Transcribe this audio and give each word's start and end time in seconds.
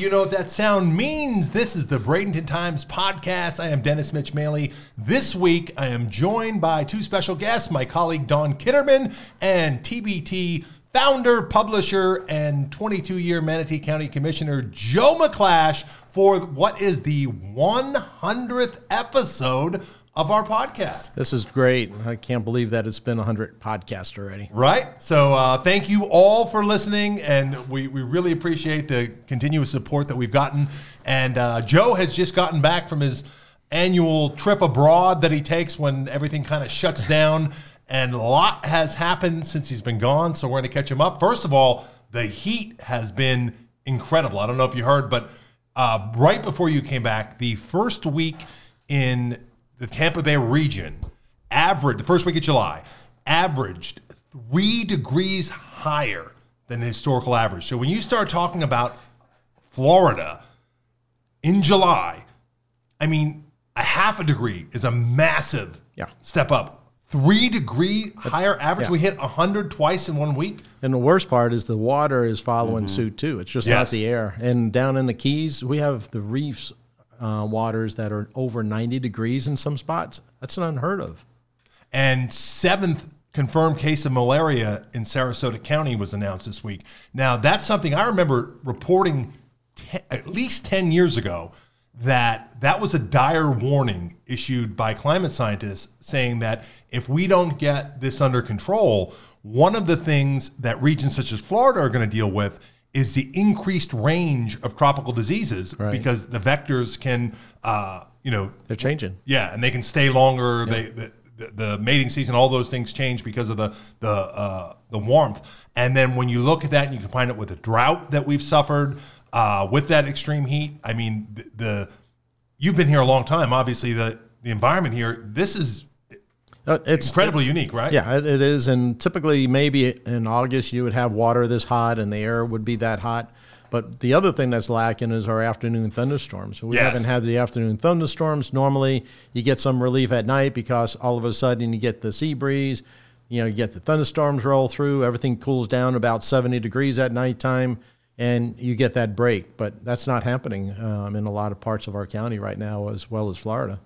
you 0.00 0.08
know 0.08 0.20
what 0.20 0.30
that 0.30 0.48
sound 0.48 0.96
means. 0.96 1.50
This 1.50 1.76
is 1.76 1.88
the 1.88 1.98
Bradenton 1.98 2.46
Times 2.46 2.86
podcast. 2.86 3.60
I 3.60 3.68
am 3.68 3.82
Dennis 3.82 4.14
Mitch 4.14 4.32
Maley. 4.32 4.72
This 4.96 5.36
week, 5.36 5.74
I 5.76 5.88
am 5.88 6.08
joined 6.08 6.62
by 6.62 6.84
two 6.84 7.02
special 7.02 7.36
guests 7.36 7.70
my 7.70 7.84
colleague 7.84 8.26
Dawn 8.26 8.54
Kitterman 8.54 9.14
and 9.42 9.80
TBT 9.80 10.64
founder, 10.94 11.42
publisher, 11.42 12.24
and 12.30 12.72
22 12.72 13.18
year 13.18 13.42
Manatee 13.42 13.78
County 13.78 14.08
Commissioner 14.08 14.62
Joe 14.62 15.18
McClash 15.20 15.84
for 15.84 16.40
what 16.40 16.80
is 16.80 17.02
the 17.02 17.26
100th 17.26 18.80
episode 18.90 19.82
of 20.20 20.30
our 20.30 20.44
podcast. 20.44 21.14
This 21.14 21.32
is 21.32 21.46
great. 21.46 21.90
I 22.04 22.14
can't 22.14 22.44
believe 22.44 22.70
that 22.70 22.86
it's 22.86 22.98
been 22.98 23.16
100 23.16 23.58
podcasts 23.58 24.18
already. 24.18 24.50
Right. 24.52 25.00
So 25.00 25.32
uh, 25.32 25.56
thank 25.62 25.88
you 25.88 26.04
all 26.10 26.44
for 26.44 26.62
listening, 26.62 27.22
and 27.22 27.66
we, 27.70 27.88
we 27.88 28.02
really 28.02 28.32
appreciate 28.32 28.86
the 28.86 29.10
continuous 29.26 29.70
support 29.70 30.08
that 30.08 30.16
we've 30.16 30.30
gotten. 30.30 30.68
And 31.06 31.38
uh, 31.38 31.62
Joe 31.62 31.94
has 31.94 32.14
just 32.14 32.34
gotten 32.34 32.60
back 32.60 32.86
from 32.86 33.00
his 33.00 33.24
annual 33.70 34.30
trip 34.30 34.60
abroad 34.60 35.22
that 35.22 35.32
he 35.32 35.40
takes 35.40 35.78
when 35.78 36.06
everything 36.10 36.44
kind 36.44 36.62
of 36.62 36.70
shuts 36.70 37.08
down. 37.08 37.54
And 37.88 38.12
a 38.12 38.18
lot 38.18 38.66
has 38.66 38.94
happened 38.94 39.46
since 39.46 39.70
he's 39.70 39.82
been 39.82 39.98
gone. 39.98 40.34
So 40.34 40.48
we're 40.48 40.60
going 40.60 40.64
to 40.64 40.68
catch 40.68 40.90
him 40.90 41.00
up. 41.00 41.18
First 41.18 41.46
of 41.46 41.54
all, 41.54 41.86
the 42.10 42.24
heat 42.24 42.78
has 42.82 43.10
been 43.10 43.54
incredible. 43.86 44.38
I 44.38 44.46
don't 44.46 44.58
know 44.58 44.66
if 44.66 44.74
you 44.74 44.84
heard, 44.84 45.08
but 45.08 45.30
uh, 45.74 46.12
right 46.14 46.42
before 46.42 46.68
you 46.68 46.82
came 46.82 47.02
back, 47.02 47.38
the 47.38 47.54
first 47.54 48.04
week 48.04 48.44
in 48.86 49.38
the 49.80 49.86
Tampa 49.86 50.22
Bay 50.22 50.36
region, 50.36 50.96
average 51.50 51.98
the 51.98 52.04
first 52.04 52.24
week 52.26 52.36
of 52.36 52.42
July, 52.42 52.82
averaged 53.26 54.00
three 54.30 54.84
degrees 54.84 55.48
higher 55.50 56.32
than 56.68 56.80
the 56.80 56.86
historical 56.86 57.34
average. 57.34 57.66
So 57.66 57.76
when 57.76 57.88
you 57.88 58.00
start 58.00 58.28
talking 58.28 58.62
about 58.62 58.96
Florida 59.60 60.42
in 61.42 61.62
July, 61.62 62.24
I 63.00 63.06
mean, 63.06 63.44
a 63.74 63.82
half 63.82 64.20
a 64.20 64.24
degree 64.24 64.66
is 64.72 64.84
a 64.84 64.90
massive 64.90 65.80
Yeah. 65.96 66.06
step 66.20 66.52
up. 66.52 66.76
Three 67.08 67.48
degree 67.48 68.12
higher 68.18 68.60
average. 68.60 68.86
yeah. 68.86 68.92
We 68.92 68.98
hit 69.00 69.18
100 69.18 69.70
twice 69.70 70.08
in 70.08 70.16
one 70.16 70.34
week. 70.34 70.60
And 70.82 70.92
the 70.92 70.98
worst 70.98 71.28
part 71.28 71.52
is 71.52 71.64
the 71.64 71.76
water 71.76 72.24
is 72.24 72.38
following 72.38 72.84
mm-hmm. 72.84 72.94
suit 72.94 73.16
too. 73.16 73.40
It's 73.40 73.50
just 73.50 73.66
Yes. 73.66 73.74
not 73.74 73.90
the 73.90 74.06
air. 74.06 74.34
And 74.40 74.70
down 74.72 74.96
in 74.96 75.06
the 75.06 75.14
Keys, 75.14 75.64
we 75.64 75.78
have 75.78 76.10
the 76.10 76.20
reefs 76.20 76.72
uh, 77.20 77.46
waters 77.48 77.94
that 77.96 78.12
are 78.12 78.30
over 78.34 78.62
90 78.62 78.98
degrees 78.98 79.46
in 79.46 79.56
some 79.56 79.76
spots. 79.76 80.20
That's 80.40 80.56
unheard 80.56 81.00
of. 81.00 81.24
And 81.92 82.32
seventh 82.32 83.08
confirmed 83.32 83.78
case 83.78 84.04
of 84.04 84.12
malaria 84.12 84.86
in 84.92 85.02
Sarasota 85.02 85.62
County 85.62 85.94
was 85.94 86.12
announced 86.12 86.46
this 86.46 86.64
week. 86.64 86.82
Now, 87.14 87.36
that's 87.36 87.64
something 87.64 87.94
I 87.94 88.06
remember 88.06 88.54
reporting 88.64 89.32
te- 89.76 89.98
at 90.10 90.26
least 90.26 90.66
10 90.66 90.92
years 90.92 91.16
ago 91.16 91.52
that 91.94 92.60
that 92.60 92.80
was 92.80 92.94
a 92.94 92.98
dire 92.98 93.50
warning 93.50 94.16
issued 94.26 94.76
by 94.76 94.94
climate 94.94 95.32
scientists 95.32 95.88
saying 96.00 96.38
that 96.38 96.64
if 96.88 97.08
we 97.08 97.26
don't 97.26 97.58
get 97.58 98.00
this 98.00 98.20
under 98.20 98.40
control, 98.40 99.12
one 99.42 99.76
of 99.76 99.86
the 99.86 99.96
things 99.96 100.50
that 100.58 100.80
regions 100.82 101.14
such 101.14 101.32
as 101.32 101.40
Florida 101.40 101.80
are 101.80 101.88
going 101.88 102.08
to 102.08 102.16
deal 102.16 102.30
with 102.30 102.58
is 102.92 103.14
the 103.14 103.30
increased 103.34 103.92
range 103.92 104.60
of 104.62 104.76
tropical 104.76 105.12
diseases 105.12 105.78
Right. 105.78 105.92
because 105.92 106.26
the 106.26 106.40
vectors 106.40 106.98
can, 106.98 107.32
uh, 107.62 108.04
you 108.22 108.30
know, 108.30 108.50
They're 108.66 108.76
changing. 108.76 109.16
yeah, 109.24 109.52
and 109.54 109.62
they 109.62 109.70
can 109.70 109.82
stay 109.82 110.08
longer. 110.10 110.66
They 110.66 110.90
the, 110.90 111.12
the, 111.54 111.78
mating 111.78 112.10
season, 112.10 112.34
all 112.34 112.50
those 112.50 112.68
things 112.68 112.92
change 112.92 113.24
because 113.24 113.48
of 113.48 113.56
the 113.56 113.74
the 114.00 114.08
uh, 114.10 114.74
the 114.90 114.98
warmth. 114.98 115.66
And 115.74 115.96
then 115.96 116.14
when 116.14 116.28
you 116.28 116.42
look 116.42 116.64
at 116.64 116.70
that 116.72 116.86
and 116.88 116.94
you 116.94 117.00
combine 117.00 117.30
it 117.30 117.36
with 117.36 117.48
the 117.48 117.56
drought 117.56 118.10
that 118.10 118.26
we've 118.26 118.42
suffered 118.42 118.98
uh, 119.32 119.66
with 119.70 119.88
that 119.88 120.06
extreme 120.06 120.44
heat, 120.44 120.72
I 120.84 120.92
mean 120.92 121.28
the, 121.32 121.50
the 121.56 121.88
you've 122.58 122.76
been 122.76 122.88
here 122.88 123.00
a 123.00 123.06
long 123.06 123.24
time. 123.24 123.52
Obviously, 123.52 123.92
the 123.94 124.18
the 124.42 124.50
environment 124.50 124.94
here, 124.94 125.22
this 125.26 125.56
is 125.56 125.86
It's 126.86 127.08
incredibly 127.08 127.44
unique, 127.44 127.72
right? 127.72 127.92
Yeah, 127.92 128.16
it, 128.18 128.26
it 128.26 128.40
is. 128.40 128.68
And 128.68 129.00
typically, 129.00 129.46
maybe 129.46 129.94
in 130.06 130.26
August, 130.26 130.72
you 130.72 130.84
would 130.84 130.92
have 130.92 131.12
water 131.12 131.46
this 131.46 131.64
hot 131.64 131.98
and 131.98 132.12
the 132.12 132.18
air 132.18 132.44
would 132.44 132.64
be 132.64 132.76
that 132.76 133.00
hot. 133.00 133.32
But 133.70 134.00
the 134.00 134.14
other 134.14 134.32
thing 134.32 134.50
that's 134.50 134.68
lacking 134.68 135.12
is 135.12 135.28
our 135.28 135.40
afternoon 135.42 135.90
thunderstorms. 135.92 136.60
We 136.62 136.76
Yes. 136.76 136.86
haven't 136.92 137.04
had 137.04 137.22
the 137.22 137.36
afternoon 137.38 137.76
thunderstorms. 137.76 138.52
Normally, 138.52 139.04
you 139.32 139.42
get 139.42 139.60
some 139.60 139.80
relief 139.82 140.10
at 140.10 140.26
night 140.26 140.54
because 140.54 140.96
all 140.96 141.16
of 141.16 141.24
a 141.24 141.32
sudden 141.32 141.72
you 141.72 141.78
get 141.78 142.00
the 142.00 142.12
sea 142.12 142.34
breeze. 142.34 142.82
You 143.28 143.42
know, 143.42 143.46
you 143.46 143.52
get 143.54 143.70
the 143.72 143.78
thunderstorms 143.80 144.44
roll 144.44 144.66
through. 144.66 145.04
Everything 145.04 145.36
cools 145.36 145.68
down 145.68 145.94
about 145.94 146.24
70 146.24 146.58
degrees 146.58 146.98
at 146.98 147.12
nighttime, 147.12 147.78
and 148.18 148.58
you 148.58 148.74
get 148.74 148.94
that 148.94 149.14
break. 149.14 149.56
But 149.56 149.84
that's 149.84 150.08
not 150.08 150.24
happening 150.24 150.74
um, 150.80 151.14
in 151.14 151.26
a 151.26 151.30
lot 151.30 151.52
of 151.52 151.60
parts 151.60 151.86
of 151.86 151.94
our 151.94 152.08
county 152.08 152.40
right 152.40 152.58
now, 152.58 152.88
as 152.88 153.08
well 153.08 153.28
as 153.30 153.38
Florida. 153.38 153.78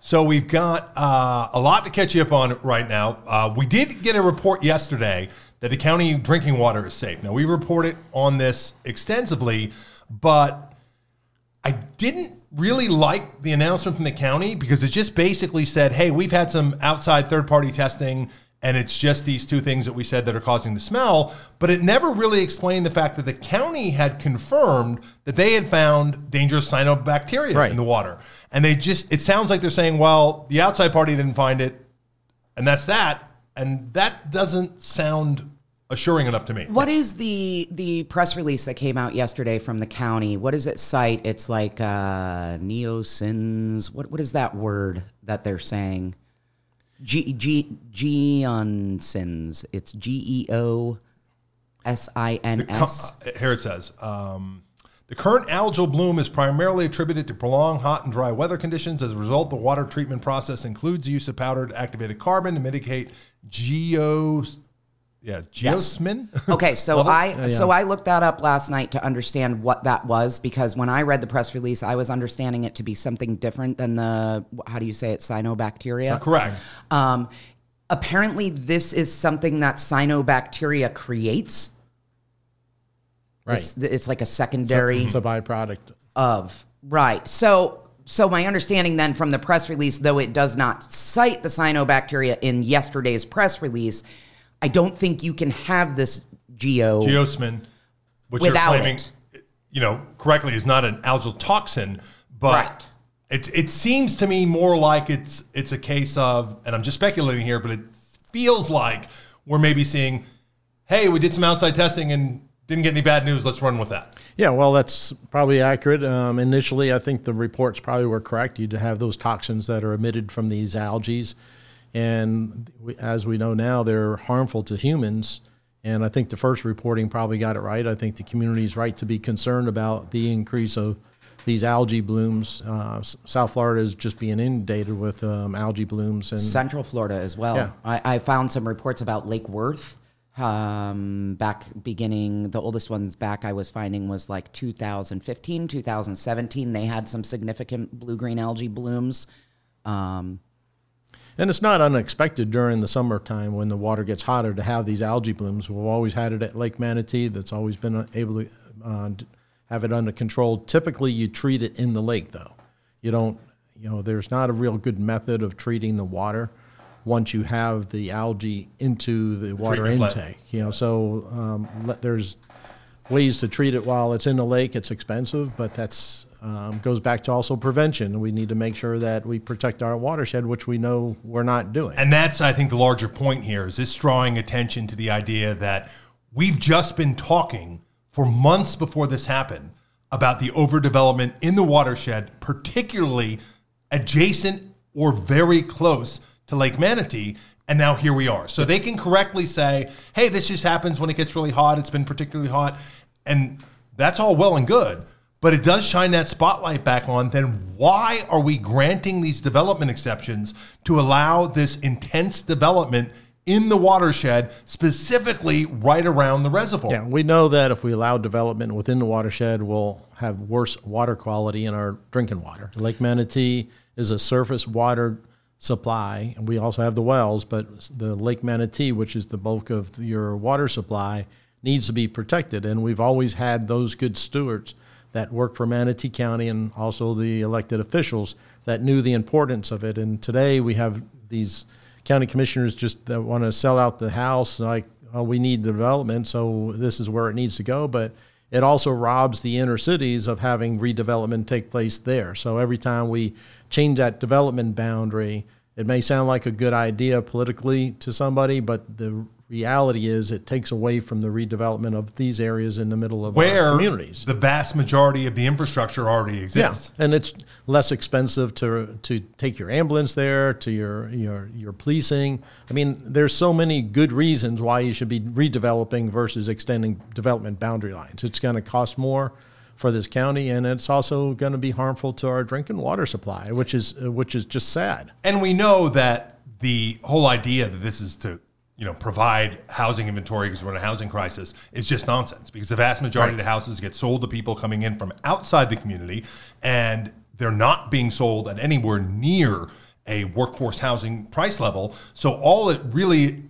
So 0.00 0.22
we've 0.22 0.46
got 0.46 0.92
uh, 0.96 1.48
a 1.52 1.60
lot 1.60 1.84
to 1.84 1.90
catch 1.90 2.14
you 2.14 2.22
up 2.22 2.32
on 2.32 2.58
right 2.62 2.88
now. 2.88 3.18
Uh, 3.26 3.52
we 3.56 3.66
did 3.66 4.02
get 4.02 4.16
a 4.16 4.22
report 4.22 4.62
yesterday 4.62 5.28
that 5.60 5.70
the 5.70 5.76
county 5.76 6.14
drinking 6.14 6.56
water 6.56 6.86
is 6.86 6.94
safe. 6.94 7.22
Now 7.22 7.32
we 7.32 7.44
reported 7.44 7.96
on 8.12 8.38
this 8.38 8.74
extensively, 8.84 9.72
but 10.08 10.72
I 11.64 11.72
didn't 11.72 12.34
really 12.52 12.88
like 12.88 13.42
the 13.42 13.52
announcement 13.52 13.96
from 13.96 14.04
the 14.04 14.12
county 14.12 14.54
because 14.54 14.82
it 14.84 14.88
just 14.88 15.14
basically 15.16 15.64
said, 15.64 15.92
"Hey, 15.92 16.10
we've 16.10 16.32
had 16.32 16.50
some 16.50 16.76
outside 16.80 17.28
third-party 17.28 17.72
testing." 17.72 18.30
And 18.60 18.76
it's 18.76 18.98
just 18.98 19.24
these 19.24 19.46
two 19.46 19.60
things 19.60 19.84
that 19.84 19.92
we 19.92 20.02
said 20.02 20.26
that 20.26 20.34
are 20.34 20.40
causing 20.40 20.74
the 20.74 20.80
smell, 20.80 21.32
but 21.60 21.70
it 21.70 21.80
never 21.80 22.10
really 22.10 22.40
explained 22.42 22.84
the 22.84 22.90
fact 22.90 23.14
that 23.14 23.24
the 23.24 23.32
county 23.32 23.90
had 23.90 24.18
confirmed 24.18 24.98
that 25.26 25.36
they 25.36 25.52
had 25.52 25.68
found 25.68 26.28
dangerous 26.32 26.68
cyanobacteria 26.68 27.54
Right. 27.54 27.70
in 27.70 27.76
the 27.76 27.84
water. 27.84 28.18
And 28.50 28.64
they 28.64 28.74
just, 28.74 29.12
it 29.12 29.20
sounds 29.20 29.50
like 29.50 29.60
they're 29.60 29.70
saying, 29.70 29.98
well, 29.98 30.46
the 30.48 30.60
outside 30.60 30.92
party 30.92 31.14
didn't 31.14 31.34
find 31.34 31.60
it, 31.60 31.84
and 32.56 32.66
that's 32.66 32.86
that. 32.86 33.30
And 33.54 33.92
that 33.92 34.30
doesn't 34.30 34.80
sound 34.82 35.50
assuring 35.90 36.26
enough 36.26 36.46
to 36.46 36.54
me. 36.54 36.66
What 36.66 36.88
is 36.88 37.14
the 37.14 37.68
the 37.70 38.04
press 38.04 38.36
release 38.36 38.64
that 38.66 38.74
came 38.74 38.96
out 38.96 39.14
yesterday 39.14 39.58
from 39.58 39.78
the 39.78 39.86
county? 39.86 40.36
What 40.36 40.52
does 40.52 40.66
it 40.66 40.78
cite? 40.78 41.24
It's 41.24 41.48
like 41.48 41.80
uh, 41.80 42.58
neosins. 42.58 43.92
What 43.92 44.10
what 44.10 44.20
is 44.20 44.32
that 44.32 44.54
word 44.54 45.02
that 45.24 45.44
they're 45.44 45.58
saying? 45.58 46.14
G 47.02 47.32
G 47.32 47.76
geonsins. 47.90 49.64
It's 49.72 49.92
G 49.92 50.22
E 50.26 50.52
O 50.52 50.98
S 51.84 52.08
I 52.14 52.40
N 52.44 52.66
S. 52.68 53.14
Uh, 53.26 53.38
Here 53.38 53.52
it 53.52 53.60
says 53.60 53.92
um, 54.00 54.62
the 55.08 55.14
current 55.14 55.48
algal 55.48 55.90
bloom 55.90 56.18
is 56.18 56.28
primarily 56.28 56.84
attributed 56.84 57.26
to 57.28 57.34
prolonged 57.34 57.80
hot 57.80 58.04
and 58.04 58.12
dry 58.12 58.30
weather 58.30 58.58
conditions. 58.58 59.02
As 59.02 59.14
a 59.14 59.16
result, 59.16 59.48
the 59.48 59.56
water 59.56 59.84
treatment 59.84 60.20
process 60.20 60.66
includes 60.66 61.06
the 61.06 61.12
use 61.12 61.28
of 61.28 61.36
powdered 61.36 61.72
activated 61.72 62.18
carbon 62.18 62.54
to 62.54 62.60
mitigate 62.60 63.10
geo, 63.48 64.44
yeah, 65.22 65.40
geosmin. 65.52 66.28
Okay, 66.50 66.74
so 66.74 66.98
Level? 66.98 67.10
I 67.10 67.46
so 67.46 67.70
I 67.70 67.84
looked 67.84 68.04
that 68.04 68.22
up 68.22 68.42
last 68.42 68.68
night 68.68 68.92
to 68.92 69.02
understand 69.02 69.62
what 69.62 69.84
that 69.84 70.04
was 70.04 70.38
because 70.38 70.76
when 70.76 70.90
I 70.90 71.02
read 71.02 71.22
the 71.22 71.26
press 71.26 71.54
release, 71.54 71.82
I 71.82 71.94
was 71.96 72.10
understanding 72.10 72.64
it 72.64 72.74
to 72.74 72.82
be 72.82 72.94
something 72.94 73.36
different 73.36 73.78
than 73.78 73.96
the 73.96 74.44
how 74.66 74.78
do 74.78 74.84
you 74.84 74.92
say 74.92 75.12
it 75.12 75.20
cyanobacteria. 75.20 76.20
Correct. 76.20 76.54
Um, 76.90 77.30
apparently, 77.88 78.50
this 78.50 78.92
is 78.92 79.10
something 79.10 79.60
that 79.60 79.76
cyanobacteria 79.76 80.92
creates. 80.92 81.70
Right. 83.48 83.58
It's, 83.58 83.76
it's 83.78 84.06
like 84.08 84.20
a 84.20 84.26
secondary 84.26 85.02
It's 85.02 85.14
a 85.14 85.20
byproduct. 85.20 85.78
of 86.14 86.64
right. 86.82 87.26
So, 87.26 87.88
so 88.04 88.28
my 88.28 88.46
understanding 88.46 88.96
then 88.96 89.14
from 89.14 89.30
the 89.30 89.38
press 89.38 89.68
release, 89.68 89.98
though 89.98 90.18
it 90.18 90.32
does 90.32 90.56
not 90.56 90.82
cite 90.84 91.42
the 91.42 91.48
cyanobacteria 91.48 92.38
in 92.42 92.62
yesterday's 92.62 93.24
press 93.24 93.62
release, 93.62 94.02
I 94.60 94.68
don't 94.68 94.96
think 94.96 95.22
you 95.22 95.32
can 95.34 95.50
have 95.50 95.96
this 95.96 96.22
geo. 96.56 97.02
Geosmin, 97.02 97.60
which 98.30 98.42
Without 98.42 98.72
you're 98.72 98.80
claiming, 98.80 99.00
it. 99.32 99.42
you 99.70 99.80
know, 99.80 100.00
correctly 100.18 100.54
is 100.54 100.66
not 100.66 100.84
an 100.84 101.00
algal 101.02 101.38
toxin, 101.38 102.00
but 102.38 102.52
Right. 102.66 102.86
it 103.30 103.54
it 103.54 103.70
seems 103.70 104.16
to 104.16 104.26
me 104.26 104.44
more 104.46 104.76
like 104.76 105.08
it's 105.10 105.44
it's 105.54 105.72
a 105.72 105.78
case 105.78 106.16
of, 106.16 106.56
and 106.66 106.74
I'm 106.74 106.82
just 106.82 106.96
speculating 106.98 107.44
here, 107.46 107.60
but 107.60 107.70
it 107.70 107.80
feels 108.32 108.68
like 108.68 109.04
we're 109.46 109.58
maybe 109.58 109.84
seeing, 109.84 110.24
hey, 110.86 111.08
we 111.08 111.18
did 111.18 111.32
some 111.32 111.44
outside 111.44 111.74
testing 111.74 112.12
and 112.12 112.47
didn't 112.68 112.84
get 112.84 112.92
any 112.92 113.00
bad 113.00 113.24
news. 113.24 113.44
Let's 113.44 113.60
run 113.60 113.78
with 113.78 113.88
that. 113.88 114.14
Yeah, 114.36 114.50
well, 114.50 114.72
that's 114.72 115.12
probably 115.30 115.60
accurate. 115.60 116.04
Um, 116.04 116.38
initially, 116.38 116.92
I 116.92 117.00
think 117.00 117.24
the 117.24 117.32
reports 117.32 117.80
probably 117.80 118.06
were 118.06 118.20
correct. 118.20 118.58
You'd 118.58 118.74
have 118.74 119.00
those 119.00 119.16
toxins 119.16 119.66
that 119.66 119.82
are 119.82 119.92
emitted 119.92 120.30
from 120.30 120.48
these 120.48 120.76
algae, 120.76 121.26
and 121.92 122.70
we, 122.80 122.94
as 122.96 123.26
we 123.26 123.38
know 123.38 123.54
now, 123.54 123.82
they're 123.82 124.16
harmful 124.16 124.62
to 124.64 124.76
humans. 124.76 125.40
And 125.82 126.04
I 126.04 126.08
think 126.08 126.28
the 126.28 126.36
first 126.36 126.64
reporting 126.64 127.08
probably 127.08 127.38
got 127.38 127.56
it 127.56 127.60
right. 127.60 127.86
I 127.86 127.94
think 127.94 128.16
the 128.16 128.22
community's 128.22 128.76
right 128.76 128.96
to 128.98 129.06
be 129.06 129.18
concerned 129.18 129.68
about 129.68 130.10
the 130.10 130.30
increase 130.30 130.76
of 130.76 130.98
these 131.46 131.64
algae 131.64 132.02
blooms. 132.02 132.62
Uh, 132.62 133.00
South 133.02 133.52
Florida 133.54 133.80
is 133.80 133.94
just 133.94 134.18
being 134.18 134.38
inundated 134.38 134.98
with 134.98 135.24
um, 135.24 135.54
algae 135.54 135.84
blooms, 135.84 136.32
and 136.32 136.40
Central 136.40 136.82
Florida 136.82 137.14
as 137.14 137.38
well. 137.38 137.56
Yeah. 137.56 137.70
I, 137.84 138.14
I 138.14 138.18
found 138.18 138.50
some 138.52 138.68
reports 138.68 139.00
about 139.00 139.26
Lake 139.26 139.48
Worth 139.48 139.97
um, 140.40 141.34
back 141.38 141.64
beginning, 141.82 142.50
the 142.50 142.60
oldest 142.60 142.90
ones 142.90 143.16
back 143.16 143.44
I 143.44 143.52
was 143.52 143.70
finding 143.70 144.08
was 144.08 144.28
like 144.28 144.52
2015, 144.52 145.68
2017. 145.68 146.72
They 146.72 146.84
had 146.84 147.08
some 147.08 147.24
significant 147.24 147.98
blue 147.98 148.16
green 148.16 148.38
algae 148.38 148.68
blooms. 148.68 149.26
Um, 149.84 150.40
And 151.36 151.50
it's 151.50 151.62
not 151.62 151.80
unexpected 151.80 152.50
during 152.50 152.80
the 152.80 152.88
summertime 152.88 153.54
when 153.54 153.68
the 153.68 153.76
water 153.76 154.04
gets 154.04 154.24
hotter 154.24 154.52
to 154.54 154.62
have 154.62 154.86
these 154.86 155.02
algae 155.02 155.32
blooms. 155.32 155.70
We've 155.70 155.84
always 155.84 156.14
had 156.14 156.32
it 156.32 156.42
at 156.42 156.56
Lake 156.56 156.78
Manatee. 156.78 157.28
That's 157.28 157.52
always 157.52 157.76
been 157.76 158.08
able 158.14 158.42
to 158.42 158.50
uh, 158.84 159.10
have 159.66 159.84
it 159.84 159.92
under 159.92 160.12
control. 160.12 160.58
Typically, 160.58 161.12
you 161.12 161.28
treat 161.28 161.62
it 161.62 161.78
in 161.78 161.92
the 161.92 162.02
lake, 162.02 162.32
though. 162.32 162.52
You 163.00 163.10
don't, 163.10 163.38
you 163.78 163.88
know, 163.88 164.02
there's 164.02 164.30
not 164.30 164.50
a 164.50 164.52
real 164.52 164.76
good 164.78 164.98
method 164.98 165.42
of 165.42 165.56
treating 165.56 165.96
the 165.96 166.04
water 166.04 166.50
once 167.08 167.34
you 167.34 167.42
have 167.42 167.90
the 167.90 168.10
algae 168.12 168.68
into 168.78 169.36
the 169.36 169.56
water 169.56 169.82
Treatment 169.82 170.12
plant. 170.12 170.28
intake. 170.28 170.52
You 170.52 170.60
know, 170.64 170.70
so 170.70 171.26
um, 171.32 171.68
le- 171.86 171.96
there's 171.96 172.36
ways 173.10 173.38
to 173.38 173.48
treat 173.48 173.74
it 173.74 173.84
while 173.84 174.12
it's 174.12 174.26
in 174.26 174.36
the 174.36 174.44
lake. 174.44 174.76
It's 174.76 174.90
expensive, 174.90 175.56
but 175.56 175.74
that's 175.74 176.26
um, 176.42 176.78
goes 176.80 177.00
back 177.00 177.24
to 177.24 177.32
also 177.32 177.56
prevention. 177.56 178.20
We 178.20 178.30
need 178.30 178.50
to 178.50 178.54
make 178.54 178.76
sure 178.76 178.98
that 179.00 179.26
we 179.26 179.40
protect 179.40 179.82
our 179.82 179.96
watershed, 179.96 180.46
which 180.46 180.66
we 180.68 180.78
know 180.78 181.16
we're 181.24 181.42
not 181.42 181.72
doing. 181.72 181.96
And 181.96 182.12
that's, 182.12 182.40
I 182.40 182.52
think, 182.52 182.70
the 182.70 182.76
larger 182.76 183.08
point 183.08 183.42
here 183.42 183.66
is 183.66 183.76
this 183.76 183.92
drawing 183.94 184.38
attention 184.38 184.86
to 184.88 184.94
the 184.94 185.10
idea 185.10 185.54
that 185.54 185.90
we've 186.32 186.58
just 186.58 186.96
been 186.96 187.16
talking 187.16 187.80
for 188.06 188.24
months 188.24 188.76
before 188.76 189.06
this 189.06 189.26
happened 189.26 189.70
about 190.12 190.38
the 190.38 190.48
overdevelopment 190.50 191.32
in 191.40 191.56
the 191.56 191.62
watershed, 191.62 192.30
particularly 192.40 193.38
adjacent 193.90 194.62
or 194.94 195.12
very 195.12 195.62
close 195.62 196.20
to 196.48 196.56
Lake 196.56 196.78
Manatee. 196.78 197.36
And 197.68 197.78
now 197.78 197.94
here 197.94 198.12
we 198.12 198.28
are. 198.28 198.48
So 198.48 198.64
they 198.64 198.80
can 198.80 198.96
correctly 198.96 199.46
say, 199.46 199.90
hey, 200.14 200.28
this 200.28 200.48
just 200.48 200.62
happens 200.62 200.98
when 200.98 201.10
it 201.10 201.16
gets 201.16 201.36
really 201.36 201.50
hot. 201.50 201.78
It's 201.78 201.90
been 201.90 202.04
particularly 202.04 202.50
hot. 202.50 202.78
And 203.24 203.62
that's 203.96 204.18
all 204.18 204.34
well 204.36 204.56
and 204.56 204.66
good. 204.66 205.02
But 205.40 205.54
it 205.54 205.62
does 205.62 205.84
shine 205.84 206.10
that 206.12 206.28
spotlight 206.28 206.82
back 206.82 207.08
on. 207.08 207.30
Then 207.30 207.74
why 207.76 208.26
are 208.28 208.42
we 208.42 208.58
granting 208.58 209.20
these 209.20 209.40
development 209.40 209.90
exceptions 209.90 210.54
to 210.84 210.98
allow 210.98 211.46
this 211.46 211.78
intense 211.78 212.42
development 212.42 213.12
in 213.46 213.68
the 213.68 213.76
watershed, 213.76 214.50
specifically 214.64 215.64
right 215.66 216.04
around 216.04 216.42
the 216.42 216.50
reservoir? 216.50 216.92
Yeah, 216.92 217.06
we 217.06 217.22
know 217.22 217.48
that 217.48 217.70
if 217.70 217.84
we 217.84 217.92
allow 217.92 218.18
development 218.18 218.74
within 218.74 218.98
the 218.98 219.04
watershed, 219.04 219.62
we'll 219.62 220.06
have 220.16 220.40
worse 220.40 220.82
water 220.82 221.14
quality 221.14 221.66
in 221.66 221.74
our 221.74 221.98
drinking 222.10 222.42
water. 222.42 222.70
Lake 222.74 223.00
Manatee 223.00 223.70
is 223.96 224.10
a 224.10 224.18
surface 224.18 224.66
water 224.66 225.20
supply, 225.58 226.34
and 226.36 226.48
we 226.48 226.56
also 226.56 226.82
have 226.82 226.94
the 226.94 227.02
wells, 227.02 227.44
but 227.44 227.90
the 227.96 228.14
Lake 228.14 228.44
Manatee, 228.44 228.92
which 228.92 229.16
is 229.16 229.26
the 229.26 229.36
bulk 229.36 229.70
of 229.70 229.98
your 229.98 230.36
water 230.36 230.68
supply, 230.68 231.26
needs 231.62 231.86
to 231.86 231.92
be 231.92 232.06
protected. 232.06 232.64
And 232.64 232.82
we've 232.82 233.00
always 233.00 233.34
had 233.34 233.66
those 233.66 233.94
good 233.94 234.16
stewards 234.16 234.74
that 235.12 235.32
work 235.32 235.56
for 235.56 235.66
Manatee 235.66 236.10
County 236.10 236.48
and 236.48 236.70
also 236.76 237.14
the 237.14 237.40
elected 237.40 237.80
officials 237.80 238.36
that 238.66 238.82
knew 238.82 239.02
the 239.02 239.14
importance 239.14 239.70
of 239.70 239.82
it. 239.82 239.98
And 239.98 240.22
today 240.22 240.60
we 240.60 240.74
have 240.74 241.02
these 241.28 241.66
county 242.04 242.26
commissioners 242.26 242.74
just 242.74 243.06
that 243.06 243.22
want 243.22 243.42
to 243.42 243.52
sell 243.52 243.78
out 243.78 243.98
the 243.98 244.10
house, 244.10 244.60
like, 244.60 244.84
oh, 245.12 245.22
we 245.22 245.38
need 245.38 245.62
development, 245.62 246.28
so 246.28 246.72
this 246.76 247.00
is 247.00 247.10
where 247.10 247.28
it 247.28 247.34
needs 247.34 247.56
to 247.56 247.62
go. 247.62 247.88
But 247.88 248.12
it 248.50 248.62
also 248.62 248.90
robs 248.90 249.40
the 249.40 249.58
inner 249.58 249.76
cities 249.76 250.26
of 250.26 250.40
having 250.40 250.78
redevelopment 250.78 251.46
take 251.46 251.70
place 251.70 251.98
there. 251.98 252.34
So 252.34 252.58
every 252.58 252.78
time 252.78 253.08
we 253.08 253.34
change 253.70 253.98
that 253.98 254.20
development 254.20 254.74
boundary, 254.76 255.46
it 255.76 255.86
may 255.86 256.00
sound 256.00 256.28
like 256.28 256.46
a 256.46 256.50
good 256.50 256.72
idea 256.72 257.22
politically 257.22 257.92
to 258.00 258.12
somebody, 258.12 258.60
but 258.60 258.98
the 258.98 259.26
reality 259.48 260.06
is 260.06 260.30
it 260.30 260.46
takes 260.46 260.70
away 260.70 261.00
from 261.00 261.22
the 261.22 261.28
redevelopment 261.28 261.94
of 261.96 262.16
these 262.16 262.38
areas 262.38 262.78
in 262.78 262.90
the 262.90 262.96
middle 262.96 263.24
of 263.24 263.34
Where 263.34 263.70
communities. 263.72 264.24
the 264.26 264.34
vast 264.34 264.76
majority 264.76 265.26
of 265.26 265.34
the 265.34 265.46
infrastructure 265.46 266.08
already 266.08 266.42
exists. 266.42 266.92
Yeah, 266.98 267.04
and 267.04 267.14
it's 267.14 267.32
less 267.66 267.90
expensive 267.90 268.54
to 268.56 268.98
to 269.02 269.20
take 269.38 269.58
your 269.58 269.70
ambulance 269.70 270.14
there, 270.14 270.52
to 270.54 270.70
your 270.70 271.08
your 271.10 271.48
your 271.54 271.72
policing. 271.72 272.42
I 272.68 272.74
mean, 272.74 273.00
there's 273.04 273.34
so 273.34 273.54
many 273.54 273.80
good 273.80 274.12
reasons 274.12 274.60
why 274.60 274.80
you 274.80 274.92
should 274.92 275.08
be 275.08 275.20
redeveloping 275.20 276.10
versus 276.10 276.48
extending 276.48 277.00
development 277.14 277.58
boundary 277.58 277.94
lines. 277.94 278.24
It's 278.24 278.40
going 278.40 278.56
to 278.56 278.62
cost 278.62 278.98
more 278.98 279.32
for 279.78 279.92
this 279.92 280.08
county, 280.08 280.50
and 280.50 280.66
it's 280.66 280.90
also 280.90 281.34
going 281.34 281.52
to 281.52 281.58
be 281.58 281.70
harmful 281.70 282.12
to 282.12 282.26
our 282.26 282.42
drinking 282.42 282.78
water 282.78 283.06
supply, 283.06 283.52
which 283.52 283.74
is 283.74 283.94
which 283.94 284.34
is 284.34 284.44
just 284.44 284.70
sad. 284.70 285.12
And 285.22 285.40
we 285.40 285.52
know 285.52 285.88
that 285.90 286.40
the 286.58 286.98
whole 287.04 287.28
idea 287.28 287.68
that 287.68 287.76
this 287.76 288.00
is 288.00 288.16
to 288.16 288.40
you 288.76 288.84
know 288.84 288.92
provide 288.92 289.58
housing 289.68 290.08
inventory 290.08 290.48
because 290.48 290.64
we're 290.64 290.72
in 290.72 290.76
a 290.76 290.80
housing 290.80 291.08
crisis 291.08 291.54
is 291.72 291.86
just 291.86 292.08
nonsense 292.08 292.50
because 292.50 292.68
the 292.68 292.76
vast 292.76 293.02
majority 293.02 293.32
of 293.32 293.38
the 293.38 293.44
houses 293.44 293.78
get 293.78 293.94
sold 293.94 294.20
to 294.22 294.26
people 294.26 294.56
coming 294.56 294.82
in 294.82 294.96
from 294.96 295.12
outside 295.22 295.70
the 295.70 295.76
community 295.76 296.24
and 296.62 297.12
they're 297.36 297.50
not 297.52 297.90
being 297.90 298.10
sold 298.10 298.48
at 298.48 298.58
anywhere 298.58 298.98
near 298.98 299.68
a 300.08 300.24
workforce 300.24 300.80
housing 300.80 301.26
price 301.26 301.60
level 301.60 301.94
so 302.14 302.34
all 302.34 302.68
it 302.68 302.80
really 302.90 303.42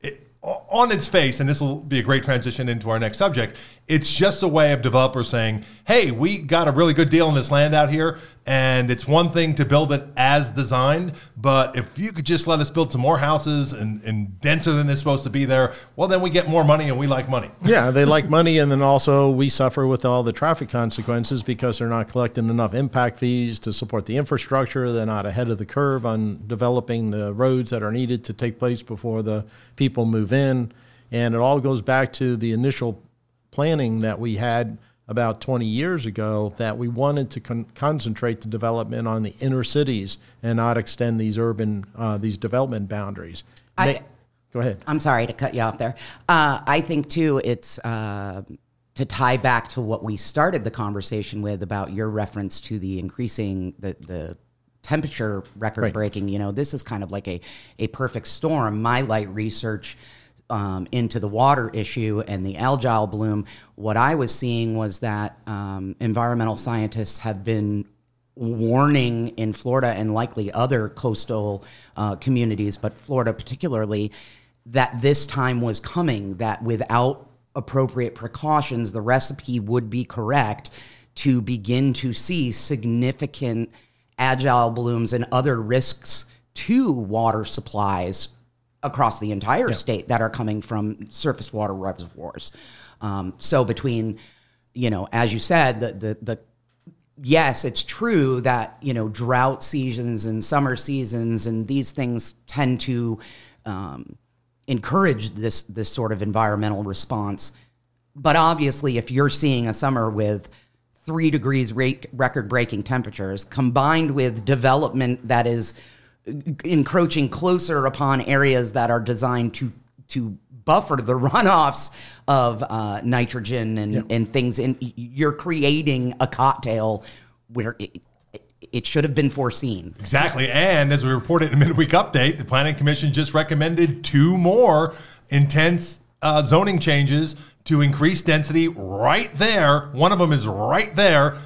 it, 0.00 0.28
on 0.42 0.92
its 0.92 1.08
face, 1.08 1.40
and 1.40 1.48
this 1.48 1.60
will 1.60 1.76
be 1.76 1.98
a 1.98 2.02
great 2.02 2.22
transition 2.22 2.68
into 2.68 2.90
our 2.90 2.98
next 2.98 3.18
subject, 3.18 3.56
it's 3.88 4.12
just 4.12 4.42
a 4.42 4.48
way 4.48 4.72
of 4.72 4.82
developers 4.82 5.28
saying, 5.28 5.64
hey, 5.86 6.10
we 6.10 6.36
got 6.36 6.68
a 6.68 6.70
really 6.70 6.92
good 6.92 7.08
deal 7.08 7.26
on 7.26 7.34
this 7.34 7.50
land 7.50 7.74
out 7.74 7.90
here, 7.90 8.18
and 8.44 8.90
it's 8.90 9.08
one 9.08 9.30
thing 9.30 9.54
to 9.54 9.64
build 9.64 9.92
it 9.92 10.04
as 10.14 10.50
designed, 10.50 11.14
but 11.38 11.74
if 11.74 11.98
you 11.98 12.12
could 12.12 12.26
just 12.26 12.46
let 12.46 12.60
us 12.60 12.68
build 12.68 12.92
some 12.92 13.00
more 13.00 13.18
houses 13.18 13.72
and, 13.72 14.02
and 14.04 14.38
denser 14.42 14.72
than 14.72 14.90
it's 14.90 14.98
supposed 14.98 15.24
to 15.24 15.30
be 15.30 15.46
there, 15.46 15.72
well, 15.96 16.06
then 16.06 16.20
we 16.20 16.28
get 16.28 16.48
more 16.48 16.64
money 16.64 16.90
and 16.90 16.98
we 16.98 17.06
like 17.06 17.28
money. 17.28 17.50
Yeah, 17.68 17.90
they 17.90 18.06
like 18.06 18.30
money, 18.30 18.58
and 18.58 18.70
then 18.70 18.80
also 18.82 19.30
we 19.30 19.48
suffer 19.48 19.86
with 19.86 20.04
all 20.04 20.22
the 20.22 20.32
traffic 20.32 20.68
consequences 20.70 21.42
because 21.42 21.78
they're 21.78 21.88
not 21.88 22.08
collecting 22.08 22.48
enough 22.48 22.72
impact 22.72 23.18
fees 23.18 23.58
to 23.60 23.72
support 23.72 24.06
the 24.06 24.16
infrastructure. 24.16 24.90
They're 24.90 25.04
not 25.04 25.26
ahead 25.26 25.50
of 25.50 25.58
the 25.58 25.66
curve 25.66 26.06
on 26.06 26.46
developing 26.46 27.10
the 27.10 27.34
roads 27.34 27.70
that 27.70 27.82
are 27.82 27.92
needed 27.92 28.24
to 28.24 28.32
take 28.32 28.58
place 28.58 28.82
before 28.82 29.22
the 29.22 29.44
people 29.76 30.06
move 30.06 30.32
in. 30.32 30.72
And 31.10 31.34
it 31.34 31.38
all 31.38 31.60
goes 31.60 31.82
back 31.82 32.12
to 32.14 32.36
the 32.36 32.52
initial 32.52 33.02
planning 33.50 34.00
that 34.00 34.18
we 34.18 34.36
had 34.36 34.78
about 35.06 35.40
20 35.40 35.64
years 35.64 36.04
ago 36.04 36.52
that 36.58 36.76
we 36.76 36.86
wanted 36.86 37.30
to 37.30 37.40
con- 37.40 37.64
concentrate 37.74 38.42
the 38.42 38.48
development 38.48 39.08
on 39.08 39.22
the 39.22 39.34
inner 39.40 39.62
cities 39.64 40.18
and 40.42 40.56
not 40.56 40.76
extend 40.76 41.18
these 41.18 41.38
urban, 41.38 41.84
uh, 41.96 42.18
these 42.18 42.36
development 42.36 42.88
boundaries. 42.88 43.42
I- 43.76 43.92
Ma- 43.94 43.98
Go 44.52 44.60
ahead. 44.60 44.78
I'm 44.86 44.98
sorry 45.00 45.26
to 45.26 45.32
cut 45.34 45.52
you 45.54 45.60
off 45.60 45.76
there. 45.78 45.94
Uh, 46.28 46.60
I 46.66 46.80
think 46.80 47.08
too, 47.10 47.38
it's 47.44 47.78
uh, 47.80 48.42
to 48.94 49.04
tie 49.04 49.36
back 49.36 49.68
to 49.70 49.80
what 49.82 50.02
we 50.02 50.16
started 50.16 50.64
the 50.64 50.70
conversation 50.70 51.42
with 51.42 51.62
about 51.62 51.92
your 51.92 52.08
reference 52.08 52.60
to 52.62 52.78
the 52.78 52.98
increasing 52.98 53.74
the 53.78 53.94
the 54.00 54.38
temperature 54.82 55.44
record 55.56 55.92
breaking. 55.92 56.28
You 56.28 56.38
know, 56.38 56.50
this 56.50 56.72
is 56.72 56.82
kind 56.82 57.02
of 57.02 57.12
like 57.12 57.28
a 57.28 57.42
a 57.78 57.88
perfect 57.88 58.26
storm. 58.26 58.80
My 58.80 59.02
light 59.02 59.28
research. 59.28 59.96
Um, 60.50 60.88
into 60.92 61.20
the 61.20 61.28
water 61.28 61.70
issue 61.74 62.22
and 62.26 62.44
the 62.44 62.54
algal 62.54 63.10
bloom, 63.10 63.44
what 63.74 63.98
I 63.98 64.14
was 64.14 64.34
seeing 64.34 64.78
was 64.78 65.00
that 65.00 65.38
um, 65.46 65.94
environmental 66.00 66.56
scientists 66.56 67.18
have 67.18 67.44
been 67.44 67.86
warning 68.34 69.28
in 69.36 69.52
Florida 69.52 69.88
and 69.88 70.14
likely 70.14 70.50
other 70.52 70.88
coastal 70.88 71.64
uh, 71.96 72.16
communities, 72.16 72.76
but 72.76 72.98
Florida 72.98 73.32
particularly, 73.32 74.12
that 74.66 75.00
this 75.00 75.26
time 75.26 75.60
was 75.60 75.80
coming, 75.80 76.36
that 76.36 76.62
without 76.62 77.28
appropriate 77.54 78.14
precautions, 78.14 78.92
the 78.92 79.00
recipe 79.00 79.58
would 79.58 79.90
be 79.90 80.04
correct 80.04 80.70
to 81.16 81.42
begin 81.42 81.92
to 81.92 82.12
see 82.12 82.52
significant 82.52 83.70
algal 84.18 84.74
blooms 84.74 85.12
and 85.12 85.26
other 85.32 85.60
risks 85.60 86.26
to 86.54 86.92
water 86.92 87.44
supplies 87.44 88.30
across 88.82 89.20
the 89.20 89.32
entire 89.32 89.72
state 89.72 90.08
that 90.08 90.20
are 90.20 90.30
coming 90.30 90.62
from 90.62 91.10
surface 91.10 91.52
water 91.52 91.74
reservoirs. 91.74 92.52
Um, 93.00 93.34
so 93.38 93.64
between, 93.64 94.18
you 94.74 94.90
know, 94.90 95.08
as 95.12 95.32
you 95.32 95.38
said, 95.38 95.80
the 95.80 95.92
the, 95.92 96.18
the 96.22 96.38
yes, 97.22 97.64
it's 97.64 97.82
true 97.82 98.40
that 98.42 98.78
you 98.80 98.94
know 98.94 99.08
drought 99.08 99.62
seasons 99.62 100.24
and 100.24 100.44
summer 100.44 100.76
seasons 100.76 101.46
and 101.46 101.66
these 101.66 101.90
things 101.90 102.34
tend 102.46 102.80
to 102.82 103.18
um, 103.64 104.16
encourage 104.66 105.30
this 105.30 105.62
this 105.64 105.90
sort 105.90 106.12
of 106.12 106.22
environmental 106.22 106.84
response. 106.84 107.52
But 108.14 108.36
obviously, 108.36 108.98
if 108.98 109.10
you're 109.10 109.30
seeing 109.30 109.68
a 109.68 109.74
summer 109.74 110.10
with 110.10 110.48
three 111.04 111.30
degrees 111.30 111.72
record 111.72 112.48
breaking 112.48 112.82
temperatures 112.82 113.42
combined 113.44 114.10
with 114.10 114.44
development 114.44 115.26
that 115.26 115.46
is 115.46 115.74
encroaching 116.64 117.28
closer 117.28 117.86
upon 117.86 118.20
areas 118.22 118.72
that 118.72 118.90
are 118.90 119.00
designed 119.00 119.54
to 119.54 119.72
to 120.08 120.36
buffer 120.64 120.96
the 120.96 121.12
runoffs 121.18 121.90
of 122.26 122.62
uh, 122.62 123.00
nitrogen 123.02 123.78
and, 123.78 124.10
and 124.10 124.28
things 124.28 124.58
and 124.58 124.76
you're 124.80 125.32
creating 125.32 126.14
a 126.20 126.26
cocktail 126.26 127.04
where 127.52 127.74
it, 127.78 128.02
it 128.72 128.86
should 128.86 129.04
have 129.04 129.14
been 129.14 129.30
foreseen 129.30 129.94
Exactly. 129.98 130.50
And 130.50 130.92
as 130.92 131.04
we 131.04 131.10
reported 131.10 131.52
in 131.52 131.58
the 131.58 131.66
midweek 131.66 131.90
update, 131.90 132.38
the 132.38 132.44
Planning 132.44 132.74
Commission 132.74 133.12
just 133.12 133.32
recommended 133.32 134.04
two 134.04 134.36
more 134.36 134.94
intense 135.30 136.00
uh, 136.20 136.42
zoning 136.42 136.78
changes 136.78 137.36
to 137.64 137.80
increase 137.80 138.22
density 138.22 138.68
right 138.68 139.34
there. 139.36 139.88
One 139.92 140.12
of 140.12 140.18
them 140.18 140.32
is 140.32 140.46
right 140.46 140.94
there. 140.96 141.36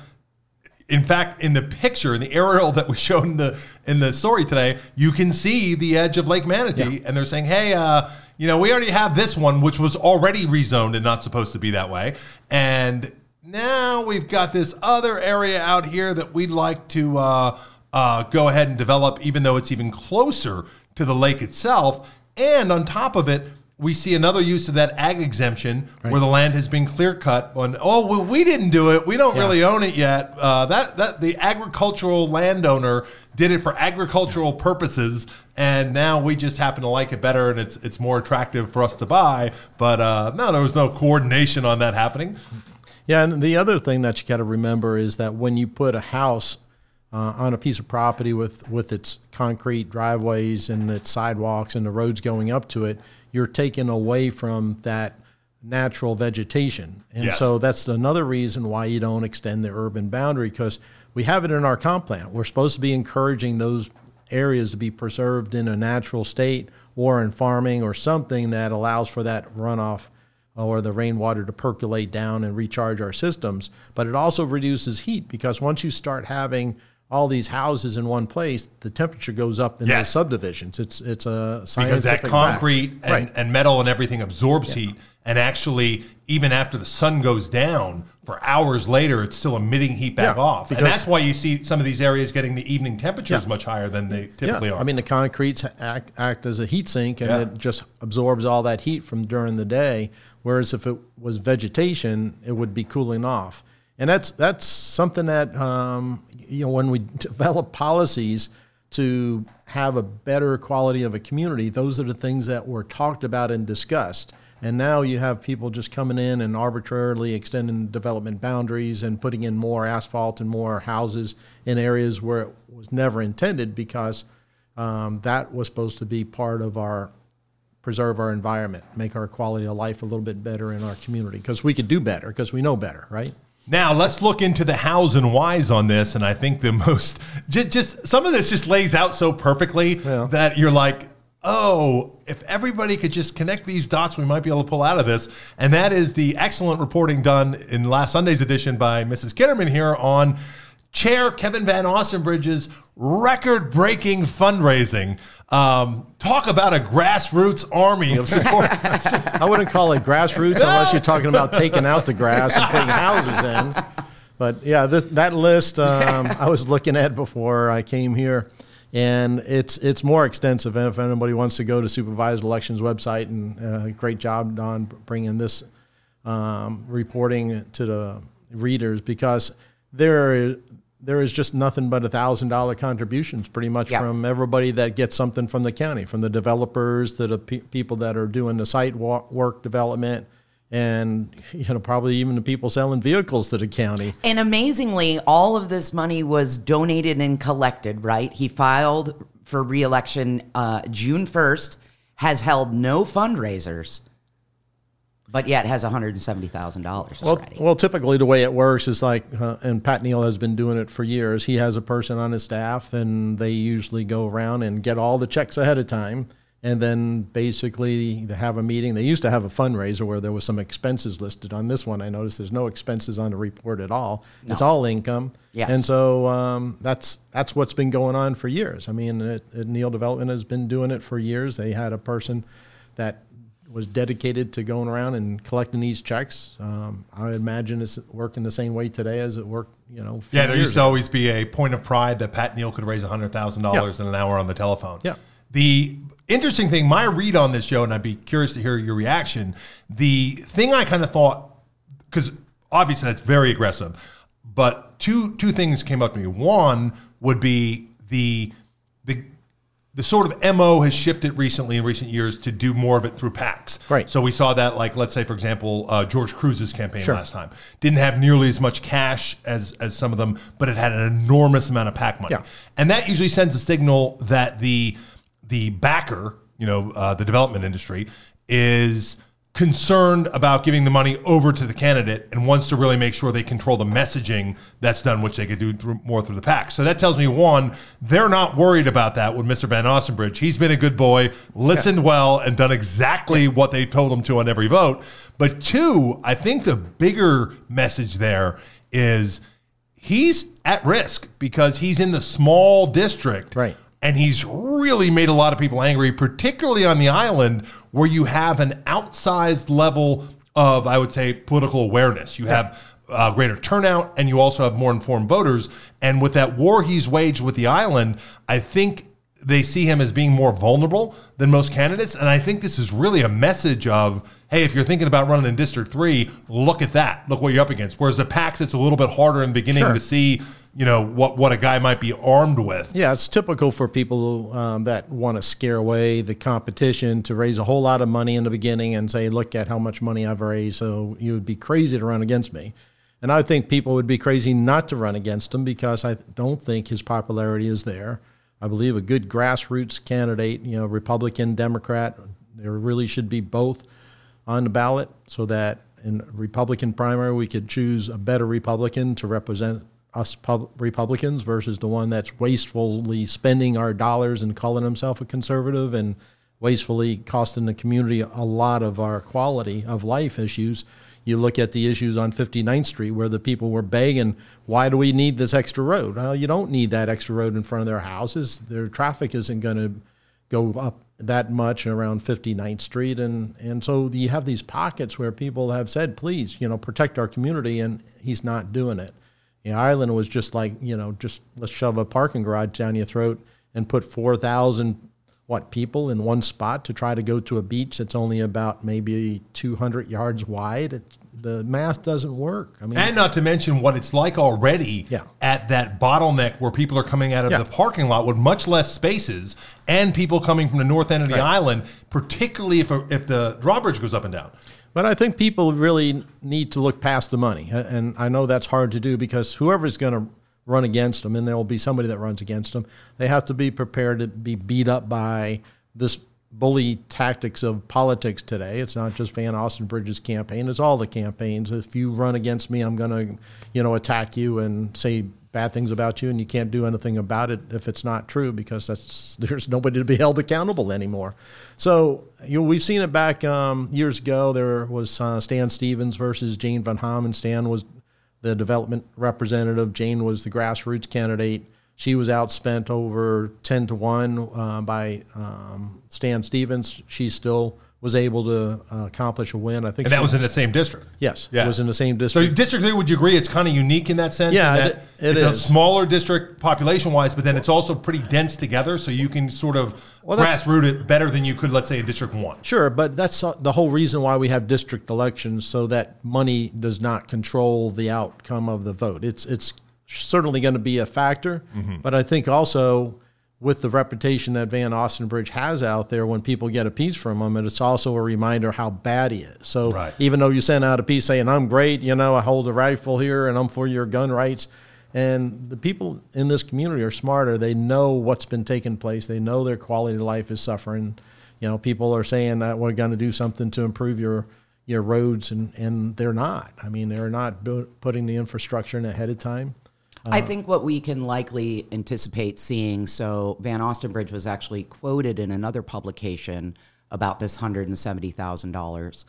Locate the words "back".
90.17-90.37, 443.13-443.45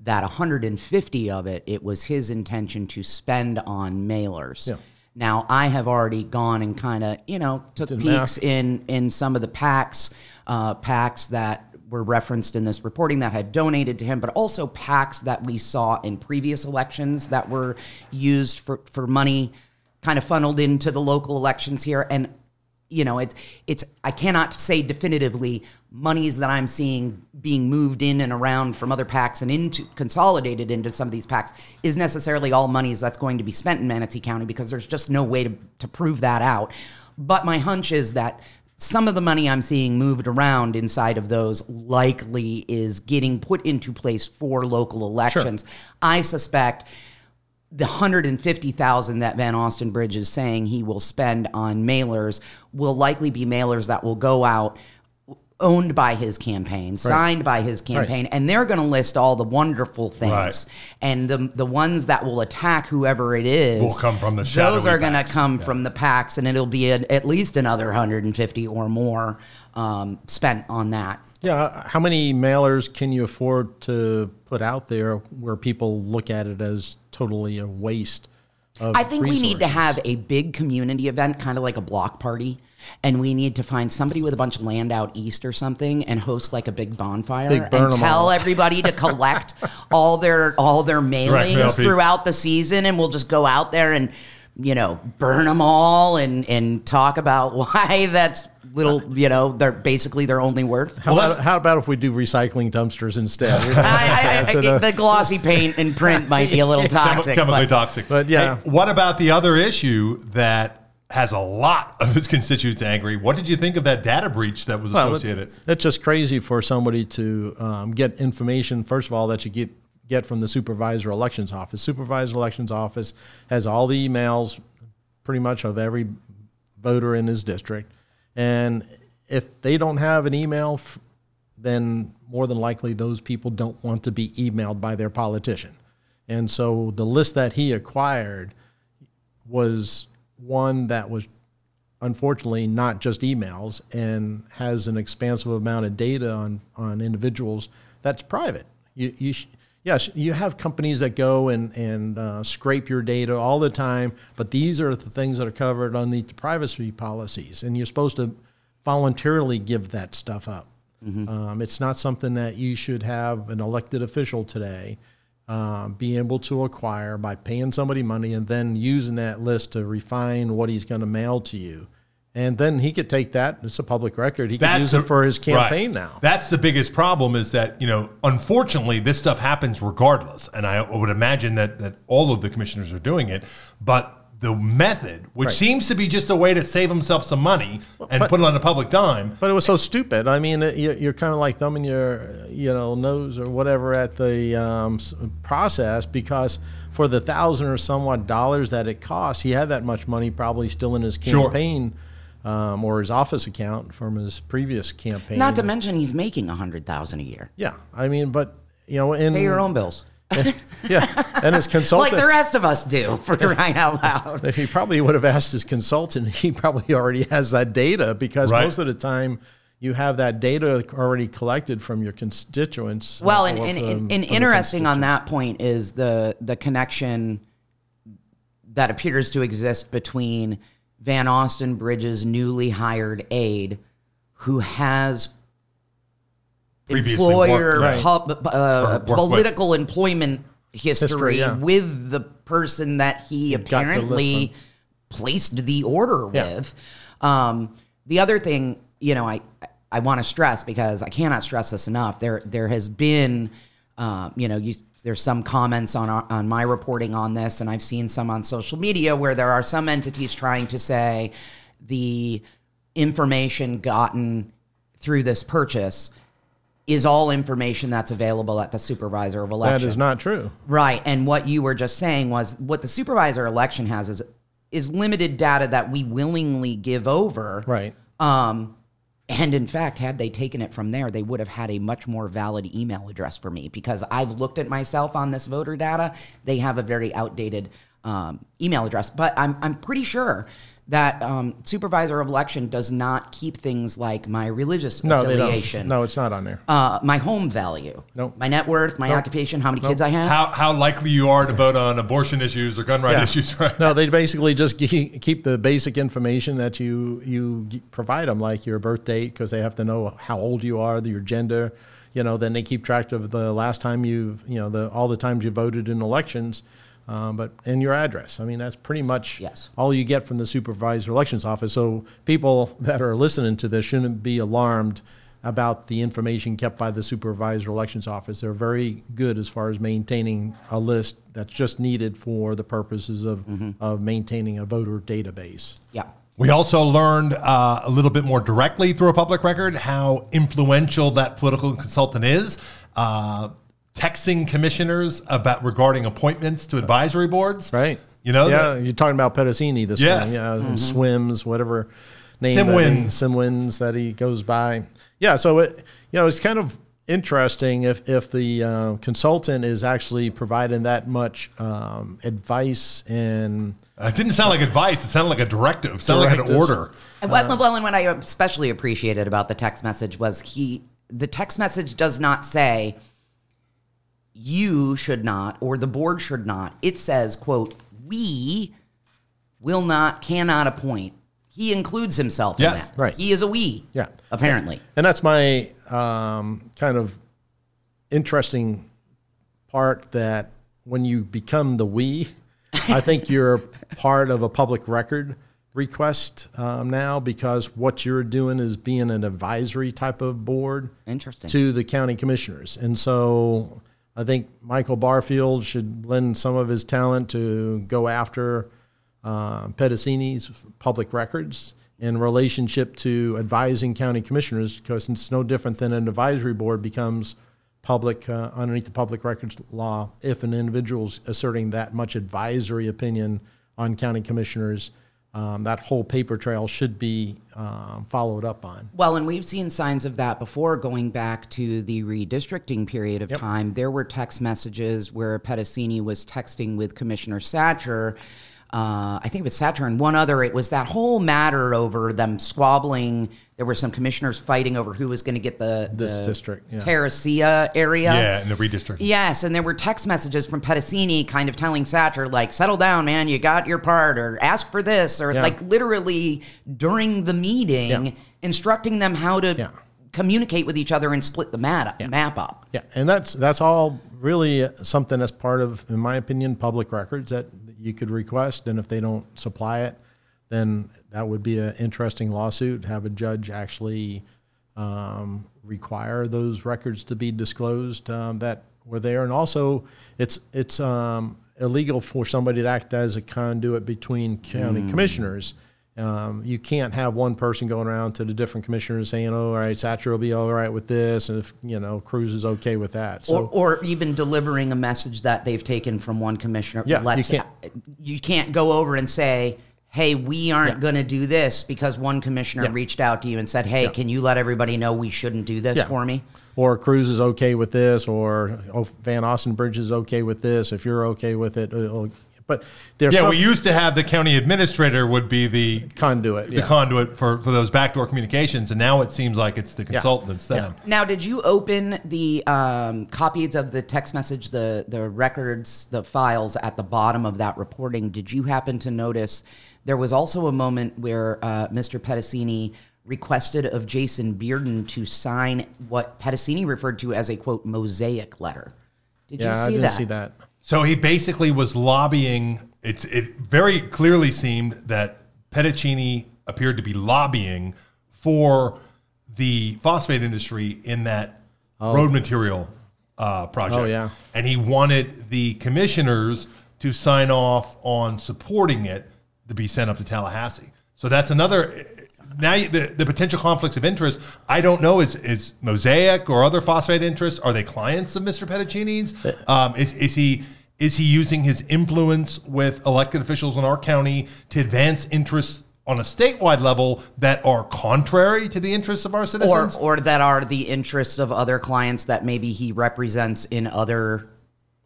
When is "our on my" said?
256.08-256.62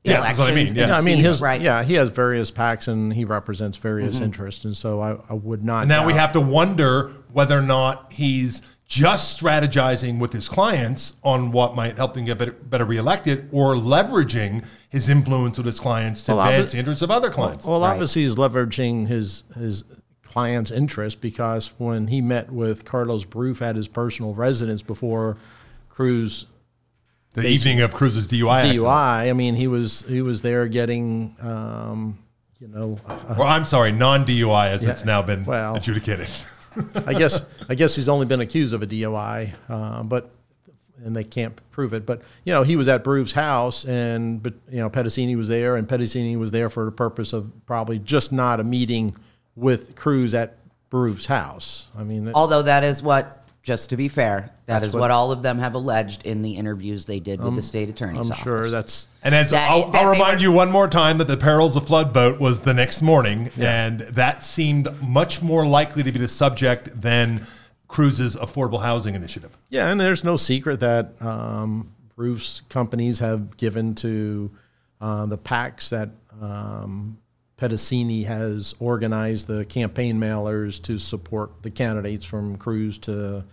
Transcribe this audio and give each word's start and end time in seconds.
Yes, 0.04 0.24
that's 0.24 0.38
what 0.38 0.44
I 0.44 0.50
mean, 0.50 0.58
elections 0.58 0.78
yeah. 0.78 0.86
Yeah, 0.86 0.96
I 0.96 1.02
mean, 1.02 1.16
his 1.18 1.40
right? 1.40 1.60
yeah, 1.60 1.82
he 1.82 1.94
has 1.94 2.10
various 2.10 2.52
PACs 2.52 2.86
and 2.86 3.12
he 3.12 3.24
represents 3.24 3.76
various 3.76 4.20
interests, 4.20 4.64
and 4.64 4.76
so 4.76 5.00
I, 5.00 5.16
I 5.28 5.32
would 5.34 5.64
not. 5.64 5.80
And 5.80 5.88
now 5.88 6.06
we 6.06 6.12
have 6.12 6.32
to 6.34 6.40
wonder 6.40 7.10
whether 7.36 7.58
or 7.58 7.62
not 7.62 8.10
he's 8.14 8.62
just 8.88 9.38
strategizing 9.38 10.18
with 10.18 10.32
his 10.32 10.48
clients 10.48 11.16
on 11.22 11.52
what 11.52 11.76
might 11.76 11.94
help 11.98 12.14
them 12.14 12.24
get 12.24 12.38
better, 12.38 12.52
better 12.52 12.86
reelected 12.86 13.46
or 13.52 13.74
leveraging 13.74 14.64
his 14.88 15.10
influence 15.10 15.58
with 15.58 15.66
his 15.66 15.78
clients 15.78 16.22
to 16.22 16.34
Well, 16.34 16.40
advance 16.46 16.70
obvi- 16.70 16.72
the 16.72 16.78
interests 16.78 17.02
of 17.02 17.10
other 17.10 17.28
clients. 17.28 17.66
Well, 17.66 17.82
Right. 17.82 17.90
obviously, 17.90 18.22
he's 18.22 18.36
leveraging 18.36 19.08
his 19.08 19.42
his 19.54 19.84
client's 20.22 20.70
interest 20.70 21.20
because 21.20 21.72
when 21.76 22.06
he 22.06 22.22
met 22.22 22.50
with 22.50 22.86
Carlos 22.86 23.26
Beruff 23.26 23.60
at 23.60 23.76
his 23.76 23.86
personal 23.86 24.32
residence 24.32 24.80
before 24.80 25.36
Kruse 25.90 26.46
the 27.34 27.46
evening 27.46 27.82
of 27.82 27.92
Kruse's 27.92 28.26
DUI. 28.26 28.60
accident. 28.60 28.78
DUI, 28.86 29.28
I 29.28 29.32
mean, 29.34 29.56
he 29.56 29.66
was 29.68 30.06
he 30.08 30.22
was 30.22 30.40
there 30.40 30.66
getting, 30.68 31.36
um, 31.42 32.18
you 32.60 32.68
know, 32.68 32.98
Or 33.36 33.44
I'm 33.44 33.66
sorry, 33.66 33.92
non-DUI 33.92 34.68
as 34.70 34.86
it's 34.86 35.04
now 35.04 35.20
been 35.20 35.44
well. 35.44 35.74
adjudicated. 35.76 36.28
I 37.06 37.14
guess 37.14 37.44
I 37.68 37.74
guess 37.74 37.96
he's 37.96 38.08
only 38.08 38.26
been 38.26 38.40
accused 38.40 38.74
of 38.74 38.82
a 38.82 38.86
DUI, 38.86 39.54
uh, 39.68 40.02
but 40.02 40.30
and 41.04 41.14
they 41.14 41.24
can't 41.24 41.58
prove 41.70 41.92
it. 41.92 42.06
But 42.06 42.22
you 42.44 42.52
know, 42.52 42.62
he 42.62 42.76
was 42.76 42.88
at 42.88 43.04
Beruff's 43.04 43.32
house, 43.32 43.84
and 43.84 44.42
but 44.42 44.54
you 44.70 44.78
know, 44.78 44.90
Pedicini 44.90 45.36
was 45.36 45.48
there, 45.48 45.76
and 45.76 45.88
Pedicini 45.88 46.38
was 46.38 46.50
there 46.50 46.68
for 46.70 46.84
the 46.84 46.90
purpose 46.92 47.32
of 47.32 47.50
probably 47.66 47.98
just 47.98 48.32
not 48.32 48.60
a 48.60 48.64
meeting 48.64 49.14
with 49.54 49.94
Kruse 49.94 50.34
at 50.34 50.56
Beruff's 50.90 51.26
house. 51.26 51.88
I 51.96 52.02
mean, 52.04 52.28
it- 52.28 52.34
Although 52.34 52.62
that 52.62 52.84
is 52.84 53.02
what, 53.02 53.46
just 53.62 53.90
to 53.90 53.96
be 53.96 54.08
fair, 54.08 54.50
That 54.66 54.80
That's 54.80 54.86
is 54.88 54.94
what, 54.96 55.12
all 55.12 55.30
of 55.30 55.42
them 55.42 55.58
have 55.60 55.74
alleged 55.74 56.26
in 56.26 56.42
the 56.42 56.56
interviews 56.56 57.06
they 57.06 57.20
did 57.20 57.40
with 57.40 57.54
the 57.54 57.62
state 57.62 57.88
attorney's 57.88 58.16
I'm 58.26 58.32
office. 58.32 58.42
sure 58.42 58.68
that's 58.68 59.06
And 59.22 59.32
as 59.32 59.50
That- 59.50 59.70
I'll, 59.70 59.90
that 59.92 60.02
I'll 60.04 60.10
remind 60.10 60.38
were- 60.38 60.42
you 60.42 60.50
one 60.52 60.72
more 60.72 60.88
time 60.88 61.18
that 61.18 61.28
the 61.28 61.36
perils 61.36 61.76
of 61.76 61.86
flood 61.86 62.12
vote 62.12 62.40
was 62.40 62.60
the 62.62 62.74
next 62.74 63.00
morning, 63.00 63.50
and 63.56 64.00
that 64.00 64.42
seemed 64.42 64.88
much 65.00 65.40
more 65.40 65.64
likely 65.64 66.02
to 66.02 66.10
be 66.10 66.18
the 66.18 66.26
subject 66.26 67.00
than 67.00 67.46
Kruse's 67.86 68.34
affordable 68.34 68.82
housing 68.82 69.14
initiative. 69.14 69.56
Yeah, 69.70 69.88
and 69.88 70.00
there's 70.00 70.24
no 70.24 70.36
secret 70.36 70.80
that 70.80 71.12
um, 71.22 71.92
Beruff's 72.16 72.62
companies 72.68 73.20
have 73.20 73.56
given 73.56 73.94
to 73.96 74.50
uh, 75.00 75.26
the 75.26 75.38
PACs 75.38 75.90
that 75.90 76.08
um, 76.42 77.18
Pedicini 77.56 78.24
has 78.26 78.74
organized 78.80 79.46
the 79.46 79.64
campaign 79.64 80.18
mailers 80.18 80.82
to 80.82 80.98
support 80.98 81.62
the 81.62 81.70
candidates 81.70 82.24
from 82.24 82.56
Cruz 82.56 82.98
to 82.98 83.44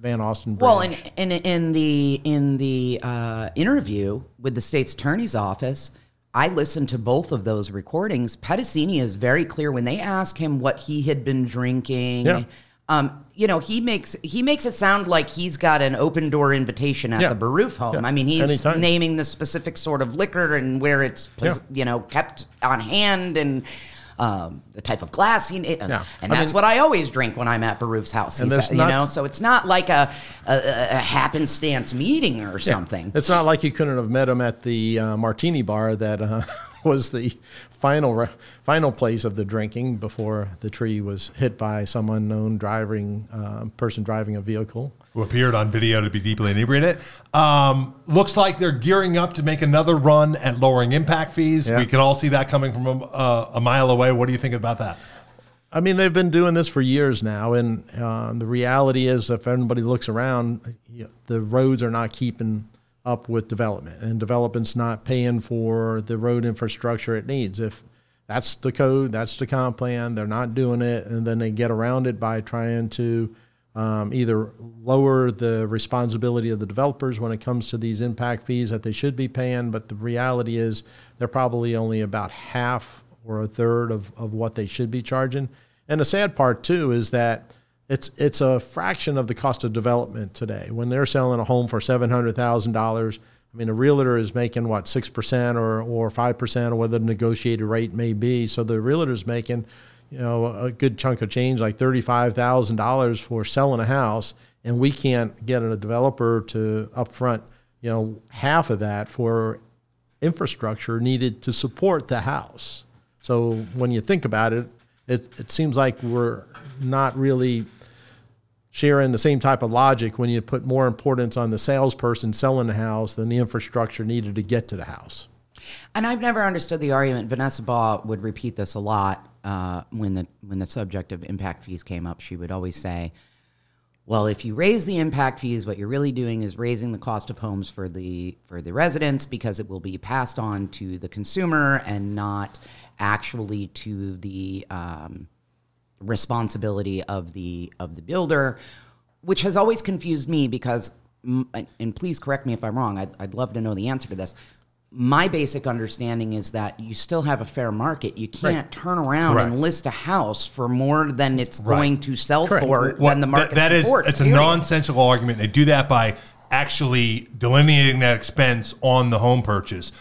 Van 0.00 0.20
Austin. 0.20 0.56
Well, 0.56 0.80
in, 0.80 0.92
in 1.16 1.30
in 1.32 1.72
the 1.72 2.20
in 2.24 2.56
the 2.58 3.00
uh, 3.02 3.50
interview 3.54 4.22
with 4.38 4.54
the 4.54 4.60
state's 4.60 4.94
attorney's 4.94 5.34
office, 5.34 5.90
I 6.32 6.48
listened 6.48 6.88
to 6.90 6.98
both 6.98 7.32
of 7.32 7.44
those 7.44 7.70
recordings. 7.70 8.36
Pedicini 8.36 9.00
is 9.00 9.16
very 9.16 9.44
clear 9.44 9.70
when 9.70 9.84
they 9.84 10.00
ask 10.00 10.38
him 10.38 10.58
what 10.60 10.80
he 10.80 11.02
had 11.02 11.24
been 11.24 11.44
drinking. 11.44 12.26
Yeah. 12.26 12.44
Um, 12.88 13.24
you 13.34 13.46
know, 13.46 13.58
he 13.58 13.80
makes 13.80 14.16
he 14.22 14.42
makes 14.42 14.64
it 14.66 14.72
sound 14.72 15.06
like 15.06 15.28
he's 15.28 15.56
got 15.56 15.82
an 15.82 15.94
open 15.94 16.30
door 16.30 16.52
invitation 16.54 17.12
at 17.12 17.20
Yeah. 17.20 17.28
the 17.32 17.36
Beruff 17.46 17.76
home. 17.76 17.94
Yeah. 17.94 18.00
I 18.06 18.10
mean, 18.10 18.26
he's 18.26 18.42
Anytime. 18.42 18.80
naming 18.80 19.16
the 19.16 19.24
specific 19.24 19.76
sort 19.76 20.02
of 20.02 20.16
liquor 20.16 20.56
and 20.56 20.80
where 20.80 21.02
it's 21.02 21.26
pos- 21.26 21.60
you 21.72 21.84
know 21.84 22.00
kept 22.00 22.46
on 22.62 22.80
hand 22.80 23.36
and. 23.36 23.64
Um, 24.20 24.62
the 24.74 24.82
type 24.82 25.00
of 25.00 25.10
glass 25.10 25.48
he, 25.48 25.56
and, 25.56 25.64
Yeah. 25.66 26.04
and 26.20 26.30
that's 26.30 26.50
mean- 26.50 26.54
what 26.54 26.62
I 26.62 26.80
always 26.80 27.08
drink 27.08 27.38
when 27.38 27.48
I'm 27.48 27.62
at 27.64 27.80
Beruff's 27.80 28.12
house. 28.12 28.38
And 28.40 28.52
said, 28.52 28.68
you 28.70 28.76
know, 28.76 29.06
so 29.06 29.24
it's 29.24 29.40
not 29.40 29.66
like 29.66 29.88
a, 29.88 30.12
a, 30.46 30.56
a 30.90 30.98
happenstance 30.98 31.94
meeting 31.94 32.42
or 32.42 32.58
something. 32.58 33.12
It's 33.14 33.30
not 33.30 33.46
like 33.46 33.64
you 33.64 33.70
couldn't 33.70 33.96
have 33.96 34.10
met 34.10 34.28
him 34.28 34.42
at 34.42 34.60
the 34.60 34.98
uh, 34.98 35.16
martini 35.16 35.62
bar 35.62 35.96
that 35.96 36.20
uh, 36.20 36.42
was 36.84 37.10
the 37.10 37.30
final 37.70 38.28
final 38.62 38.92
place 38.92 39.24
of 39.24 39.36
the 39.36 39.44
drinking 39.44 39.96
before 39.96 40.48
the 40.60 40.70
tree 40.70 41.00
was 41.00 41.30
hit 41.36 41.56
by 41.56 41.84
some 41.84 42.10
unknown 42.10 42.58
driving 42.58 43.28
uh, 43.32 43.64
person 43.76 44.02
driving 44.02 44.36
a 44.36 44.40
vehicle. 44.40 44.92
who 45.14 45.22
appeared 45.22 45.54
on 45.54 45.70
video 45.70 46.00
to 46.00 46.10
be 46.10 46.20
deeply 46.20 46.50
inebriated. 46.52 46.98
Um, 47.34 47.94
looks 48.06 48.36
like 48.36 48.58
they're 48.58 48.70
gearing 48.72 49.16
up 49.16 49.34
to 49.34 49.42
make 49.42 49.62
another 49.62 49.96
run 49.96 50.36
at 50.36 50.60
lowering 50.60 50.92
impact 50.92 51.32
fees. 51.32 51.68
Yeah. 51.68 51.78
We 51.78 51.86
can 51.86 51.98
all 52.00 52.14
see 52.14 52.28
that 52.28 52.48
coming 52.48 52.72
from 52.72 52.86
a, 52.86 53.04
uh, 53.04 53.50
a 53.54 53.60
mile 53.60 53.90
away. 53.90 54.12
What 54.12 54.26
do 54.26 54.32
you 54.32 54.38
think 54.38 54.54
about 54.54 54.78
that? 54.78 54.98
I 55.72 55.80
mean, 55.80 55.96
they've 55.96 56.12
been 56.12 56.30
doing 56.30 56.54
this 56.54 56.66
for 56.66 56.80
years 56.80 57.22
now, 57.22 57.52
and 57.52 57.84
um, 58.00 58.40
the 58.40 58.46
reality 58.46 59.06
is, 59.06 59.30
if 59.30 59.46
everybody 59.46 59.82
looks 59.82 60.08
around, 60.08 60.74
the 61.26 61.40
roads 61.40 61.80
are 61.84 61.92
not 61.92 62.12
keeping 62.12 62.68
up 63.04 63.28
with 63.28 63.48
development, 63.48 64.02
and 64.02 64.20
development's 64.20 64.76
not 64.76 65.04
paying 65.04 65.40
for 65.40 66.00
the 66.00 66.18
road 66.18 66.44
infrastructure 66.44 67.16
it 67.16 67.26
needs. 67.26 67.58
If 67.58 67.82
that's 68.26 68.54
the 68.54 68.72
code, 68.72 69.12
that's 69.12 69.36
the 69.36 69.46
comp 69.46 69.78
plan, 69.78 70.14
they're 70.14 70.26
not 70.26 70.54
doing 70.54 70.82
it, 70.82 71.06
and 71.06 71.26
then 71.26 71.38
they 71.38 71.50
get 71.50 71.70
around 71.70 72.06
it 72.06 72.20
by 72.20 72.40
trying 72.40 72.88
to 72.90 73.34
um, 73.74 74.12
either 74.12 74.50
lower 74.58 75.30
the 75.30 75.66
responsibility 75.66 76.50
of 76.50 76.58
the 76.58 76.66
developers 76.66 77.20
when 77.20 77.32
it 77.32 77.40
comes 77.40 77.70
to 77.70 77.78
these 77.78 78.00
impact 78.00 78.44
fees 78.44 78.70
that 78.70 78.82
they 78.82 78.92
should 78.92 79.16
be 79.16 79.28
paying, 79.28 79.70
but 79.70 79.88
the 79.88 79.94
reality 79.94 80.56
is 80.56 80.82
they're 81.18 81.28
probably 81.28 81.76
only 81.76 82.00
about 82.00 82.30
half 82.30 83.04
or 83.24 83.40
a 83.40 83.46
third 83.46 83.90
of, 83.90 84.12
of 84.18 84.32
what 84.32 84.54
they 84.54 84.66
should 84.66 84.90
be 84.90 85.02
charging. 85.02 85.48
And 85.88 86.00
the 86.00 86.04
sad 86.04 86.36
part 86.36 86.62
too 86.62 86.92
is 86.92 87.10
that 87.10 87.50
it's 87.90 88.08
it's 88.10 88.40
a 88.40 88.60
fraction 88.60 89.18
of 89.18 89.26
the 89.26 89.34
cost 89.34 89.64
of 89.64 89.72
development 89.72 90.32
today. 90.32 90.68
When 90.70 90.88
they're 90.88 91.04
selling 91.06 91.40
a 91.40 91.44
home 91.44 91.66
for 91.66 91.80
seven 91.80 92.08
hundred 92.08 92.36
thousand 92.36 92.72
dollars, 92.72 93.18
I 93.52 93.58
mean 93.58 93.68
a 93.68 93.74
realtor 93.74 94.16
is 94.16 94.32
making 94.32 94.68
what 94.68 94.86
six 94.86 95.08
percent 95.10 95.58
or 95.58 95.82
or 95.82 96.08
five 96.08 96.38
percent 96.38 96.72
or 96.72 96.76
whatever 96.76 97.00
the 97.00 97.04
negotiated 97.04 97.66
rate 97.66 97.92
may 97.92 98.12
be. 98.12 98.46
So 98.46 98.62
the 98.62 98.80
realtor's 98.80 99.26
making, 99.26 99.66
you 100.08 100.18
know, 100.18 100.46
a 100.46 100.70
good 100.70 100.98
chunk 100.98 101.20
of 101.20 101.30
change, 101.30 101.60
like 101.60 101.78
thirty 101.78 102.00
five 102.00 102.34
thousand 102.34 102.76
dollars 102.76 103.20
for 103.20 103.44
selling 103.44 103.80
a 103.80 103.86
house, 103.86 104.34
and 104.62 104.78
we 104.78 104.92
can't 104.92 105.44
get 105.44 105.60
a 105.60 105.76
developer 105.76 106.44
to 106.46 106.88
upfront, 106.96 107.42
you 107.80 107.90
know, 107.90 108.22
half 108.28 108.70
of 108.70 108.78
that 108.78 109.08
for 109.08 109.58
infrastructure 110.22 111.00
needed 111.00 111.42
to 111.42 111.52
support 111.52 112.06
the 112.06 112.20
house. 112.20 112.84
So 113.18 113.54
when 113.74 113.90
you 113.90 114.00
think 114.00 114.24
about 114.24 114.52
it, 114.52 114.68
it, 115.08 115.40
it 115.40 115.50
seems 115.50 115.76
like 115.76 116.00
we're 116.04 116.44
not 116.80 117.18
really 117.18 117.64
sharing 118.70 119.12
the 119.12 119.18
same 119.18 119.40
type 119.40 119.62
of 119.62 119.70
logic 119.70 120.18
when 120.18 120.30
you 120.30 120.40
put 120.40 120.64
more 120.64 120.86
importance 120.86 121.36
on 121.36 121.50
the 121.50 121.58
salesperson 121.58 122.32
selling 122.32 122.68
the 122.68 122.74
house 122.74 123.14
than 123.14 123.28
the 123.28 123.38
infrastructure 123.38 124.04
needed 124.04 124.36
to 124.36 124.42
get 124.42 124.68
to 124.68 124.76
the 124.76 124.84
house. 124.84 125.28
And 125.94 126.06
I've 126.06 126.20
never 126.20 126.42
understood 126.42 126.80
the 126.80 126.92
argument. 126.92 127.28
Vanessa 127.28 127.62
Baugh 127.62 128.00
would 128.04 128.22
repeat 128.22 128.56
this 128.56 128.74
a 128.74 128.80
lot 128.80 129.28
uh, 129.44 129.82
when 129.90 130.14
the 130.14 130.26
when 130.46 130.58
the 130.58 130.66
subject 130.66 131.12
of 131.12 131.24
impact 131.24 131.64
fees 131.64 131.82
came 131.82 132.06
up. 132.06 132.20
She 132.20 132.36
would 132.36 132.50
always 132.50 132.76
say, 132.76 133.12
"Well, 134.06 134.26
if 134.26 134.44
you 134.44 134.54
raise 134.54 134.84
the 134.84 134.98
impact 134.98 135.40
fees, 135.40 135.66
what 135.66 135.76
you're 135.76 135.88
really 135.88 136.12
doing 136.12 136.42
is 136.42 136.56
raising 136.56 136.92
the 136.92 136.98
cost 136.98 137.28
of 137.30 137.38
homes 137.38 137.70
for 137.70 137.88
the 137.88 138.36
for 138.44 138.62
the 138.62 138.72
residents 138.72 139.26
because 139.26 139.60
it 139.60 139.68
will 139.68 139.80
be 139.80 139.98
passed 139.98 140.38
on 140.38 140.68
to 140.68 140.98
the 140.98 141.08
consumer 141.08 141.82
and 141.86 142.14
not 142.14 142.58
actually 142.98 143.66
to 143.68 144.16
the 144.18 144.66
um, 144.70 145.26
responsibility 146.00 147.02
of 147.04 147.32
the 147.32 147.72
of 147.78 147.94
the 147.94 148.02
builder, 148.02 148.58
which 149.22 149.42
has 149.42 149.56
always 149.56 149.82
confused 149.82 150.28
me 150.28 150.48
because, 150.48 150.90
and 151.24 151.94
please 151.94 152.18
correct 152.18 152.46
me 152.46 152.52
if 152.52 152.64
I'm 152.64 152.76
wrong. 152.76 152.98
I'd, 152.98 153.10
I'd 153.18 153.34
love 153.34 153.52
to 153.54 153.60
know 153.60 153.74
the 153.74 153.88
answer 153.88 154.08
to 154.08 154.14
this. 154.14 154.34
My 154.92 155.28
basic 155.28 155.68
understanding 155.68 156.32
is 156.32 156.50
that 156.50 156.80
you 156.80 156.94
still 156.94 157.22
have 157.22 157.40
a 157.40 157.44
fair 157.44 157.70
market. 157.70 158.18
You 158.18 158.26
can't 158.26 158.72
turn 158.72 158.98
around 158.98 159.34
Correct. 159.34 159.50
and 159.52 159.60
list 159.60 159.86
a 159.86 159.90
house 159.90 160.44
for 160.46 160.68
more 160.68 161.12
than 161.12 161.38
it's 161.38 161.60
Right. 161.60 161.76
going 161.76 162.00
to 162.00 162.16
sell 162.16 162.48
Correct. 162.48 162.66
for 162.66 162.94
What- 162.98 163.10
than 163.10 163.20
the 163.20 163.28
market 163.28 163.54
that, 163.54 163.68
that 163.68 163.72
is 163.72 163.84
supports. 163.84 164.08
it's 164.08 164.20
a 164.20 164.24
nonsensical 164.26 165.02
argument. 165.02 165.38
They 165.38 165.46
do 165.46 165.64
that 165.66 165.88
by 165.88 166.16
actually 166.50 167.28
delineating 167.38 168.00
that 168.00 168.16
expense 168.16 168.74
on 168.80 169.10
the 169.10 169.18
home 169.20 169.40
purchase 169.42 169.92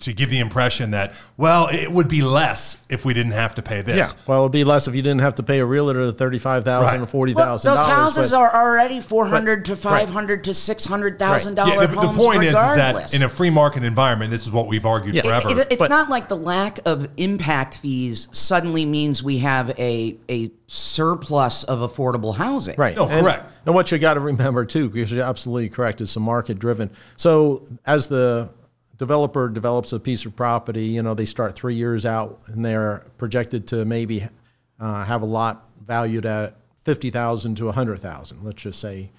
to 0.00 0.12
give 0.12 0.30
the 0.30 0.38
impression 0.38 0.92
that 0.92 1.12
well 1.36 1.68
it 1.68 1.90
would 1.90 2.08
be 2.08 2.22
less 2.22 2.78
if 2.88 3.04
we 3.04 3.12
didn't 3.12 3.32
have 3.32 3.54
to 3.54 3.62
pay 3.62 3.82
this. 3.82 3.96
Yeah, 3.96 4.18
well, 4.26 4.42
it'd 4.42 4.52
be 4.52 4.62
less 4.64 4.86
if 4.86 4.94
you 4.94 5.02
didn't 5.02 5.20
have 5.20 5.34
to 5.36 5.42
pay 5.42 5.58
a 5.58 5.66
realtor 5.66 6.12
thirty-five 6.12 6.64
thousand 6.64 6.96
or 6.98 7.00
Right. 7.00 7.08
forty 7.10 7.34
Look, 7.34 7.44
thousand 7.44 7.70
those 7.70 7.78
dollars. 7.80 7.94
houses 7.96 8.32
are 8.32 8.54
already 8.54 9.00
four 9.00 9.26
hundred 9.26 9.64
to 9.66 9.72
right. 9.72 9.80
five 9.80 10.10
hundred 10.10 10.44
to 10.44 10.54
six 10.54 10.84
hundred 10.84 11.18
thousand 11.18 11.56
Yeah, 11.56 11.64
dollar 11.66 11.86
the, 11.88 12.00
the 12.00 12.08
point 12.12 12.42
is, 12.42 12.48
is 12.48 12.54
that 12.54 13.12
in 13.14 13.22
a 13.24 13.28
free 13.28 13.50
market 13.50 13.82
environment, 13.82 14.30
this 14.30 14.46
is 14.46 14.52
what 14.52 14.68
we've 14.68 14.86
argued 14.86 15.14
Yeah. 15.16 15.22
It- 15.22 15.24
forever. 15.42 15.60
It- 15.60 15.66
it's 15.72 15.78
But- 15.80 15.90
not 15.90 16.08
like 16.08 16.28
the 16.28 16.36
lack 16.36 16.78
of 16.86 17.08
impact 17.16 17.78
fees 17.78 18.28
suddenly 18.32 18.84
means 18.84 19.22
we 19.22 19.38
have 19.38 19.70
a 19.78 20.16
a 20.28 20.50
surplus 20.66 21.64
of 21.64 21.78
affordable 21.78 22.36
housing. 22.36 22.74
Right. 22.76 22.96
No, 22.96 23.08
and, 23.08 23.24
correct. 23.24 23.50
And 23.66 23.74
what 23.74 23.92
you 23.92 23.98
got 23.98 24.14
to 24.14 24.20
remember 24.20 24.64
too, 24.64 24.88
because 24.88 25.12
you're 25.12 25.24
absolutely 25.24 25.68
correct, 25.68 26.00
is 26.00 26.10
some 26.10 26.24
market 26.24 26.58
driven. 26.58 26.90
So 27.16 27.64
as 27.84 28.08
the 28.08 28.50
developer 28.96 29.48
develops 29.48 29.92
a 29.92 30.00
piece 30.00 30.26
of 30.26 30.34
property, 30.34 30.86
you 30.86 31.02
know, 31.02 31.14
they 31.14 31.26
start 31.26 31.54
three 31.54 31.74
years 31.74 32.04
out 32.04 32.40
and 32.46 32.64
they're 32.64 33.04
projected 33.18 33.68
to 33.68 33.84
maybe 33.84 34.26
uh, 34.80 35.04
have 35.04 35.22
a 35.22 35.26
lot 35.26 35.68
valued 35.84 36.26
at 36.26 36.56
fifty 36.82 37.10
thousand 37.10 37.56
to 37.56 37.68
a 37.68 37.72
hundred 37.72 38.00
thousand. 38.00 38.42
Let's 38.42 38.62
just 38.62 38.80
say, 38.80 39.10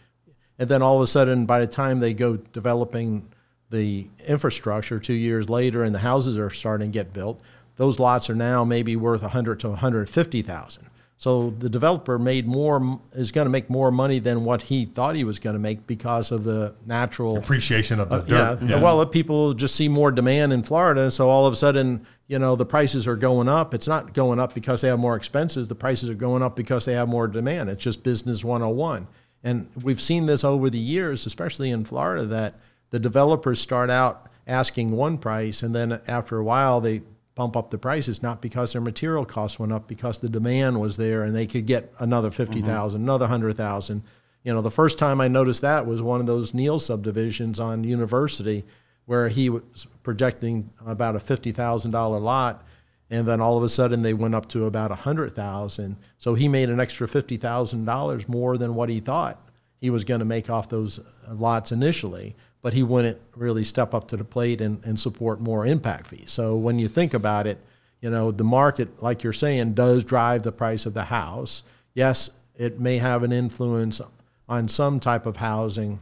and 0.60 0.68
then 0.68 0.82
all 0.82 0.98
of 0.98 1.02
a 1.02 1.08
sudden, 1.08 1.46
by 1.46 1.60
the 1.60 1.68
time 1.68 2.00
they 2.00 2.14
go 2.14 2.38
developing 2.38 3.30
the 3.70 4.08
infrastructure 4.28 5.00
two 5.00 5.14
years 5.14 5.50
later, 5.50 5.84
and 5.84 5.94
the 5.94 6.00
houses 6.00 6.38
are 6.38 6.50
starting 6.50 6.92
to 6.92 6.94
get 6.94 7.14
built, 7.14 7.40
those 7.76 8.00
lots 8.00 8.30
are 8.30 8.36
now 8.36 8.64
maybe 8.64 8.96
worth 8.96 9.24
a 9.24 9.30
hundred 9.30 9.60
to 9.62 9.70
one 9.70 9.78
hundred 9.78 10.10
fifty 10.10 10.42
thousand. 10.42 10.90
So 11.20 11.50
the 11.50 11.68
developer 11.68 12.20
made 12.20 12.46
more 12.46 13.00
is 13.14 13.32
going 13.32 13.46
to 13.46 13.50
make 13.50 13.72
more 13.72 13.90
money 13.90 14.20
than 14.20 14.46
what 14.46 14.62
he 14.64 14.86
thought 14.86 15.16
he 15.16 15.24
was 15.24 15.40
going 15.40 15.56
to 15.56 15.60
make 15.60 15.88
because 15.88 16.32
of 16.32 16.44
the 16.44 16.76
natural 16.86 17.38
Appreciation 17.38 18.00
of 18.00 18.10
the 18.10 18.18
uh, 18.18 18.26
yeah, 18.62 18.68
dirt. 18.68 18.82
Well, 18.84 19.02
if 19.02 19.10
people 19.10 19.56
just 19.56 19.76
see 19.76 19.88
more 19.88 20.12
demand 20.12 20.54
in 20.54 20.62
Florida, 20.62 21.10
so 21.10 21.28
all 21.28 21.48
of 21.48 21.54
a 21.54 21.56
sudden, 21.56 22.06
you 22.28 22.38
know, 22.38 22.56
the 22.56 22.68
prices 22.68 23.08
are 23.08 23.16
going 23.16 23.50
up. 23.50 23.74
It's 23.74 23.88
not 23.88 24.14
going 24.14 24.40
up 24.40 24.54
because 24.54 24.82
they 24.82 24.90
have 24.90 25.00
more 25.00 25.16
expenses. 25.16 25.68
The 25.68 25.76
prices 25.76 26.08
are 26.08 26.16
going 26.16 26.44
up 26.44 26.56
because 26.56 26.86
they 26.86 26.94
have 26.94 27.08
more 27.08 27.28
demand. 27.28 27.70
It's 27.70 27.84
just 27.84 28.04
business 28.04 28.44
101. 28.44 29.08
And 29.44 29.70
we've 29.82 30.02
seen 30.02 30.28
this 30.28 30.44
over 30.44 30.70
the 30.70 30.78
years, 30.78 31.26
especially 31.26 31.72
in 31.72 31.84
Florida, 31.84 32.26
that 32.28 32.60
the 32.92 33.00
developers 33.00 33.60
start 33.60 33.90
out 33.90 34.30
asking 34.46 34.92
one 34.92 35.18
price, 35.18 35.64
and 35.64 35.74
then 35.74 36.00
after 36.08 36.38
a 36.38 36.44
while, 36.44 36.80
they 36.80 37.02
bump 37.38 37.56
up 37.56 37.70
the 37.70 37.78
prices 37.78 38.22
not 38.22 38.42
because 38.42 38.74
their 38.74 38.82
material 38.82 39.24
costs 39.24 39.60
went 39.60 39.72
up, 39.72 39.88
because 39.88 40.18
the 40.20 40.28
demand 40.28 40.82
was 40.82 40.98
there, 40.98 41.24
and 41.24 41.34
they 41.34 41.48
could 41.48 41.66
get 41.66 41.94
another 42.00 42.32
fifty 42.32 42.62
mm-hmm. 42.62 42.96
another 42.96 43.28
hundred 43.28 43.56
thousand. 43.56 44.02
You 44.44 44.54
know, 44.54 44.62
the 44.62 44.72
first 44.72 44.98
time 44.98 45.22
I 45.22 45.28
noticed 45.28 45.62
that 45.62 45.86
was 45.86 46.02
one 46.02 46.20
of 46.20 46.26
those 46.26 46.54
Neal 46.54 46.80
subdivisions 46.80 47.60
on 47.60 47.84
University, 47.84 48.66
where 49.06 49.30
he 49.30 49.50
was 49.50 49.88
projecting 50.04 50.72
about 50.86 51.16
a 51.16 51.20
fifty 51.20 51.52
thousand 51.52 51.92
dollar 51.92 52.20
lot, 52.20 52.66
and 53.10 53.28
then 53.28 53.40
all 53.40 53.58
of 53.58 53.64
a 53.64 53.70
sudden 53.70 54.02
they 54.02 54.14
went 54.14 54.36
up 54.36 54.50
to 54.50 54.66
about 54.66 54.92
a 54.92 54.96
hundred 54.96 55.36
thousand. 55.36 55.98
So 56.18 56.34
he 56.34 56.48
made 56.48 56.70
an 56.70 56.80
extra 56.80 57.08
fifty 57.08 57.38
thousand 57.38 57.86
dollars 57.86 58.28
more 58.28 58.58
than 58.58 58.74
what 58.74 58.90
he 58.90 59.00
thought. 59.00 59.40
he 59.80 59.90
was 59.90 60.04
going 60.04 60.20
to 60.20 60.26
make 60.26 60.50
off 60.50 60.70
those 60.70 61.00
lots 61.32 61.72
initially, 61.72 62.36
but 62.62 62.74
he 62.74 62.84
wouldn't 62.84 63.20
really 63.36 63.64
step 63.64 63.94
up 63.94 64.08
to 64.10 64.18
the 64.18 64.24
plate 64.24 64.62
and, 64.62 64.84
and 64.84 65.00
support 65.00 65.40
more 65.40 65.66
impact 65.66 66.08
fees. 66.08 66.32
So 66.32 66.56
when 66.56 66.80
you 66.80 66.88
think 66.88 67.14
about 67.14 67.48
it, 67.48 67.60
you 68.02 68.10
know, 68.10 68.32
the 68.32 68.44
market, 68.44 69.02
like 69.02 69.24
you're 69.24 69.34
saying, 69.34 69.74
does 69.74 70.04
drive 70.04 70.44
the 70.44 70.52
price 70.52 70.86
of 70.86 70.94
the 70.94 71.06
house. 71.06 71.64
Yes, 71.94 72.30
it 72.56 72.80
may 72.80 72.98
have 72.98 73.24
an 73.24 73.32
influence 73.32 74.02
on 74.48 74.68
some 74.68 75.00
type 75.00 75.26
of 75.26 75.38
housing, 75.38 76.00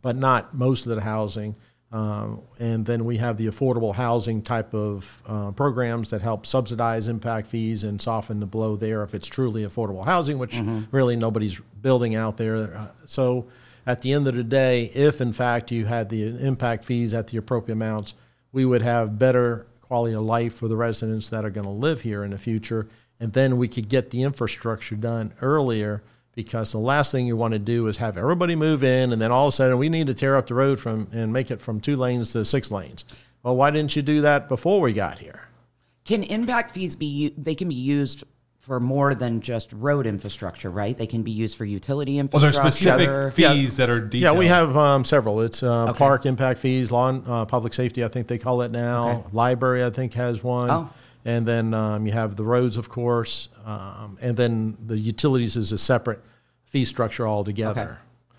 but 0.00 0.16
not 0.16 0.54
most 0.54 0.86
of 0.86 0.94
the 0.94 1.02
housing. 1.02 1.54
Um, 1.92 2.40
and 2.58 2.86
then 2.86 3.04
we 3.04 3.18
have 3.18 3.36
the 3.36 3.48
affordable 3.48 3.94
housing 3.94 4.40
type 4.40 4.72
of 4.72 5.22
uh, 5.26 5.50
programs 5.52 6.08
that 6.10 6.22
help 6.22 6.46
subsidize 6.46 7.06
impact 7.06 7.48
fees 7.48 7.84
and 7.84 8.00
soften 8.00 8.40
the 8.40 8.46
blow 8.46 8.76
there 8.76 9.02
if 9.02 9.14
it's 9.14 9.28
truly 9.28 9.64
affordable 9.66 10.04
housing, 10.04 10.38
which 10.38 10.56
really 10.90 11.16
nobody's 11.16 11.60
building 11.82 12.14
out 12.14 12.38
there. 12.38 12.74
Uh, 12.74 12.88
so 13.04 13.46
at 13.86 14.02
the 14.02 14.12
end 14.12 14.28
of 14.28 14.34
the 14.34 14.44
day, 14.44 14.84
if 14.94 15.20
in 15.20 15.32
fact 15.32 15.70
you 15.70 15.86
had 15.86 16.08
the 16.08 16.24
impact 16.44 16.84
fees 16.84 17.12
at 17.14 17.28
the 17.28 17.36
appropriate 17.36 17.74
amounts, 17.74 18.14
we 18.52 18.64
would 18.64 18.82
have 18.82 19.18
better 19.18 19.66
quality 19.80 20.14
of 20.14 20.22
life 20.22 20.54
for 20.54 20.68
the 20.68 20.76
residents 20.76 21.30
that 21.30 21.44
are 21.44 21.50
going 21.50 21.66
to 21.66 21.70
live 21.70 22.02
here 22.02 22.24
in 22.24 22.30
the 22.30 22.38
future. 22.38 22.88
And 23.18 23.32
then 23.32 23.56
we 23.56 23.68
could 23.68 23.88
get 23.88 24.10
the 24.10 24.22
infrastructure 24.22 24.96
done 24.96 25.34
earlier 25.40 26.02
because 26.34 26.72
the 26.72 26.78
last 26.78 27.12
thing 27.12 27.26
you 27.26 27.36
want 27.36 27.52
to 27.52 27.58
do 27.58 27.86
is 27.86 27.98
have 27.98 28.16
everybody 28.16 28.56
move 28.56 28.82
in 28.82 29.12
and 29.12 29.20
then 29.20 29.30
all 29.30 29.48
of 29.48 29.54
a 29.54 29.56
sudden 29.56 29.78
we 29.78 29.88
need 29.88 30.06
to 30.06 30.14
tear 30.14 30.36
up 30.36 30.46
the 30.46 30.54
road 30.54 30.80
from 30.80 31.08
and 31.12 31.32
make 31.32 31.50
it 31.50 31.60
from 31.60 31.80
two 31.80 31.96
lanes 31.96 32.32
to 32.32 32.44
six 32.44 32.70
lanes. 32.70 33.04
Well, 33.42 33.56
why 33.56 33.70
didn't 33.70 33.96
you 33.96 34.02
do 34.02 34.20
that 34.22 34.48
before 34.48 34.80
we 34.80 34.92
got 34.92 35.18
here? 35.18 35.48
Can 36.04 36.22
impact 36.22 36.72
fees 36.72 36.94
be? 36.94 37.34
They 37.36 37.54
can 37.54 37.68
be 37.68 37.74
used 37.74 38.24
for 38.62 38.78
more 38.78 39.12
than 39.12 39.40
just 39.40 39.72
road 39.72 40.06
infrastructure, 40.06 40.70
right? 40.70 40.96
They 40.96 41.08
can 41.08 41.24
be 41.24 41.32
used 41.32 41.58
for 41.58 41.64
utility 41.64 42.18
infrastructure. 42.18 42.58
Well, 42.60 42.70
there's 42.70 42.76
infrastructure. 42.76 43.30
specific 43.30 43.56
fees 43.56 43.76
that 43.76 43.90
are 43.90 44.00
detailed. 44.00 44.34
Yeah, 44.34 44.38
we 44.38 44.46
have 44.46 44.76
um, 44.76 45.04
several. 45.04 45.40
It's 45.40 45.64
uh, 45.64 45.86
Okay. 45.88 45.98
park 45.98 46.26
impact 46.26 46.60
fees, 46.60 46.92
lawn, 46.92 47.24
uh, 47.26 47.44
public 47.44 47.74
safety, 47.74 48.04
I 48.04 48.08
think 48.08 48.28
they 48.28 48.38
call 48.38 48.62
it 48.62 48.70
now. 48.70 49.08
Okay. 49.08 49.28
Library, 49.32 49.84
I 49.84 49.90
think, 49.90 50.14
has 50.14 50.44
one. 50.44 50.70
Oh. 50.70 50.90
And 51.24 51.44
then 51.44 51.74
um, 51.74 52.06
you 52.06 52.12
have 52.12 52.36
the 52.36 52.44
roads, 52.44 52.76
of 52.76 52.88
course. 52.88 53.48
Um, 53.66 54.16
and 54.22 54.36
then 54.36 54.76
the 54.86 54.96
utilities 54.96 55.56
is 55.56 55.72
a 55.72 55.78
separate 55.78 56.20
fee 56.64 56.84
structure 56.84 57.26
altogether. 57.26 57.80
Okay. 57.80 58.36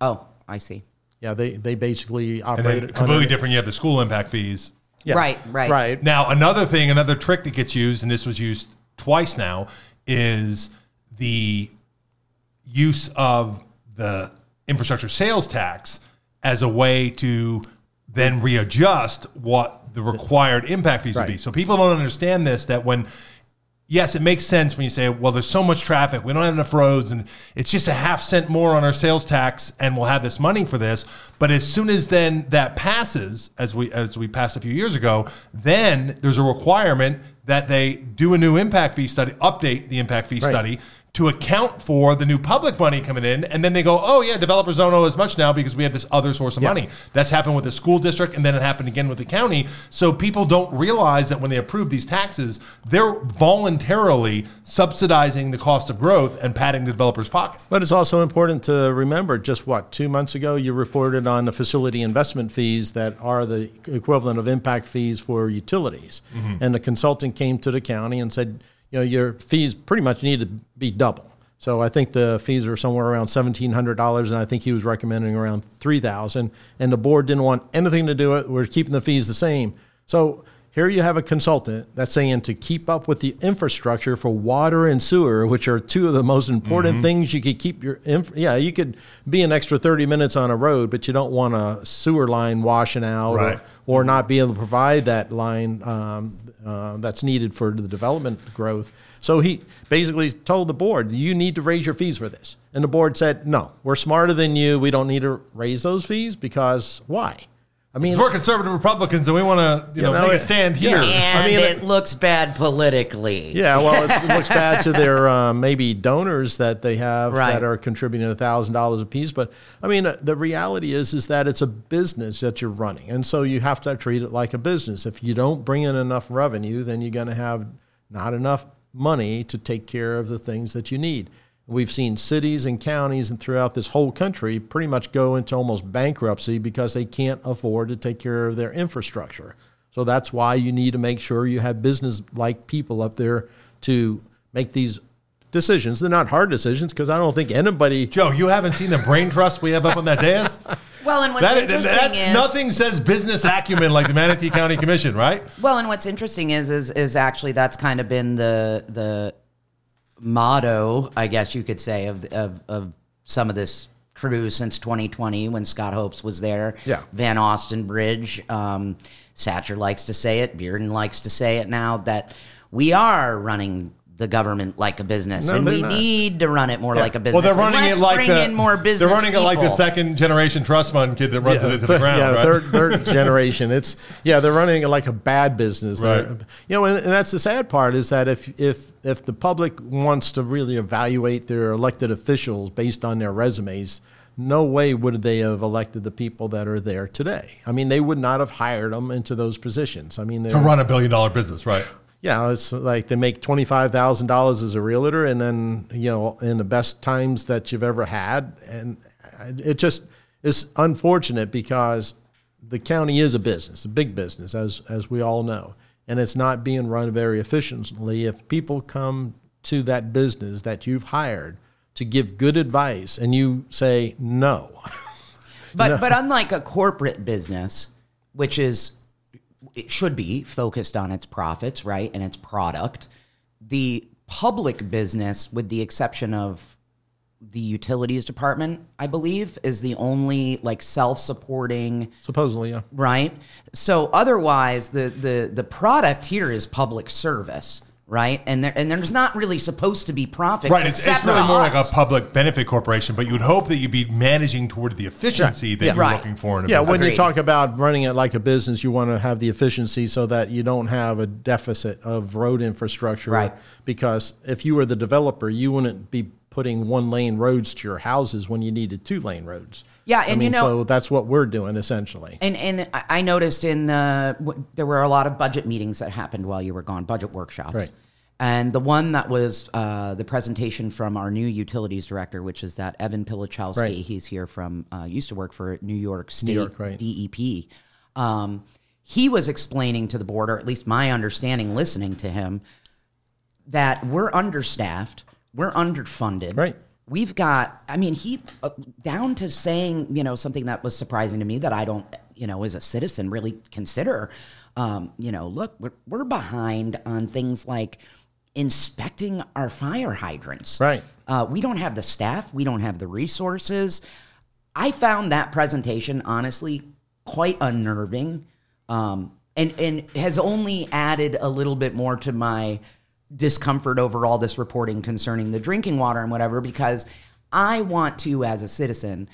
Oh, 0.00 0.26
I 0.46 0.58
see. 0.58 0.84
Yeah, 1.20 1.34
they, 1.34 1.56
they 1.56 1.74
basically 1.74 2.42
and 2.42 2.48
operate. 2.50 2.64
then 2.64 2.80
completely 2.92 3.14
under- 3.16 3.28
different. 3.28 3.50
You 3.50 3.56
have 3.56 3.66
the 3.66 3.72
school 3.72 4.00
impact 4.00 4.30
fees. 4.30 4.70
Yeah. 5.02 5.16
Right, 5.16 5.38
right. 5.48 5.68
Right. 5.70 6.02
Now, 6.02 6.30
another 6.30 6.64
thing, 6.64 6.90
another 6.90 7.16
trick 7.16 7.42
that 7.42 7.54
gets 7.54 7.74
used, 7.74 8.02
and 8.04 8.10
this 8.10 8.24
was 8.24 8.38
used 8.38 8.68
twice 8.96 9.36
now, 9.36 9.68
is 10.06 10.70
the 11.16 11.70
use 12.64 13.10
of 13.16 13.64
the 13.96 14.30
infrastructure 14.66 15.08
sales 15.08 15.46
tax 15.46 16.00
as 16.42 16.62
a 16.62 16.68
way 16.68 17.10
to 17.10 17.62
then 18.08 18.40
readjust 18.40 19.24
what 19.34 19.94
the 19.94 20.02
required 20.02 20.64
impact 20.64 21.04
fees 21.04 21.16
would 21.16 21.26
be. 21.26 21.36
So 21.36 21.52
people 21.52 21.76
don't 21.76 21.96
understand 21.96 22.46
this 22.46 22.66
that 22.66 22.84
when 22.84 23.06
yes, 23.86 24.14
it 24.14 24.22
makes 24.22 24.44
sense 24.44 24.76
when 24.76 24.84
you 24.84 24.90
say, 24.90 25.08
well, 25.08 25.32
there's 25.32 25.48
so 25.48 25.62
much 25.62 25.82
traffic, 25.82 26.24
we 26.24 26.32
don't 26.32 26.42
have 26.42 26.54
enough 26.54 26.72
roads, 26.72 27.12
and 27.12 27.24
it's 27.54 27.70
just 27.70 27.86
a 27.86 27.92
half 27.92 28.20
cent 28.20 28.48
more 28.48 28.74
on 28.74 28.82
our 28.82 28.92
sales 28.92 29.24
tax, 29.24 29.72
and 29.78 29.96
we'll 29.96 30.06
have 30.06 30.22
this 30.22 30.40
money 30.40 30.64
for 30.64 30.78
this. 30.78 31.04
But 31.38 31.50
as 31.50 31.70
soon 31.70 31.90
as 31.90 32.08
then 32.08 32.46
that 32.48 32.76
passes, 32.76 33.50
as 33.58 33.74
we 33.74 33.92
as 33.92 34.16
we 34.16 34.28
passed 34.28 34.56
a 34.56 34.60
few 34.60 34.72
years 34.72 34.94
ago, 34.94 35.26
then 35.52 36.18
there's 36.22 36.38
a 36.38 36.42
requirement 36.42 37.20
that 37.46 37.68
they 37.68 37.94
do 37.96 38.34
a 38.34 38.38
new 38.38 38.56
impact 38.56 38.94
fee 38.94 39.06
study, 39.06 39.32
update 39.32 39.88
the 39.88 39.98
impact 39.98 40.28
fee 40.28 40.40
Right. 40.40 40.50
study 40.50 40.78
to 41.14 41.28
account 41.28 41.80
for 41.80 42.16
the 42.16 42.26
new 42.26 42.36
public 42.38 42.76
money 42.78 43.00
coming 43.00 43.24
in, 43.24 43.44
and 43.44 43.64
then 43.64 43.72
they 43.72 43.84
go, 43.84 44.00
oh 44.02 44.20
yeah, 44.20 44.36
developers 44.36 44.78
don't 44.78 44.92
owe 44.92 45.04
as 45.04 45.16
much 45.16 45.38
now 45.38 45.52
because 45.52 45.76
we 45.76 45.84
have 45.84 45.92
this 45.92 46.06
other 46.10 46.32
source 46.34 46.56
of 46.56 46.62
Yeah. 46.64 46.70
money. 46.70 46.88
That's 47.12 47.30
happened 47.30 47.54
with 47.54 47.64
the 47.64 47.70
school 47.70 48.00
district, 48.00 48.34
and 48.34 48.44
then 48.44 48.56
it 48.56 48.62
happened 48.62 48.88
again 48.88 49.06
with 49.08 49.18
the 49.18 49.24
county. 49.24 49.68
So 49.90 50.12
people 50.12 50.44
don't 50.44 50.72
realize 50.76 51.28
that 51.28 51.40
when 51.40 51.50
they 51.50 51.56
approve 51.56 51.88
these 51.88 52.04
taxes, 52.04 52.58
they're 52.84 53.14
voluntarily 53.20 54.44
subsidizing 54.64 55.52
the 55.52 55.58
cost 55.58 55.88
of 55.88 56.00
growth 56.00 56.42
and 56.42 56.52
padding 56.52 56.84
the 56.84 56.90
developer's 56.90 57.28
pocket. 57.28 57.60
But 57.70 57.80
it's 57.82 57.92
also 57.92 58.20
important 58.20 58.64
to 58.64 58.92
remember 58.92 59.38
just 59.38 59.68
what, 59.68 59.92
two 59.92 60.08
months 60.08 60.34
ago, 60.34 60.56
you 60.56 60.72
reported 60.72 61.28
on 61.28 61.44
the 61.44 61.52
facility 61.52 62.02
investment 62.02 62.50
fees 62.50 62.90
that 62.92 63.16
are 63.20 63.46
the 63.46 63.70
equivalent 63.86 64.40
of 64.40 64.48
impact 64.48 64.86
fees 64.86 65.20
for 65.20 65.48
utilities. 65.48 66.22
Mm-hmm. 66.34 66.56
And 66.60 66.74
the 66.74 66.80
consultant 66.80 67.36
came 67.36 67.58
to 67.58 67.70
the 67.70 67.80
county 67.80 68.18
and 68.18 68.32
said, 68.32 68.64
you 68.94 69.00
know, 69.00 69.04
your 69.04 69.32
fees 69.34 69.74
pretty 69.74 70.04
much 70.04 70.22
need 70.22 70.38
to 70.38 70.46
be 70.78 70.92
double. 70.92 71.28
So 71.58 71.82
I 71.82 71.88
think 71.88 72.12
the 72.12 72.38
fees 72.40 72.64
are 72.68 72.76
somewhere 72.76 73.06
around 73.06 73.26
seventeen 73.26 73.72
hundred 73.72 73.96
dollars, 73.96 74.30
and 74.30 74.40
I 74.40 74.44
think 74.44 74.62
he 74.62 74.72
was 74.72 74.84
recommending 74.84 75.34
around 75.34 75.64
three 75.64 75.98
thousand. 75.98 76.52
And 76.78 76.92
the 76.92 76.96
board 76.96 77.26
didn't 77.26 77.42
want 77.42 77.64
anything 77.74 78.06
to 78.06 78.14
do 78.14 78.34
it. 78.36 78.48
We're 78.48 78.66
keeping 78.66 78.92
the 78.92 79.00
fees 79.00 79.26
the 79.26 79.34
same. 79.34 79.74
So 80.06 80.44
here 80.70 80.88
you 80.88 81.02
have 81.02 81.16
a 81.16 81.22
consultant 81.22 81.88
that's 81.94 82.12
saying 82.12 82.42
to 82.42 82.54
keep 82.54 82.88
up 82.90 83.08
with 83.08 83.20
the 83.20 83.36
infrastructure 83.40 84.16
for 84.16 84.30
water 84.30 84.86
and 84.86 85.02
sewer, 85.02 85.46
which 85.46 85.66
are 85.66 85.80
two 85.80 86.06
of 86.06 86.14
the 86.14 86.22
most 86.22 86.48
important 86.48 87.00
things 87.02 87.32
you 87.34 87.40
could 87.40 87.58
keep 87.58 87.82
your. 87.82 88.00
Inf- 88.04 88.32
yeah, 88.36 88.54
you 88.56 88.72
could 88.72 88.96
be 89.28 89.42
an 89.42 89.50
extra 89.50 89.76
thirty 89.76 90.06
minutes 90.06 90.36
on 90.36 90.50
a 90.52 90.56
road, 90.56 90.90
but 90.90 91.08
you 91.08 91.12
don't 91.14 91.32
want 91.32 91.54
a 91.54 91.84
sewer 91.84 92.28
line 92.28 92.62
washing 92.62 93.02
out 93.04 93.34
Right. 93.34 93.58
or, 93.86 94.00
or 94.00 94.04
not 94.04 94.28
be 94.28 94.38
able 94.38 94.52
to 94.52 94.58
provide 94.58 95.06
that 95.06 95.32
line 95.32 95.82
um, 95.82 96.38
uh, 96.64 96.96
that's 96.96 97.22
needed 97.22 97.54
for 97.54 97.70
the 97.70 97.88
development 97.88 98.54
growth. 98.54 98.92
So 99.20 99.40
he 99.40 99.60
basically 99.88 100.30
told 100.30 100.68
the 100.68 100.74
board, 100.74 101.12
you 101.12 101.34
need 101.34 101.54
to 101.56 101.62
raise 101.62 101.86
your 101.86 101.94
fees 101.94 102.18
for 102.18 102.28
this. 102.28 102.56
And 102.72 102.82
the 102.82 102.88
board 102.88 103.16
said, 103.16 103.46
no, 103.46 103.72
we're 103.82 103.94
smarter 103.94 104.34
than 104.34 104.56
you. 104.56 104.78
We 104.78 104.90
don't 104.90 105.06
need 105.06 105.22
to 105.22 105.40
raise 105.52 105.82
those 105.82 106.04
fees 106.04 106.36
because 106.36 107.00
why? 107.06 107.46
I 107.96 108.00
mean, 108.00 108.18
We're 108.18 108.30
conservative 108.30 108.72
Republicans, 108.72 109.28
and 109.28 109.36
we 109.36 109.42
want 109.44 109.60
to, 109.60 109.88
you 109.94 110.02
know, 110.02 110.12
know, 110.12 110.22
make 110.22 110.32
a 110.32 110.34
it- 110.34 110.38
stand 110.40 110.76
here. 110.76 110.96
And 110.96 111.38
I 111.38 111.46
mean, 111.46 111.60
it 111.60 111.76
it- 111.78 111.84
looks 111.84 112.12
bad 112.12 112.56
politically. 112.56 113.52
Yeah, 113.52 113.76
well, 113.76 114.02
it's, 114.04 114.16
it 114.16 114.26
looks 114.34 114.48
bad 114.48 114.82
to 114.82 114.92
their 114.92 115.28
um, 115.28 115.60
maybe 115.60 115.94
donors 115.94 116.56
that 116.56 116.82
they 116.82 116.96
have 116.96 117.32
Right. 117.34 117.52
that 117.52 117.62
are 117.62 117.76
contributing 117.76 118.28
a 118.28 118.34
thousand 118.34 118.74
dollars 118.74 119.00
a 119.00 119.06
piece. 119.06 119.30
But 119.30 119.52
I 119.80 119.86
mean, 119.86 120.06
uh, 120.06 120.16
the 120.20 120.34
reality 120.34 120.92
is 120.92 121.14
is 121.14 121.28
that 121.28 121.46
it's 121.46 121.62
a 121.62 121.68
business 121.68 122.40
that 122.40 122.60
you're 122.60 122.70
running, 122.70 123.08
and 123.10 123.24
so 123.24 123.42
you 123.42 123.60
have 123.60 123.80
to 123.82 123.94
treat 123.96 124.22
it 124.24 124.32
like 124.32 124.54
a 124.54 124.58
business. 124.58 125.06
If 125.06 125.22
you 125.22 125.32
don't 125.32 125.64
bring 125.64 125.82
in 125.84 125.94
enough 125.94 126.26
revenue, 126.30 126.82
then 126.82 127.00
you're 127.00 127.12
going 127.12 127.28
to 127.28 127.34
have 127.34 127.64
not 128.10 128.34
enough 128.34 128.66
money 128.92 129.44
to 129.44 129.56
take 129.56 129.86
care 129.86 130.18
of 130.18 130.26
the 130.26 130.38
things 130.38 130.72
that 130.72 130.90
you 130.90 130.98
need. 130.98 131.30
We've 131.66 131.90
seen 131.90 132.16
cities 132.18 132.66
and 132.66 132.78
counties 132.78 133.30
and 133.30 133.40
throughout 133.40 133.74
this 133.74 133.88
whole 133.88 134.12
country 134.12 134.60
pretty 134.60 134.86
much 134.86 135.12
go 135.12 135.34
into 135.36 135.54
almost 135.54 135.90
bankruptcy 135.90 136.58
because 136.58 136.92
they 136.92 137.06
can't 137.06 137.40
afford 137.44 137.88
to 137.88 137.96
take 137.96 138.18
care 138.18 138.46
of 138.46 138.56
their 138.56 138.70
infrastructure. 138.72 139.56
So 139.94 140.04
that's 140.04 140.32
why 140.32 140.56
you 140.56 140.72
need 140.72 140.92
to 140.92 140.98
make 140.98 141.20
sure 141.20 141.46
you 141.46 141.60
have 141.60 141.80
business 141.80 142.20
like 142.34 142.66
people 142.66 143.00
up 143.00 143.16
there 143.16 143.48
to 143.82 144.22
make 144.52 144.72
these 144.72 145.00
decisions. 145.52 146.00
They're 146.00 146.10
not 146.10 146.28
hard 146.28 146.50
decisions 146.50 146.92
because 146.92 147.08
I 147.08 147.16
don't 147.16 147.34
think 147.34 147.50
anybody. 147.50 148.06
Joe, 148.08 148.30
you 148.30 148.48
haven't 148.48 148.72
seen 148.74 148.90
the 148.90 148.98
brain 148.98 149.30
trust 149.30 149.62
we 149.62 149.70
have 149.70 149.86
up 149.86 149.96
on 149.96 150.04
that 150.06 150.20
dais? 150.20 150.58
Well, 151.04 151.22
and 151.22 151.34
what's 151.34 151.42
That- 151.46 151.58
interesting 151.58 151.92
that- 152.12 152.14
is 152.14 152.32
nothing 152.32 152.70
says 152.70 152.98
business 152.98 153.44
acumen 153.44 153.92
like 153.92 154.08
the 154.08 154.14
Manatee 154.14 154.48
County 154.48 154.74
Commission, 154.78 155.14
right? 155.14 155.42
Well, 155.60 155.76
and 155.76 155.86
what's 155.86 156.06
interesting 156.06 156.48
is 156.48 156.70
is 156.70 156.90
is 156.92 157.14
actually 157.14 157.52
that's 157.52 157.76
kind 157.76 158.00
of 158.00 158.08
been 158.08 158.36
the 158.36 158.86
the 158.88 159.34
motto, 160.18 161.10
I 161.16 161.26
guess 161.26 161.54
you 161.54 161.62
could 161.62 161.80
say, 161.80 162.06
of 162.06 162.24
of, 162.26 162.60
of 162.68 162.94
some 163.24 163.48
of 163.48 163.56
this 163.56 163.88
crew 164.14 164.48
since 164.48 164.78
2020 164.78 165.48
when 165.48 165.64
Scott 165.64 165.92
Hopes 165.92 166.22
was 166.22 166.40
there. 166.40 166.76
Yeah. 166.86 167.02
Van 167.12 167.36
Ostenbridge. 167.36 168.48
Um, 168.50 168.96
Satcher 169.36 169.76
likes 169.76 170.04
to 170.04 170.14
say 170.14 170.40
it. 170.40 170.56
Bearden 170.56 170.90
likes 170.90 171.20
to 171.22 171.30
say 171.30 171.58
it 171.58 171.68
now 171.68 171.96
that 171.98 172.32
we 172.70 172.92
are 172.92 173.38
running 173.38 173.92
the 174.24 174.28
government 174.28 174.78
like 174.78 175.00
a 175.00 175.04
business, 175.04 175.46
No, 175.48 175.56
and 175.56 175.66
we 175.66 175.82
not. 175.82 175.90
need 175.92 176.40
to 176.40 176.48
run 176.48 176.70
it 176.70 176.80
more 176.80 176.96
like 176.96 177.14
a 177.14 177.20
business. 177.20 177.34
Well, 177.34 177.42
they're 177.42 177.62
running 177.62 177.82
let's 177.82 177.98
it 177.98 178.02
like 178.02 178.16
bring 178.16 178.28
the 178.30 178.44
in 178.46 178.54
more 178.54 178.78
business. 178.78 179.00
They're 179.00 179.14
running 179.14 179.34
it 179.34 179.40
like 179.44 179.58
the 179.60 179.76
second 179.76 180.16
generation 180.16 180.64
trust 180.64 180.92
fund 180.94 181.14
kid 181.18 181.30
that 181.32 181.42
runs 181.42 181.62
it 181.62 181.72
into 181.72 181.86
the 181.86 181.98
ground, 182.04 182.20
yeah, 182.20 182.30
right? 182.30 182.42
third, 182.42 182.62
third 182.62 183.04
generation. 183.18 183.70
It's 183.70 183.96
yeah, 184.24 184.40
they're 184.40 184.52
running 184.54 184.82
it 184.82 184.88
like 184.88 185.06
a 185.06 185.12
bad 185.12 185.56
business. 185.58 186.00
They're- 186.00 186.24
Right. 186.24 186.40
You 186.68 186.76
know, 186.76 186.84
and, 186.86 186.98
and 186.98 187.12
that's 187.12 187.30
the 187.32 187.38
sad 187.38 187.68
part 187.68 187.94
is 187.94 188.08
that 188.08 188.26
if 188.28 188.58
if 188.58 188.92
if 189.04 189.22
the 189.26 189.32
public 189.34 189.78
wants 189.82 190.32
to 190.32 190.42
really 190.42 190.76
evaluate 190.76 191.46
their 191.46 191.72
elected 191.72 192.10
officials 192.10 192.70
based 192.70 193.04
on 193.04 193.18
their 193.18 193.32
resumes, 193.32 194.00
no 194.36 194.64
way 194.64 194.94
would 194.94 195.20
they 195.22 195.38
have 195.40 195.60
elected 195.62 196.02
the 196.04 196.10
people 196.10 196.48
that 196.48 196.66
are 196.66 196.80
there 196.80 197.06
today. 197.06 197.60
I 197.66 197.72
mean, 197.72 197.88
they 197.90 198.00
would 198.00 198.18
not 198.18 198.40
have 198.40 198.50
hired 198.52 198.92
them 198.92 199.10
into 199.10 199.34
those 199.34 199.58
positions. 199.58 200.18
I 200.18 200.24
mean, 200.24 200.44
to 200.44 200.56
run 200.56 200.80
a 200.80 200.84
billion 200.84 201.10
dollar 201.10 201.30
business, 201.30 201.66
right? 201.66 201.86
Yeah, 202.24 202.50
it's 202.50 202.72
like 202.72 203.08
they 203.08 203.16
make 203.16 203.42
twenty 203.42 203.66
five 203.66 203.92
thousand 203.92 204.28
dollars 204.28 204.62
as 204.62 204.74
a 204.74 204.80
realtor, 204.80 205.26
and 205.26 205.38
then 205.38 205.86
you 205.92 206.10
know, 206.10 206.38
in 206.40 206.56
the 206.56 206.64
best 206.64 207.02
times 207.02 207.44
that 207.46 207.70
you've 207.70 207.82
ever 207.82 208.06
had, 208.06 208.56
and 208.66 208.96
it 209.58 209.74
just 209.74 210.06
is 210.42 210.70
unfortunate 210.76 211.50
because 211.52 212.14
the 212.66 212.78
county 212.78 213.20
is 213.20 213.34
a 213.34 213.38
business, 213.38 213.84
a 213.84 213.90
big 213.90 214.14
business, 214.14 214.54
as 214.54 214.80
as 214.88 215.10
we 215.10 215.20
all 215.20 215.42
know, 215.42 215.74
and 216.08 216.18
it's 216.18 216.34
not 216.34 216.64
being 216.64 216.86
run 216.86 217.10
very 217.10 217.40
efficiently. 217.40 218.24
If 218.24 218.48
people 218.48 218.80
come 218.80 219.34
to 219.64 219.82
that 219.82 220.14
business 220.14 220.62
that 220.62 220.86
you've 220.86 221.04
hired 221.04 221.58
to 221.92 222.06
give 222.06 222.38
good 222.38 222.56
advice 222.56 223.18
and 223.18 223.34
you 223.34 223.66
say 223.68 224.14
no. 224.18 224.80
But 225.76 226.00
but 226.00 226.16
unlike 226.16 226.52
a 226.52 226.60
corporate 226.60 227.24
business, 227.24 227.88
which 228.32 228.60
is 228.60 228.92
it 229.74 229.90
should 229.90 230.16
be 230.16 230.42
focused 230.42 230.96
on 230.96 231.10
its 231.10 231.26
profits, 231.26 231.84
right, 231.84 232.10
and 232.14 232.22
its 232.22 232.36
product, 232.36 233.08
the 233.60 234.06
public 234.26 234.90
business, 234.90 235.52
with 235.52 235.68
the 235.68 235.80
exception 235.80 236.34
of 236.34 236.76
the 237.50 237.60
utilities 237.60 238.24
department, 238.24 238.80
I 238.98 239.06
believe, 239.06 239.58
is 239.62 239.80
the 239.80 239.94
only 239.96 240.58
like 240.62 240.82
self-supporting, 240.82 242.10
Supposedly, 242.22 242.70
yeah. 242.70 242.82
right? 242.92 243.34
So 243.72 244.06
otherwise, 244.06 244.88
the 244.90 245.08
the 245.10 245.50
the 245.52 245.64
product 245.64 246.24
here 246.24 246.50
is 246.50 246.66
public 246.66 247.10
service, 247.10 247.82
right? 248.06 248.42
And 248.46 248.62
there 248.62 248.72
and 248.76 248.90
there's 248.90 249.10
not 249.10 249.34
really 249.34 249.58
supposed 249.58 250.06
to 250.06 250.12
be 250.12 250.26
profit, 250.26 250.70
Right, 250.70 250.86
it's, 250.86 251.06
it's 251.06 251.24
really 251.24 251.46
more 251.46 251.58
like 251.58 251.74
a 251.74 251.84
public 251.84 252.32
benefit 252.32 252.66
corporation, 252.66 253.14
but 253.16 253.26
you 253.26 253.32
would 253.32 253.40
hope 253.40 253.68
that 253.68 253.76
you'd 253.76 253.90
be 253.90 254.04
managing 254.06 254.68
toward 254.68 254.96
the 254.96 255.06
efficiency 255.06 255.74
that 255.74 255.84
Yeah. 255.84 255.92
you're 255.94 256.00
Right. 256.00 256.16
looking 256.16 256.36
for 256.36 256.58
in 256.58 256.66
a 256.66 256.68
Yeah, 256.68 256.80
business. 256.80 256.98
when 256.98 257.10
you 257.10 257.16
talk 257.16 257.36
about 257.36 257.78
running 257.78 258.02
it 258.02 258.12
like 258.12 258.34
a 258.34 258.40
business, 258.40 258.84
you 258.84 258.90
want 258.90 259.10
to 259.10 259.18
have 259.18 259.38
the 259.38 259.48
efficiency 259.48 260.06
so 260.06 260.26
that 260.26 260.50
you 260.50 260.62
don't 260.62 260.88
have 260.88 261.18
a 261.18 261.26
deficit 261.26 262.00
of 262.02 262.34
road 262.36 262.60
infrastructure. 262.60 263.30
Right. 263.30 263.52
Because 263.84 264.34
if 264.44 264.64
you 264.64 264.74
were 264.74 264.84
the 264.86 264.96
developer, 264.96 265.48
you 265.48 265.72
wouldn't 265.72 266.10
be 266.10 266.28
putting 266.50 266.86
one 266.86 267.10
lane 267.10 267.36
roads 267.36 267.74
to 267.74 267.88
your 267.88 267.98
houses 267.98 268.48
when 268.48 268.62
you 268.62 268.70
needed 268.70 269.04
two 269.04 269.20
lane 269.20 269.44
roads. 269.44 269.82
Yeah, 270.06 270.20
I 270.20 270.24
and 270.24 270.32
you 270.32 270.36
mean, 270.50 270.52
know- 270.52 270.60
so 270.60 270.84
that's 270.84 271.10
what 271.10 271.26
we're 271.26 271.46
doing 271.46 271.76
essentially. 271.76 272.38
And 272.40 272.56
and 272.56 272.88
I 272.92 273.04
I 273.08 273.22
noticed 273.22 273.64
in 273.64 273.86
the 273.86 274.36
w- 274.38 274.64
there 274.74 274.86
were 274.86 275.02
a 275.02 275.08
lot 275.08 275.26
of 275.26 275.38
budget 275.38 275.66
meetings 275.66 275.98
that 276.00 276.10
happened 276.10 276.44
while 276.46 276.60
you 276.60 276.74
were 276.74 276.82
gone, 276.82 277.04
budget 277.04 277.32
workshops. 277.32 277.74
Right. 277.74 277.90
And 278.40 278.72
the 278.72 278.80
one 278.80 279.12
that 279.12 279.28
was 279.28 279.70
uh, 279.72 280.14
the 280.16 280.24
presentation 280.24 280.90
from 280.90 281.16
our 281.16 281.30
new 281.30 281.46
utilities 281.46 282.04
director, 282.04 282.42
which 282.42 282.64
is 282.64 282.74
that 282.74 282.96
Evan 282.98 283.24
Pilichowski. 283.24 283.76
Right. 283.80 283.96
He's 283.96 284.26
here 284.26 284.46
from 284.48 284.86
uh, 284.92 285.04
used 285.08 285.28
to 285.28 285.36
work 285.36 285.52
for 285.52 285.78
New 285.80 285.94
York 285.94 286.30
State 286.32 286.54
York, 286.54 286.78
right. 286.78 286.98
DEP. 286.98 287.70
Um, 288.16 288.64
he 289.04 289.28
was 289.28 289.48
explaining 289.48 290.08
to 290.08 290.18
the 290.18 290.24
board, 290.24 290.50
or 290.50 290.58
at 290.58 290.66
least 290.66 290.86
my 290.86 291.12
understanding, 291.12 291.74
listening 291.76 292.16
to 292.16 292.28
him, 292.28 292.60
that 293.68 294.04
we're 294.04 294.32
understaffed, 294.34 295.24
we're 295.54 295.72
underfunded. 295.72 296.56
Right. 296.56 296.76
We've 297.08 297.34
got, 297.34 297.82
I 297.88 297.96
mean, 297.96 298.14
he 298.14 298.40
uh, 298.62 298.70
down 299.02 299.34
to 299.36 299.50
saying, 299.50 300.16
you 300.16 300.24
know, 300.24 300.36
something 300.36 300.66
that 300.66 300.82
was 300.82 300.96
surprising 300.96 301.40
to 301.40 301.44
me 301.44 301.58
that 301.58 301.72
I 301.72 301.84
don't, 301.84 302.06
you 302.34 302.46
know, 302.46 302.64
as 302.64 302.74
a 302.74 302.80
citizen 302.80 303.30
really 303.30 303.60
consider. 303.70 304.30
Um, 304.76 305.12
you 305.18 305.30
know, 305.30 305.48
look, 305.48 305.74
we're, 305.78 305.92
we're 306.08 306.24
behind 306.24 307.00
on 307.04 307.26
things 307.26 307.66
like 307.66 307.98
inspecting 308.54 309.42
our 309.54 309.68
fire 309.68 310.12
hydrants. 310.12 310.80
Right. 310.80 311.02
Uh, 311.26 311.46
we 311.48 311.60
don't 311.60 311.76
have 311.78 311.94
the 311.94 312.02
staff, 312.02 312.52
we 312.54 312.64
don't 312.64 312.80
have 312.80 312.98
the 312.98 313.06
resources. 313.06 314.02
I 314.74 314.90
found 314.90 315.32
that 315.32 315.52
presentation 315.52 316.22
honestly 316.24 316.82
quite 317.24 317.56
unnerving, 317.60 318.46
um, 318.88 319.32
and 319.56 319.72
and 319.78 320.10
has 320.16 320.38
only 320.38 320.88
added 320.90 321.36
a 321.40 321.48
little 321.48 321.76
bit 321.76 321.94
more 321.94 322.16
to 322.16 322.32
my 322.32 322.80
discomfort 323.34 323.98
over 323.98 324.26
all 324.26 324.38
this 324.38 324.58
reporting 324.58 325.02
concerning 325.02 325.50
the 325.50 325.60
drinking 325.60 325.98
water 325.98 326.20
and 326.20 326.30
whatever. 326.30 326.60
Because 326.60 327.06
I 327.52 327.82
want 327.82 328.18
to, 328.20 328.44
as 328.44 328.62
a 328.62 328.68
citizen, 328.68 329.28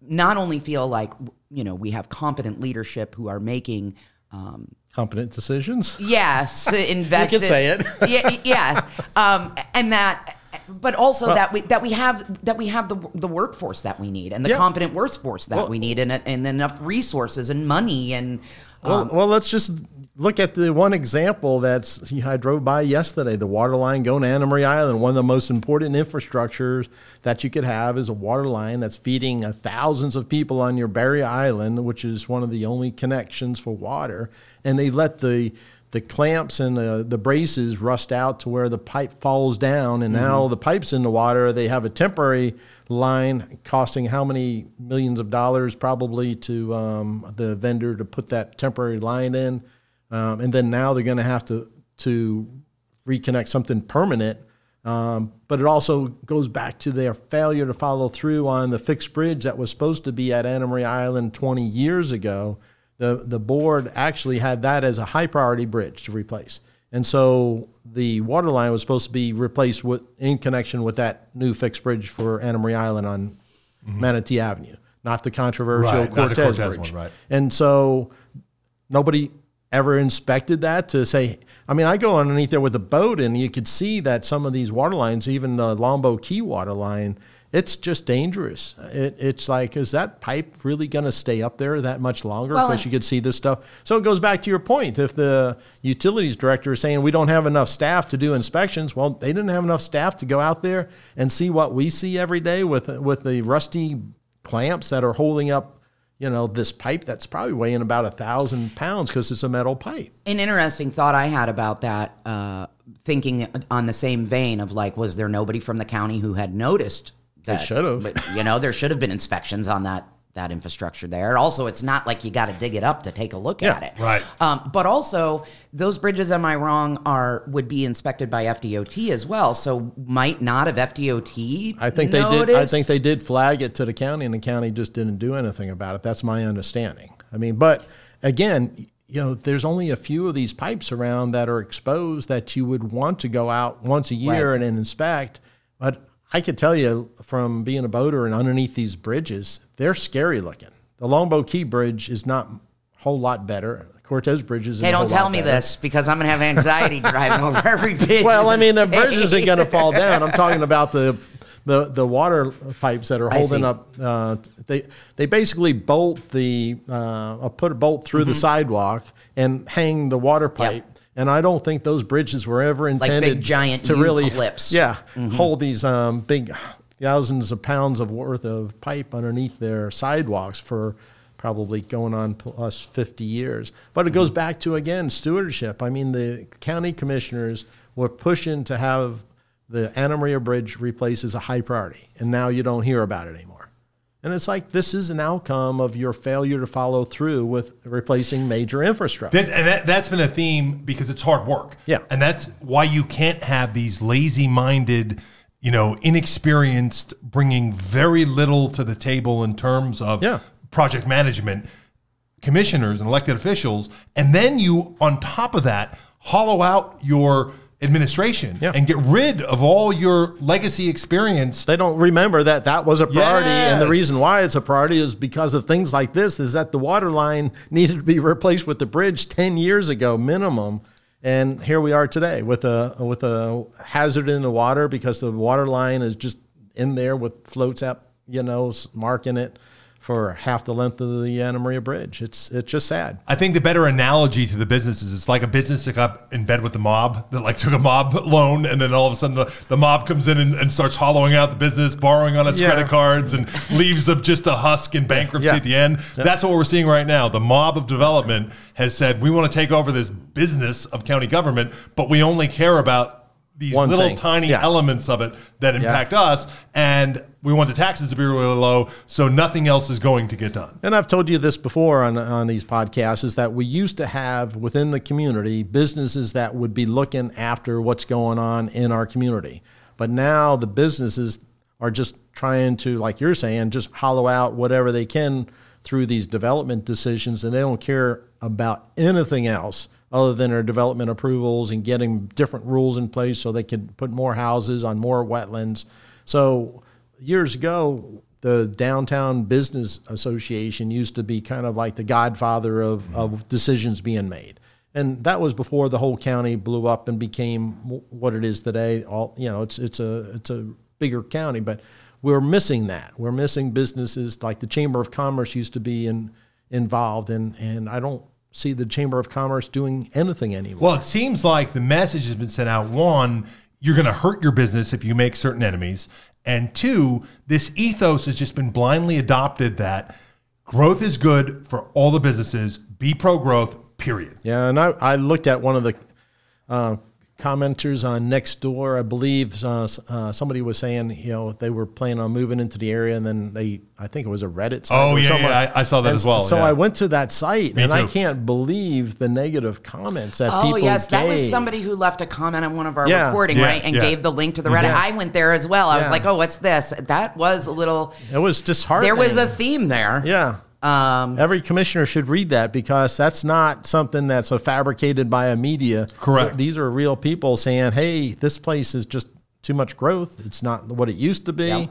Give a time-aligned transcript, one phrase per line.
[0.00, 1.12] not only feel like
[1.50, 3.96] you know we have competent leadership who are making
[4.32, 5.96] um, Competent decisions.
[6.00, 7.42] Yes, invested.
[7.42, 7.86] say it.
[8.08, 8.82] yeah, yes,
[9.14, 13.28] um, and that, but also that we that we have that we have the the
[13.28, 14.56] workforce that we need and the Yeah.
[14.56, 18.40] competent workforce that Well- we need and and enough resources and money and.
[18.82, 19.72] Um, Well, well, let's just
[20.16, 23.36] look at the one example that's I drove by yesterday.
[23.36, 25.02] The water line going to Anna Maria Island.
[25.02, 26.88] One of the most important infrastructures
[27.20, 30.78] that you could have is a water line that's feeding uh, thousands of people on
[30.78, 34.30] your Barrier Island, which is one of the only connections for water.
[34.64, 35.52] And they let the
[35.92, 40.14] the clamps and the, the braces rust out to where the pipe falls down, and
[40.14, 41.52] now the pipe's in the water.
[41.52, 42.54] They have a temporary
[42.88, 48.56] line costing how many millions of dollars probably to um, the vendor to put that
[48.56, 49.64] temporary line in,
[50.12, 52.48] um, and then now they're going to have to to
[53.06, 54.38] reconnect something permanent.
[54.84, 59.12] Um, but it also goes back to their failure to follow through on the fixed
[59.12, 62.58] bridge that was supposed to be at Anna Maria Island 20 years ago.
[63.00, 66.60] The, the board actually had that as a high priority bridge to replace.
[66.92, 71.34] And so the water line was supposed to be replaced with, in connection with that
[71.34, 73.38] new fixed bridge for Anna Maria Island on
[73.86, 76.92] Manatee Avenue, not the controversial Right, not the Cortez, Cortez bridge.
[76.92, 77.12] one, right.
[77.30, 78.10] And so
[78.90, 79.30] nobody
[79.72, 81.38] ever inspected that to say
[81.68, 84.44] i mean i go underneath there with a boat and you could see that some
[84.44, 87.16] of these water lines even the Longboat Key water line
[87.52, 88.76] it's just dangerous.
[88.92, 92.54] It, it's like is that pipe really going to stay up there that much longer?
[92.54, 93.80] Well, because and- you could see this stuff.
[93.84, 94.98] So it goes back to your point.
[94.98, 99.10] If the utilities director is saying we don't have enough staff to do inspections well
[99.10, 102.40] they didn't have enough staff to go out there and see what we see every
[102.40, 104.00] day with with the rusty
[104.42, 105.80] clamps that are holding up
[106.20, 109.74] you know, this pipe that's probably weighing about a thousand pounds because it's a metal
[109.74, 110.12] pipe.
[110.26, 112.66] An interesting thought I had about that, uh,
[113.04, 116.54] thinking on the same vein of like, was there nobody from the county who had
[116.54, 117.12] noticed
[117.44, 117.58] that?
[117.62, 118.06] should've.
[118.36, 121.36] You know, there should have been inspections on that that infrastructure there.
[121.36, 123.74] Also, it's not like you got to dig it up to take a look Yeah,
[123.74, 123.92] at it.
[123.98, 124.22] right.
[124.40, 129.26] Um, but also, those bridges, am I wrong, are would be inspected by FDOT as
[129.26, 129.54] well.
[129.54, 131.76] So might not have FDOT.
[131.80, 132.50] I think they did.
[132.50, 135.34] I think they did flag it to the county, and the county just didn't do
[135.34, 136.02] anything about it.
[136.04, 137.12] That's my understanding.
[137.32, 137.86] I mean, but
[138.22, 138.76] again,
[139.08, 142.64] you know, there's only a few of these pipes around that are exposed that you
[142.64, 144.62] would want to go out once a year Right.
[144.62, 145.40] and inspect.
[145.80, 150.40] But I could tell you from being a boater and underneath these bridges, they're scary
[150.40, 150.68] looking.
[150.98, 152.60] The Longboat Key Bridge is not a
[152.98, 153.86] whole lot better.
[154.04, 154.80] Cortez Bridge is.
[154.80, 155.52] Hey, don't tell me better.
[155.52, 158.24] this because I'm gonna have anxiety driving over every bridge.
[158.24, 160.22] Well, I mean, the bridge isn't going to fall down.
[160.22, 161.16] I'm talking about the
[161.64, 162.50] the the water
[162.80, 163.88] pipes that are holding up.
[164.00, 164.82] Uh, they
[165.16, 168.28] they basically bolt the uh, put a bolt through Mm-hmm.
[168.30, 169.04] the sidewalk
[169.36, 170.84] and hang the water pipe.
[171.20, 174.72] And I don't think those bridges were ever big intended giant to really clips.
[174.72, 175.28] Yeah, Mm-hmm.
[175.30, 176.50] hold these um, big
[176.98, 180.96] thousands of pounds of worth of pipe underneath their sidewalks for
[181.36, 183.70] probably going on plus 50 years.
[183.92, 184.14] But it Mm-hmm.
[184.14, 185.82] goes back to, again, stewardship.
[185.82, 187.66] I mean, the county commissioners
[187.96, 189.20] were pushing to have
[189.68, 193.28] the Anna Maria Bridge replaced as a high priority, and now you don't hear about
[193.28, 193.59] it anymore.
[194.22, 198.48] And it's like this is an outcome of your failure to follow through with replacing
[198.48, 199.42] major infrastructure.
[199.42, 201.76] That, and that, that's been a theme because it's hard work.
[201.86, 202.00] Yeah.
[202.10, 205.20] And that's why you can't have these lazy minded,
[205.60, 210.40] you know, inexperienced, bringing very little to the table in terms of Yeah.
[210.70, 211.66] project management
[212.42, 213.88] commissioners and elected officials.
[214.16, 217.52] And then you, on top of that, hollow out your
[217.82, 218.72] administration Yeah.
[218.74, 221.64] and get rid of all your legacy experience.
[221.64, 224.98] they don't remember that that was a priority and the reason why it's a priority
[224.98, 228.66] is because of things like this is that the water line needed to be replaced
[228.66, 230.82] with the bridge 10 years ago minimum
[231.22, 235.32] and here we are today with a with a hazard in the water because the
[235.32, 236.38] water line is just
[236.74, 239.58] in there with floats up you know marking it
[240.00, 243.52] for half the length of the Anna Maria Bridge it's it's just sad I think
[243.54, 246.62] the better analogy to the business is it's like a business that got in bed
[246.62, 249.36] with the mob that like took a mob loan and then all of a sudden
[249.36, 252.58] the, the mob comes in and, and starts hollowing out the business, borrowing on its
[252.58, 252.70] Yeah.
[252.72, 255.56] credit cards and leaves them just a husk in bankruptcy Yeah.
[255.56, 255.98] at the end.
[256.16, 257.28] That's what we're seeing right now.
[257.28, 261.26] The mob of development has said we want to take over this business of county
[261.26, 263.19] government, but we only care about
[263.56, 264.16] these One little thing.
[264.16, 264.62] tiny Yeah.
[264.62, 268.88] elements of it that impact us and we want the taxes to be really low
[269.06, 270.78] so nothing else is going to get done.
[270.82, 274.06] And I've told you this before on, on these podcasts is that we used to
[274.06, 279.06] have within the community businesses that would be looking after what's going on in our
[279.06, 279.62] community.
[279.98, 281.40] But now the businesses
[281.80, 285.46] are just trying to, like you're saying, just hollow out whatever they can
[285.82, 291.10] through these development decisions and they don't care about anything else other than their development
[291.10, 295.24] approvals and getting different rules in place so they can put more houses on more
[295.24, 295.84] wetlands.
[296.24, 296.82] So
[297.18, 303.02] years ago, the Downtown Business Association used to be kind of like the godfather of,
[303.02, 303.16] mm-hmm.
[303.16, 304.58] of decisions being made.
[304.94, 307.72] And that was before the whole county blew up and became
[308.10, 309.04] what it is today.
[309.04, 311.80] All you know, it's it's a it's a bigger county, but
[312.22, 313.12] we're missing that.
[313.16, 316.32] We're missing businesses like the Chamber of Commerce used to be in,
[316.70, 320.80] involved, and and I don't see the Chamber of Commerce doing anything anymore.
[320.88, 322.88] Well, it seems like the message has been sent out.
[322.88, 323.46] One,
[323.80, 326.08] you're going to hurt your business if you make certain enemies.
[326.44, 330.16] And two, this ethos has just been blindly adopted that
[330.64, 334.38] growth is good for all the businesses, be pro growth, period.
[334.42, 335.94] Yeah, and I, I looked at one of the
[336.68, 336.96] uh,
[337.40, 338.98] commenters on Nextdoor.
[338.98, 342.78] I believe uh, uh, somebody was saying, you know, they were planning on moving into
[342.78, 344.98] the area, and then they, I think it was a Reddit site.
[344.98, 345.46] Oh, yeah, something.
[345.46, 346.64] yeah, I- I saw that And as well, So yeah.
[346.64, 350.62] I went to that site, Me and I can't believe the negative comments that Oh
[350.62, 353.26] people Oh yes, that was somebody who left a comment on one of our Yeah.
[353.26, 354.02] recording, Yeah, right, and yeah.
[354.02, 354.84] gave the link to the Reddit.
[354.84, 354.98] Yeah.
[354.98, 355.88] I went there as well.
[355.88, 356.92] I was like, oh, what's this?
[356.98, 358.14] That was a little.
[358.32, 359.06] It was disheartening.
[359.14, 360.22] There was a theme there.
[360.24, 360.56] Yeah.
[360.82, 366.08] Um, Every commissioner should read that because that's not something that's fabricated by a media.
[366.18, 366.56] Correct.
[366.56, 369.26] These are real people saying, "Hey, this place is just
[369.62, 370.40] too much growth.
[370.46, 371.86] It's not what it used to be." Yeah.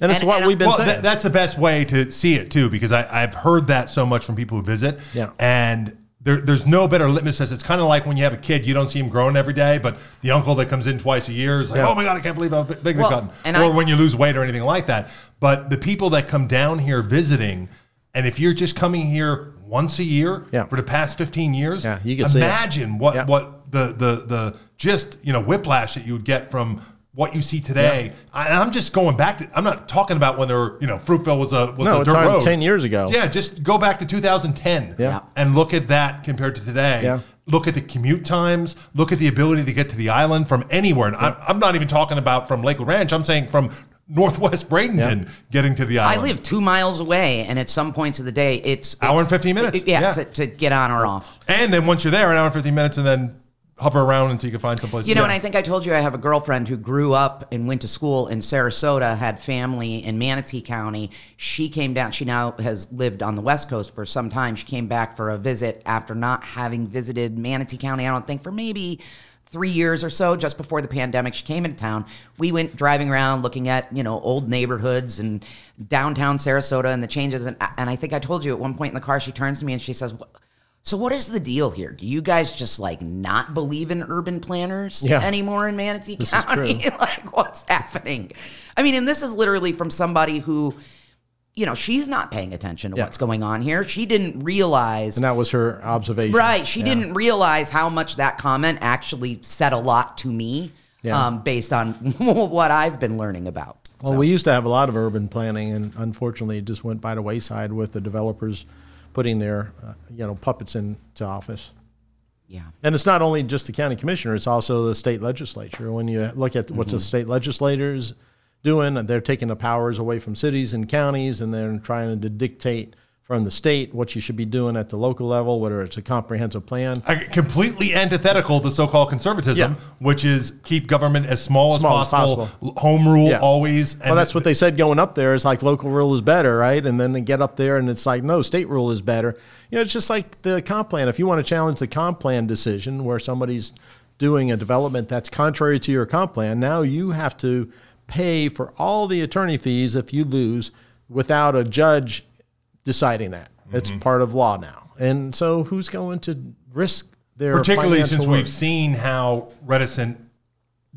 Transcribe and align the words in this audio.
And 0.00 0.10
it's 0.10 0.20
And- 0.20 0.28
what 0.28 0.38
and 0.38 0.48
we've 0.48 0.58
been 0.58 0.68
Well, 0.68 0.76
saying. 0.78 0.88
that, 0.88 1.02
that's 1.04 1.22
the 1.22 1.30
best 1.30 1.56
way 1.56 1.84
to 1.84 2.10
see 2.10 2.34
it 2.34 2.50
too, 2.50 2.68
because 2.68 2.90
I, 2.90 3.22
I've 3.22 3.34
heard 3.34 3.68
that 3.68 3.88
so 3.90 4.04
much 4.04 4.24
from 4.24 4.34
people 4.34 4.56
who 4.58 4.64
visit. 4.64 4.98
Yeah. 5.14 5.30
And 5.38 5.96
there, 6.24 6.38
there's 6.40 6.66
no 6.66 6.88
better 6.88 7.08
litmus 7.08 7.38
test. 7.38 7.52
It's 7.52 7.62
kind 7.62 7.80
of 7.80 7.86
like 7.86 8.06
when 8.06 8.16
you 8.16 8.24
have 8.24 8.32
a 8.32 8.36
kid, 8.38 8.66
you 8.66 8.74
don't 8.74 8.88
see 8.88 8.98
him 8.98 9.08
growing 9.08 9.36
every 9.36 9.52
day, 9.52 9.78
but 9.78 9.96
the 10.22 10.32
uncle 10.32 10.56
that 10.56 10.68
comes 10.68 10.88
in 10.88 10.98
twice 10.98 11.28
a 11.28 11.32
year 11.32 11.60
is 11.60 11.70
like, 11.70 11.78
Yeah. 11.78 11.88
oh 11.88 11.94
my 11.94 12.02
God, 12.02 12.16
I 12.16 12.20
can't 12.20 12.34
believe 12.34 12.50
how 12.50 12.64
big 12.64 12.78
they've 12.82 12.96
Well, 12.96 13.10
gotten. 13.10 13.54
or 13.56 13.64
I- 13.64 13.68
when 13.68 13.86
you 13.86 13.94
lose 13.94 14.16
weight 14.16 14.36
or 14.36 14.42
anything 14.42 14.64
like 14.64 14.86
that. 14.88 15.08
But 15.38 15.70
the 15.70 15.76
people 15.78 16.10
that 16.10 16.26
come 16.26 16.48
down 16.48 16.80
here 16.80 17.02
visiting, 17.02 17.68
and 18.14 18.26
if 18.26 18.38
you're 18.38 18.54
just 18.54 18.76
coming 18.76 19.06
here 19.06 19.54
once 19.66 19.98
a 19.98 20.04
year 20.04 20.44
Yeah. 20.52 20.64
for 20.64 20.76
the 20.76 20.82
past 20.82 21.16
15 21.18 21.54
years, 21.54 21.84
Yeah, 21.84 21.98
you 22.04 22.16
can 22.22 22.34
imagine 22.36 22.98
what, 22.98 23.14
Yeah. 23.14 23.24
what 23.24 23.70
the, 23.72 23.86
the, 23.86 24.24
the 24.26 24.56
just, 24.76 25.16
you 25.22 25.32
know, 25.32 25.40
whiplash 25.40 25.94
that 25.94 26.06
you 26.06 26.12
would 26.12 26.24
get 26.24 26.50
from 26.50 26.82
what 27.14 27.34
you 27.34 27.42
see 27.42 27.60
today. 27.60 28.12
I, 28.32 28.48
I'm 28.58 28.70
just 28.70 28.92
going 28.94 29.16
back 29.16 29.38
to, 29.38 29.48
I'm 29.54 29.64
not 29.64 29.86
talking 29.88 30.16
about 30.16 30.38
when 30.38 30.48
there 30.48 30.58
were, 30.58 30.78
you 30.80 30.86
know, 30.86 30.96
Fruitville 30.96 31.38
was 31.38 31.52
a, 31.52 31.72
was 31.72 31.84
No, 31.86 32.00
a 32.00 32.04
dirt 32.04 32.14
road. 32.14 32.42
10 32.42 32.60
years 32.62 32.84
ago. 32.84 33.08
Yeah, 33.10 33.26
just 33.28 33.62
go 33.62 33.76
back 33.78 33.98
to 34.00 34.06
2010 34.06 34.96
Yeah. 34.98 35.20
and 35.36 35.54
look 35.54 35.72
at 35.74 35.88
that 35.88 36.24
compared 36.24 36.54
to 36.56 36.64
today. 36.64 37.00
Yeah. 37.04 37.20
Look 37.46 37.66
at 37.66 37.74
the 37.74 37.80
commute 37.82 38.24
times. 38.24 38.76
Look 38.94 39.10
at 39.12 39.18
the 39.18 39.28
ability 39.28 39.64
to 39.64 39.72
get 39.72 39.90
to 39.90 39.96
the 39.96 40.08
island 40.10 40.48
from 40.48 40.64
anywhere. 40.70 41.08
And 41.08 41.16
I'm, 41.16 41.34
I'm 41.46 41.58
not 41.58 41.74
even 41.74 41.88
talking 41.88 42.16
about 42.18 42.46
from 42.48 42.62
Lakewood 42.62 42.88
Ranch. 42.88 43.12
I'm 43.12 43.24
saying 43.24 43.48
from 43.48 43.70
Northwest 44.08 44.68
Bradenton 44.68 45.28
getting 45.50 45.74
to 45.76 45.84
the 45.84 45.98
island. 45.98 46.20
I 46.20 46.22
live 46.22 46.42
two 46.42 46.60
miles 46.60 47.00
away, 47.00 47.44
and 47.44 47.58
at 47.58 47.70
some 47.70 47.92
points 47.92 48.18
of 48.18 48.24
the 48.24 48.32
day, 48.32 48.56
it's, 48.56 48.96
Hour 49.00 49.20
and 49.20 49.28
15 49.28 49.54
minutes. 49.54 49.84
Yeah, 49.86 50.00
Yeah. 50.00 50.12
To, 50.12 50.24
to 50.24 50.46
get 50.46 50.72
on 50.72 50.90
or 50.90 51.06
off. 51.06 51.38
And 51.48 51.72
then 51.72 51.86
once 51.86 52.04
you're 52.04 52.10
there, 52.10 52.30
an 52.30 52.36
hour 52.36 52.46
and 52.46 52.54
15 52.54 52.74
minutes, 52.74 52.98
and 52.98 53.06
then 53.06 53.42
hover 53.78 54.00
around 54.00 54.30
until 54.30 54.48
you 54.48 54.52
can 54.52 54.60
find 54.60 54.80
someplace. 54.80 55.06
You 55.06 55.14
to 55.14 55.20
know, 55.20 55.22
go. 55.22 55.24
and 55.24 55.32
I 55.32 55.38
think 55.38 55.56
I 55.56 55.62
told 55.62 55.84
you 55.84 55.94
I 55.94 55.98
have 55.98 56.14
a 56.14 56.18
girlfriend 56.18 56.68
who 56.68 56.76
grew 56.76 57.12
up 57.12 57.52
and 57.52 57.66
went 57.66 57.80
to 57.82 57.88
school 57.88 58.28
in 58.28 58.38
Sarasota, 58.38 59.16
had 59.16 59.40
family 59.40 60.04
in 60.04 60.18
Manatee 60.18 60.62
County. 60.62 61.10
She 61.36 61.68
came 61.68 61.92
down. 61.92 62.12
She 62.12 62.24
now 62.24 62.52
has 62.52 62.92
lived 62.92 63.22
on 63.22 63.34
the 63.34 63.40
West 63.40 63.68
Coast 63.68 63.94
for 63.94 64.06
some 64.06 64.30
time. 64.30 64.54
She 64.56 64.64
came 64.64 64.86
back 64.86 65.16
for 65.16 65.30
a 65.30 65.38
visit 65.38 65.82
after 65.84 66.14
not 66.14 66.44
having 66.44 66.86
visited 66.86 67.36
Manatee 67.36 67.78
County, 67.78 68.06
I 68.06 68.12
don't 68.12 68.26
think, 68.26 68.42
for 68.42 68.52
maybe 68.52 69.00
three 69.52 69.70
years 69.70 70.02
or 70.02 70.10
so, 70.10 70.34
just 70.34 70.56
before 70.56 70.80
the 70.82 70.88
pandemic. 70.88 71.34
She 71.34 71.44
came 71.44 71.64
into 71.64 71.76
town. 71.76 72.06
We 72.38 72.50
went 72.50 72.74
driving 72.74 73.10
around 73.10 73.42
looking 73.42 73.68
at, 73.68 73.94
you 73.94 74.02
know, 74.02 74.18
old 74.20 74.48
neighborhoods 74.48 75.20
and 75.20 75.44
downtown 75.88 76.38
Sarasota 76.38 76.92
and 76.92 77.02
the 77.02 77.06
changes. 77.06 77.46
And, 77.46 77.56
and 77.76 77.88
I 77.90 77.96
think 77.96 78.12
I 78.12 78.18
told 78.18 78.44
you 78.44 78.52
at 78.52 78.58
one 78.58 78.74
point 78.74 78.90
in 78.90 78.94
the 78.94 79.00
car, 79.00 79.20
she 79.20 79.30
turns 79.30 79.58
to 79.60 79.64
me 79.66 79.74
and 79.74 79.80
she 79.82 79.92
says, 79.92 80.14
so 80.84 80.96
what 80.96 81.12
is 81.12 81.28
the 81.28 81.38
deal 81.38 81.70
here? 81.70 81.90
Do 81.92 82.06
you 82.06 82.20
guys 82.22 82.50
just 82.50 82.80
like 82.80 83.00
not 83.00 83.54
believe 83.54 83.90
in 83.92 84.02
urban 84.08 84.40
planners 84.40 85.02
Yeah. 85.04 85.20
anymore 85.22 85.68
in 85.68 85.76
Manatee 85.76 86.16
This 86.16 86.32
is 86.32 86.44
County? 86.44 86.80
true. 86.80 86.90
like 86.98 87.36
what's 87.36 87.62
happening? 87.68 88.32
I 88.76 88.82
mean, 88.82 88.94
and 88.96 89.06
this 89.06 89.22
is 89.22 89.32
literally 89.34 89.72
from 89.72 89.90
somebody 89.90 90.38
who, 90.40 90.74
you 91.54 91.66
know, 91.66 91.74
she's 91.74 92.08
not 92.08 92.30
paying 92.30 92.54
attention 92.54 92.92
to 92.92 92.96
Yeah. 92.96 93.04
what's 93.04 93.18
going 93.18 93.42
on 93.42 93.60
here. 93.62 93.86
She 93.86 94.06
didn't 94.06 94.40
realize 94.40 95.16
and 95.16 95.24
that 95.24 95.36
was 95.36 95.50
her 95.50 95.84
observation. 95.84 96.34
Right. 96.34 96.66
She 96.66 96.80
Yeah. 96.80 96.86
didn't 96.86 97.14
realize 97.14 97.70
how 97.70 97.88
much 97.90 98.16
that 98.16 98.38
comment 98.38 98.78
actually 98.80 99.38
said 99.42 99.72
a 99.72 99.78
lot 99.78 100.16
to 100.18 100.28
me 100.28 100.72
Yeah. 101.02 101.26
um, 101.26 101.42
based 101.42 101.72
on 101.72 101.92
what 102.18 102.70
I've 102.70 102.98
been 102.98 103.18
learning 103.18 103.46
about. 103.48 103.76
Well, 104.02 104.16
we 104.16 104.26
used 104.28 104.44
to 104.46 104.52
have 104.52 104.64
a 104.64 104.68
lot 104.68 104.88
of 104.88 104.96
urban 104.96 105.28
planning, 105.28 105.72
and 105.72 105.92
unfortunately, 105.96 106.58
it 106.58 106.64
just 106.64 106.82
went 106.82 107.00
by 107.00 107.14
the 107.14 107.22
wayside 107.22 107.72
with 107.72 107.92
the 107.92 108.00
developers 108.00 108.64
putting 109.12 109.38
their, 109.38 109.70
uh, 109.86 109.92
you 110.10 110.26
know, 110.26 110.34
puppets 110.34 110.74
into 110.74 111.24
office. 111.24 111.70
Yeah. 112.48 112.62
And 112.82 112.96
it's 112.96 113.06
not 113.06 113.22
only 113.22 113.44
just 113.44 113.66
the 113.66 113.72
county 113.72 113.94
commissioner; 113.94 114.34
it's 114.34 114.48
also 114.48 114.86
the 114.86 114.96
state 114.96 115.22
legislature. 115.22 115.92
When 115.92 116.08
you 116.08 116.32
look 116.34 116.56
at 116.56 116.70
what 116.72 116.88
the 116.88 116.98
state 116.98 117.28
legislators 117.28 118.14
doing, 118.62 118.94
they're 119.06 119.20
taking 119.20 119.48
the 119.48 119.56
powers 119.56 119.98
away 119.98 120.18
from 120.18 120.34
cities 120.34 120.72
and 120.72 120.88
counties, 120.88 121.40
and 121.40 121.52
they're 121.52 121.78
trying 121.78 122.20
to 122.20 122.28
dictate 122.28 122.94
from 123.22 123.44
the 123.44 123.50
state 123.52 123.94
what 123.94 124.14
you 124.16 124.20
should 124.20 124.36
be 124.36 124.44
doing 124.44 124.76
at 124.76 124.88
the 124.88 124.96
local 124.96 125.26
level, 125.28 125.60
whether 125.60 125.80
it's 125.82 125.96
a 125.96 126.02
comprehensive 126.02 126.66
plan. 126.66 127.00
I- 127.06 127.14
completely 127.14 127.94
antithetical 127.94 128.60
to 128.60 128.70
so-called 128.70 129.10
conservatism, 129.10 129.56
Yeah. 129.56 129.74
which 130.00 130.24
is 130.24 130.54
keep 130.64 130.88
government 130.88 131.26
as 131.26 131.40
small, 131.40 131.78
Small 131.78 132.00
as 132.00 132.06
as 132.06 132.10
possible, 132.10 132.46
possible. 132.46 132.74
home 132.78 133.06
rule 133.08 133.28
Yeah. 133.28 133.38
always. 133.38 133.96
Well, 134.04 134.16
that's 134.16 134.34
what 134.34 134.42
they 134.44 134.54
said 134.54 134.76
going 134.76 134.98
up 134.98 135.14
there. 135.14 135.34
Is 135.34 135.44
like 135.44 135.62
local 135.62 135.88
rule 135.88 136.14
is 136.14 136.20
better, 136.20 136.58
right? 136.58 136.84
And 136.84 137.00
then 137.00 137.12
they 137.12 137.20
get 137.20 137.40
up 137.40 137.56
there 137.56 137.76
and 137.76 137.88
it's 137.88 138.04
like, 138.06 138.24
no, 138.24 138.42
state 138.42 138.68
rule 138.68 138.90
is 138.90 139.00
better. 139.00 139.36
You 139.70 139.76
know, 139.78 139.82
it's 139.82 139.92
just 139.92 140.10
like 140.10 140.42
the 140.42 140.60
comp 140.60 140.90
plan. 140.90 141.08
If 141.08 141.18
you 141.20 141.26
want 141.26 141.38
to 141.38 141.48
challenge 141.48 141.78
the 141.78 141.86
comp 141.86 142.18
plan 142.18 142.46
decision 142.48 143.04
where 143.04 143.20
somebody's 143.20 143.72
doing 144.18 144.50
a 144.52 144.56
development 144.56 145.08
that's 145.08 145.28
contrary 145.30 145.78
to 145.78 145.92
your 145.92 146.06
comp 146.06 146.34
plan, 146.34 146.58
now 146.60 146.82
you 146.82 147.12
have 147.12 147.36
to 147.38 147.68
pay 148.12 148.46
for 148.50 148.74
all 148.78 149.06
the 149.06 149.22
attorney 149.22 149.56
fees 149.56 149.94
if 149.94 150.12
you 150.12 150.22
lose 150.22 150.70
without 151.08 151.56
a 151.56 151.64
judge 151.64 152.24
deciding 152.84 153.30
that. 153.30 153.50
It's 153.72 153.90
Mm-hmm. 153.90 154.00
part 154.00 154.20
of 154.20 154.34
law 154.34 154.58
now. 154.58 154.90
And 155.00 155.34
so 155.34 155.64
who's 155.64 155.88
going 155.88 156.18
to 156.20 156.36
risk 156.74 157.06
their 157.38 157.56
particularly 157.56 158.04
since 158.04 158.26
work? 158.26 158.36
we've 158.36 158.48
seen 158.48 158.92
how 158.92 159.48
reticent 159.64 160.18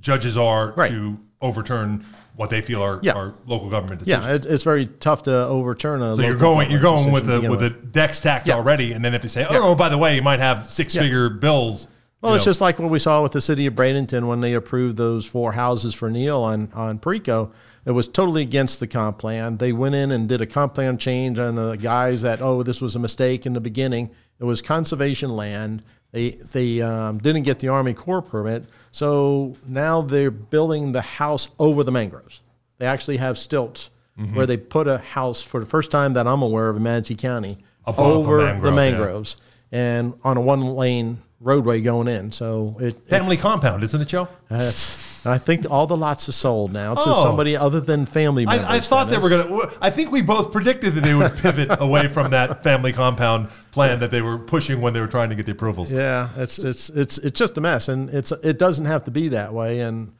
judges 0.01 0.35
are 0.37 0.73
Right. 0.75 0.91
to 0.91 1.17
overturn 1.41 2.03
what 2.35 2.49
they 2.49 2.59
feel 2.61 2.81
are, 2.83 2.99
Yeah. 3.01 3.13
are 3.13 3.33
local 3.47 3.69
government 3.69 4.01
decisions. 4.03 4.45
Yeah, 4.45 4.53
it's 4.53 4.63
very 4.63 4.87
tough 4.87 5.23
to 5.23 5.33
overturn 5.33 6.01
a. 6.01 6.17
So 6.17 6.21
you're 6.21 6.35
going 6.35 6.69
you're 6.69 6.81
going 6.81 7.13
with 7.13 7.25
the 7.27 7.39
the 7.39 7.49
with 7.49 7.61
the 7.61 7.69
deck 7.69 8.13
stacked 8.13 8.47
Yeah. 8.47 8.55
already, 8.55 8.91
and 8.91 9.05
then 9.05 9.13
if 9.13 9.21
they 9.21 9.29
say, 9.29 9.47
oh, 9.49 9.73
by 9.73 9.87
the 9.87 9.97
way, 9.97 10.17
you 10.17 10.21
might 10.21 10.41
have 10.41 10.69
six 10.69 10.93
figure 10.93 11.29
bills. 11.29 11.87
Well, 12.25 12.35
it's 12.35 12.45
know, 12.45 12.49
just 12.49 12.61
like 12.61 12.79
what 12.79 12.89
we 12.89 12.99
saw 12.99 13.21
with 13.21 13.31
the 13.31 13.41
city 13.41 13.65
of 13.65 13.73
Bradenton 13.75 14.27
when 14.27 14.41
they 14.41 14.53
approved 14.53 14.97
those 14.97 15.25
four 15.25 15.51
houses 15.53 15.93
for 15.93 16.09
Neal 16.09 16.41
on, 16.41 16.71
on 16.73 16.99
Perico. 16.99 17.51
It 17.85 17.91
was 17.91 18.07
totally 18.07 18.41
against 18.41 18.79
the 18.79 18.87
comp 18.87 19.19
plan. 19.19 19.57
They 19.57 19.71
went 19.71 19.95
in 19.95 20.11
and 20.11 20.27
did 20.27 20.41
a 20.41 20.45
comp 20.45 20.73
plan 20.73 20.97
change 20.97 21.37
on 21.37 21.55
the 21.55 21.75
guys 21.75 22.23
that, 22.23 22.41
oh, 22.41 22.63
this 22.63 22.81
was 22.81 22.95
a 22.95 22.99
mistake 22.99 23.45
in 23.45 23.53
the 23.53 23.61
beginning. 23.61 24.09
It 24.39 24.43
was 24.43 24.61
conservation 24.61 25.35
land. 25.35 25.83
They, 26.11 26.31
they 26.31 26.81
um, 26.81 27.19
didn't 27.19 27.43
get 27.43 27.59
the 27.59 27.67
Army 27.67 27.93
Corps 27.93 28.21
permit. 28.21 28.65
So 28.91 29.55
now 29.67 30.01
they're 30.01 30.31
building 30.31 30.93
the 30.93 31.01
house 31.01 31.47
over 31.59 31.83
the 31.83 31.91
mangroves. 31.91 32.41
They 32.77 32.87
actually 32.87 33.17
have 33.17 33.37
stilts 33.37 33.91
Mm-hmm. 34.17 34.33
where 34.33 34.45
they 34.45 34.55
put 34.55 34.87
a 34.87 34.99
house 34.99 35.41
for 35.41 35.59
the 35.59 35.65
first 35.65 35.91
time 35.91 36.13
that 36.13 36.25
I'm 36.25 36.41
aware 36.41 36.69
of 36.69 36.77
in 36.77 36.83
Manatee 36.83 37.15
County 37.15 37.57
Above 37.85 37.99
over 37.99 38.37
the 38.37 38.69
yeah. 38.69 38.73
mangroves 38.73 39.35
and 39.73 40.13
on 40.23 40.37
a 40.37 40.41
one 40.41 40.61
lane 40.61 41.17
roadway 41.39 41.81
going 41.81 42.07
in. 42.07 42.31
So 42.31 42.75
it, 42.79 42.85
it 42.95 43.09
family 43.09 43.37
compound, 43.37 43.83
isn't 43.83 44.01
it, 44.01 44.07
Joe? 44.07 44.27
that's, 44.49 45.25
I 45.27 45.37
think 45.39 45.69
all 45.71 45.87
the 45.87 45.97
lots 45.97 46.29
are 46.29 46.33
sold 46.33 46.71
now 46.71 46.93
to 46.93 47.01
Oh. 47.09 47.23
somebody 47.23 47.57
other 47.57 47.79
than 47.79 48.05
family 48.05 48.45
members. 48.45 48.67
I, 48.67 48.75
I 48.75 48.79
thought 48.79 49.09
they 49.09 49.17
were 49.17 49.29
Dennis. 49.29 49.47
going 49.47 49.69
to. 49.69 49.77
I 49.81 49.89
think 49.89 50.11
we 50.11 50.21
both 50.21 50.51
predicted 50.51 50.93
that 50.95 51.01
they 51.01 51.15
would 51.15 51.35
pivot 51.37 51.69
away 51.79 52.07
from 52.07 52.31
that 52.31 52.63
family 52.63 52.93
compound 52.93 53.49
plan 53.71 53.99
that 54.01 54.11
they 54.11 54.21
were 54.21 54.37
pushing 54.37 54.81
when 54.81 54.93
they 54.93 55.01
were 55.01 55.07
trying 55.07 55.29
to 55.29 55.35
get 55.35 55.45
the 55.47 55.51
approvals. 55.53 55.91
Yeah, 55.91 56.29
it's 56.37 56.59
it's 56.59 56.89
it's 56.89 57.17
it's 57.17 57.37
just 57.39 57.57
a 57.57 57.61
mess, 57.61 57.89
and 57.89 58.09
it's 58.11 58.31
it 58.31 58.59
doesn't 58.59 58.85
have 58.85 59.03
to 59.05 59.11
be 59.11 59.29
that 59.29 59.51
way. 59.53 59.79
And 59.79 60.13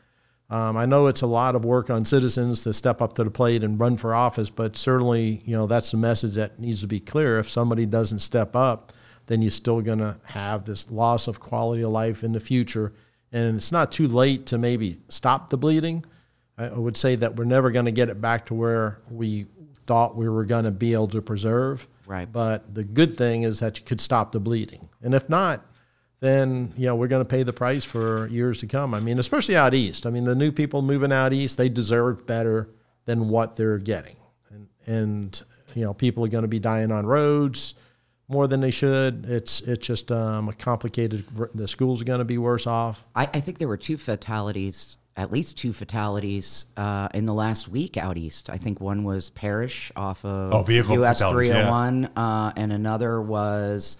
um, 0.50 0.76
I 0.76 0.86
know 0.86 1.06
it's 1.08 1.22
a 1.22 1.28
lot 1.28 1.56
of 1.56 1.64
work 1.66 1.90
on 1.92 2.04
citizens 2.04 2.64
to 2.64 2.74
step 2.74 3.00
up 3.02 3.14
to 3.16 3.24
the 3.24 3.32
plate 3.32 3.64
and 3.64 3.80
run 3.80 3.98
for 3.98 4.14
office, 4.16 4.50
but 4.50 4.76
certainly 4.76 5.44
you 5.46 5.56
know 5.56 5.68
that's 5.68 5.92
the 5.92 5.98
message 5.98 6.34
that 6.34 6.58
needs 6.60 6.82
to 6.82 6.88
be 6.88 7.00
clear. 7.00 7.38
If 7.38 7.48
somebody 7.50 7.86
doesn't 7.86 8.20
step 8.20 8.56
up, 8.56 8.92
then 9.28 9.42
you're 9.42 9.52
still 9.52 9.82
going 9.82 10.00
to 10.00 10.18
have 10.24 10.66
this 10.66 10.92
loss 10.92 11.28
of 11.28 11.40
quality 11.40 11.84
of 11.84 11.92
life 11.92 12.24
in 12.24 12.34
the 12.34 12.40
future. 12.40 12.94
And 13.32 13.56
it's 13.56 13.72
not 13.72 13.92
too 13.92 14.08
late 14.08 14.46
to 14.48 14.58
maybe 14.58 14.98
stop 15.10 15.50
the 15.50 15.58
bleeding. 15.58 16.06
I 16.58 16.70
would 16.70 16.96
say 16.96 17.16
that 17.16 17.36
we're 17.36 17.46
never 17.46 17.72
going 17.72 17.86
to 17.86 17.92
get 17.92 18.10
it 18.10 18.22
back 18.22 18.46
to 18.48 18.54
where 18.54 19.00
we 19.10 19.48
thought 19.86 20.16
we 20.16 20.30
were 20.30 20.46
going 20.46 20.66
to 20.66 20.72
be 20.72 20.94
able 20.94 21.10
to 21.10 21.22
preserve. 21.22 21.88
Right. 22.06 22.32
But 22.32 22.74
the 22.74 22.84
good 22.84 23.18
thing 23.18 23.44
is 23.44 23.60
that 23.60 23.78
you 23.78 23.84
could 23.84 24.00
stop 24.00 24.32
the 24.32 24.40
bleeding. 24.40 24.90
And 25.02 25.14
if 25.14 25.28
not, 25.28 25.66
then 26.22 26.74
you 26.78 26.86
know 26.86 26.96
we're 26.96 27.08
going 27.08 27.24
to 27.24 27.30
pay 27.30 27.44
the 27.44 27.54
price 27.54 27.84
for 27.84 28.28
years 28.28 28.60
to 28.60 28.68
come. 28.68 28.94
I 28.94 29.00
mean, 29.00 29.20
especially 29.20 29.56
out 29.56 29.74
east. 29.74 30.06
I 30.06 30.12
mean, 30.12 30.24
the 30.24 30.36
new 30.36 30.52
people 30.52 30.82
moving 30.82 31.12
out 31.12 31.34
east, 31.34 31.58
they 31.58 31.68
deserve 31.68 32.26
better 32.26 32.70
than 33.06 33.30
what 33.30 33.56
they're 33.56 33.78
getting, 33.78 34.16
and 34.50 34.68
and 34.86 35.44
you 35.76 35.84
know 35.84 35.94
people 35.94 36.24
are 36.24 36.30
going 36.30 36.44
to 36.44 36.48
be 36.48 36.60
dying 36.60 36.92
on 36.92 37.06
roads 37.06 37.76
more 38.28 38.48
than 38.48 38.62
they 38.62 38.72
should. 38.72 39.26
It's 39.28 39.62
it's 39.62 39.86
just 39.86 40.12
um, 40.12 40.50
a 40.50 40.54
complicated. 40.54 41.26
The 41.54 41.68
schools 41.68 42.02
are 42.02 42.06
going 42.06 42.20
to 42.20 42.26
be 42.26 42.38
worse 42.38 42.66
off. 42.68 43.06
I, 43.16 43.24
I 43.34 43.40
think 43.40 43.58
there 43.60 43.68
were 43.68 43.78
two 43.78 43.98
fatalities, 43.98 44.98
at 45.16 45.32
least 45.32 45.58
two 45.58 45.74
fatalities 45.74 46.66
uh, 46.78 47.10
in 47.14 47.26
the 47.26 47.34
last 47.34 47.68
week 47.68 47.98
out 47.98 48.18
east. 48.18 48.50
I 48.50 48.58
think 48.58 48.82
one 48.82 49.04
was 49.04 49.30
Parrish 49.30 49.92
off 49.96 50.24
of 50.26 50.54
Oh, 50.54 50.64
vehicle 50.64 51.04
US 51.04 51.20
fatalities, 51.20 51.50
yeah. 51.50 51.64
301, 51.70 52.06
uh, 52.16 52.54
and 52.56 52.72
another 52.74 53.22
was. 53.22 53.98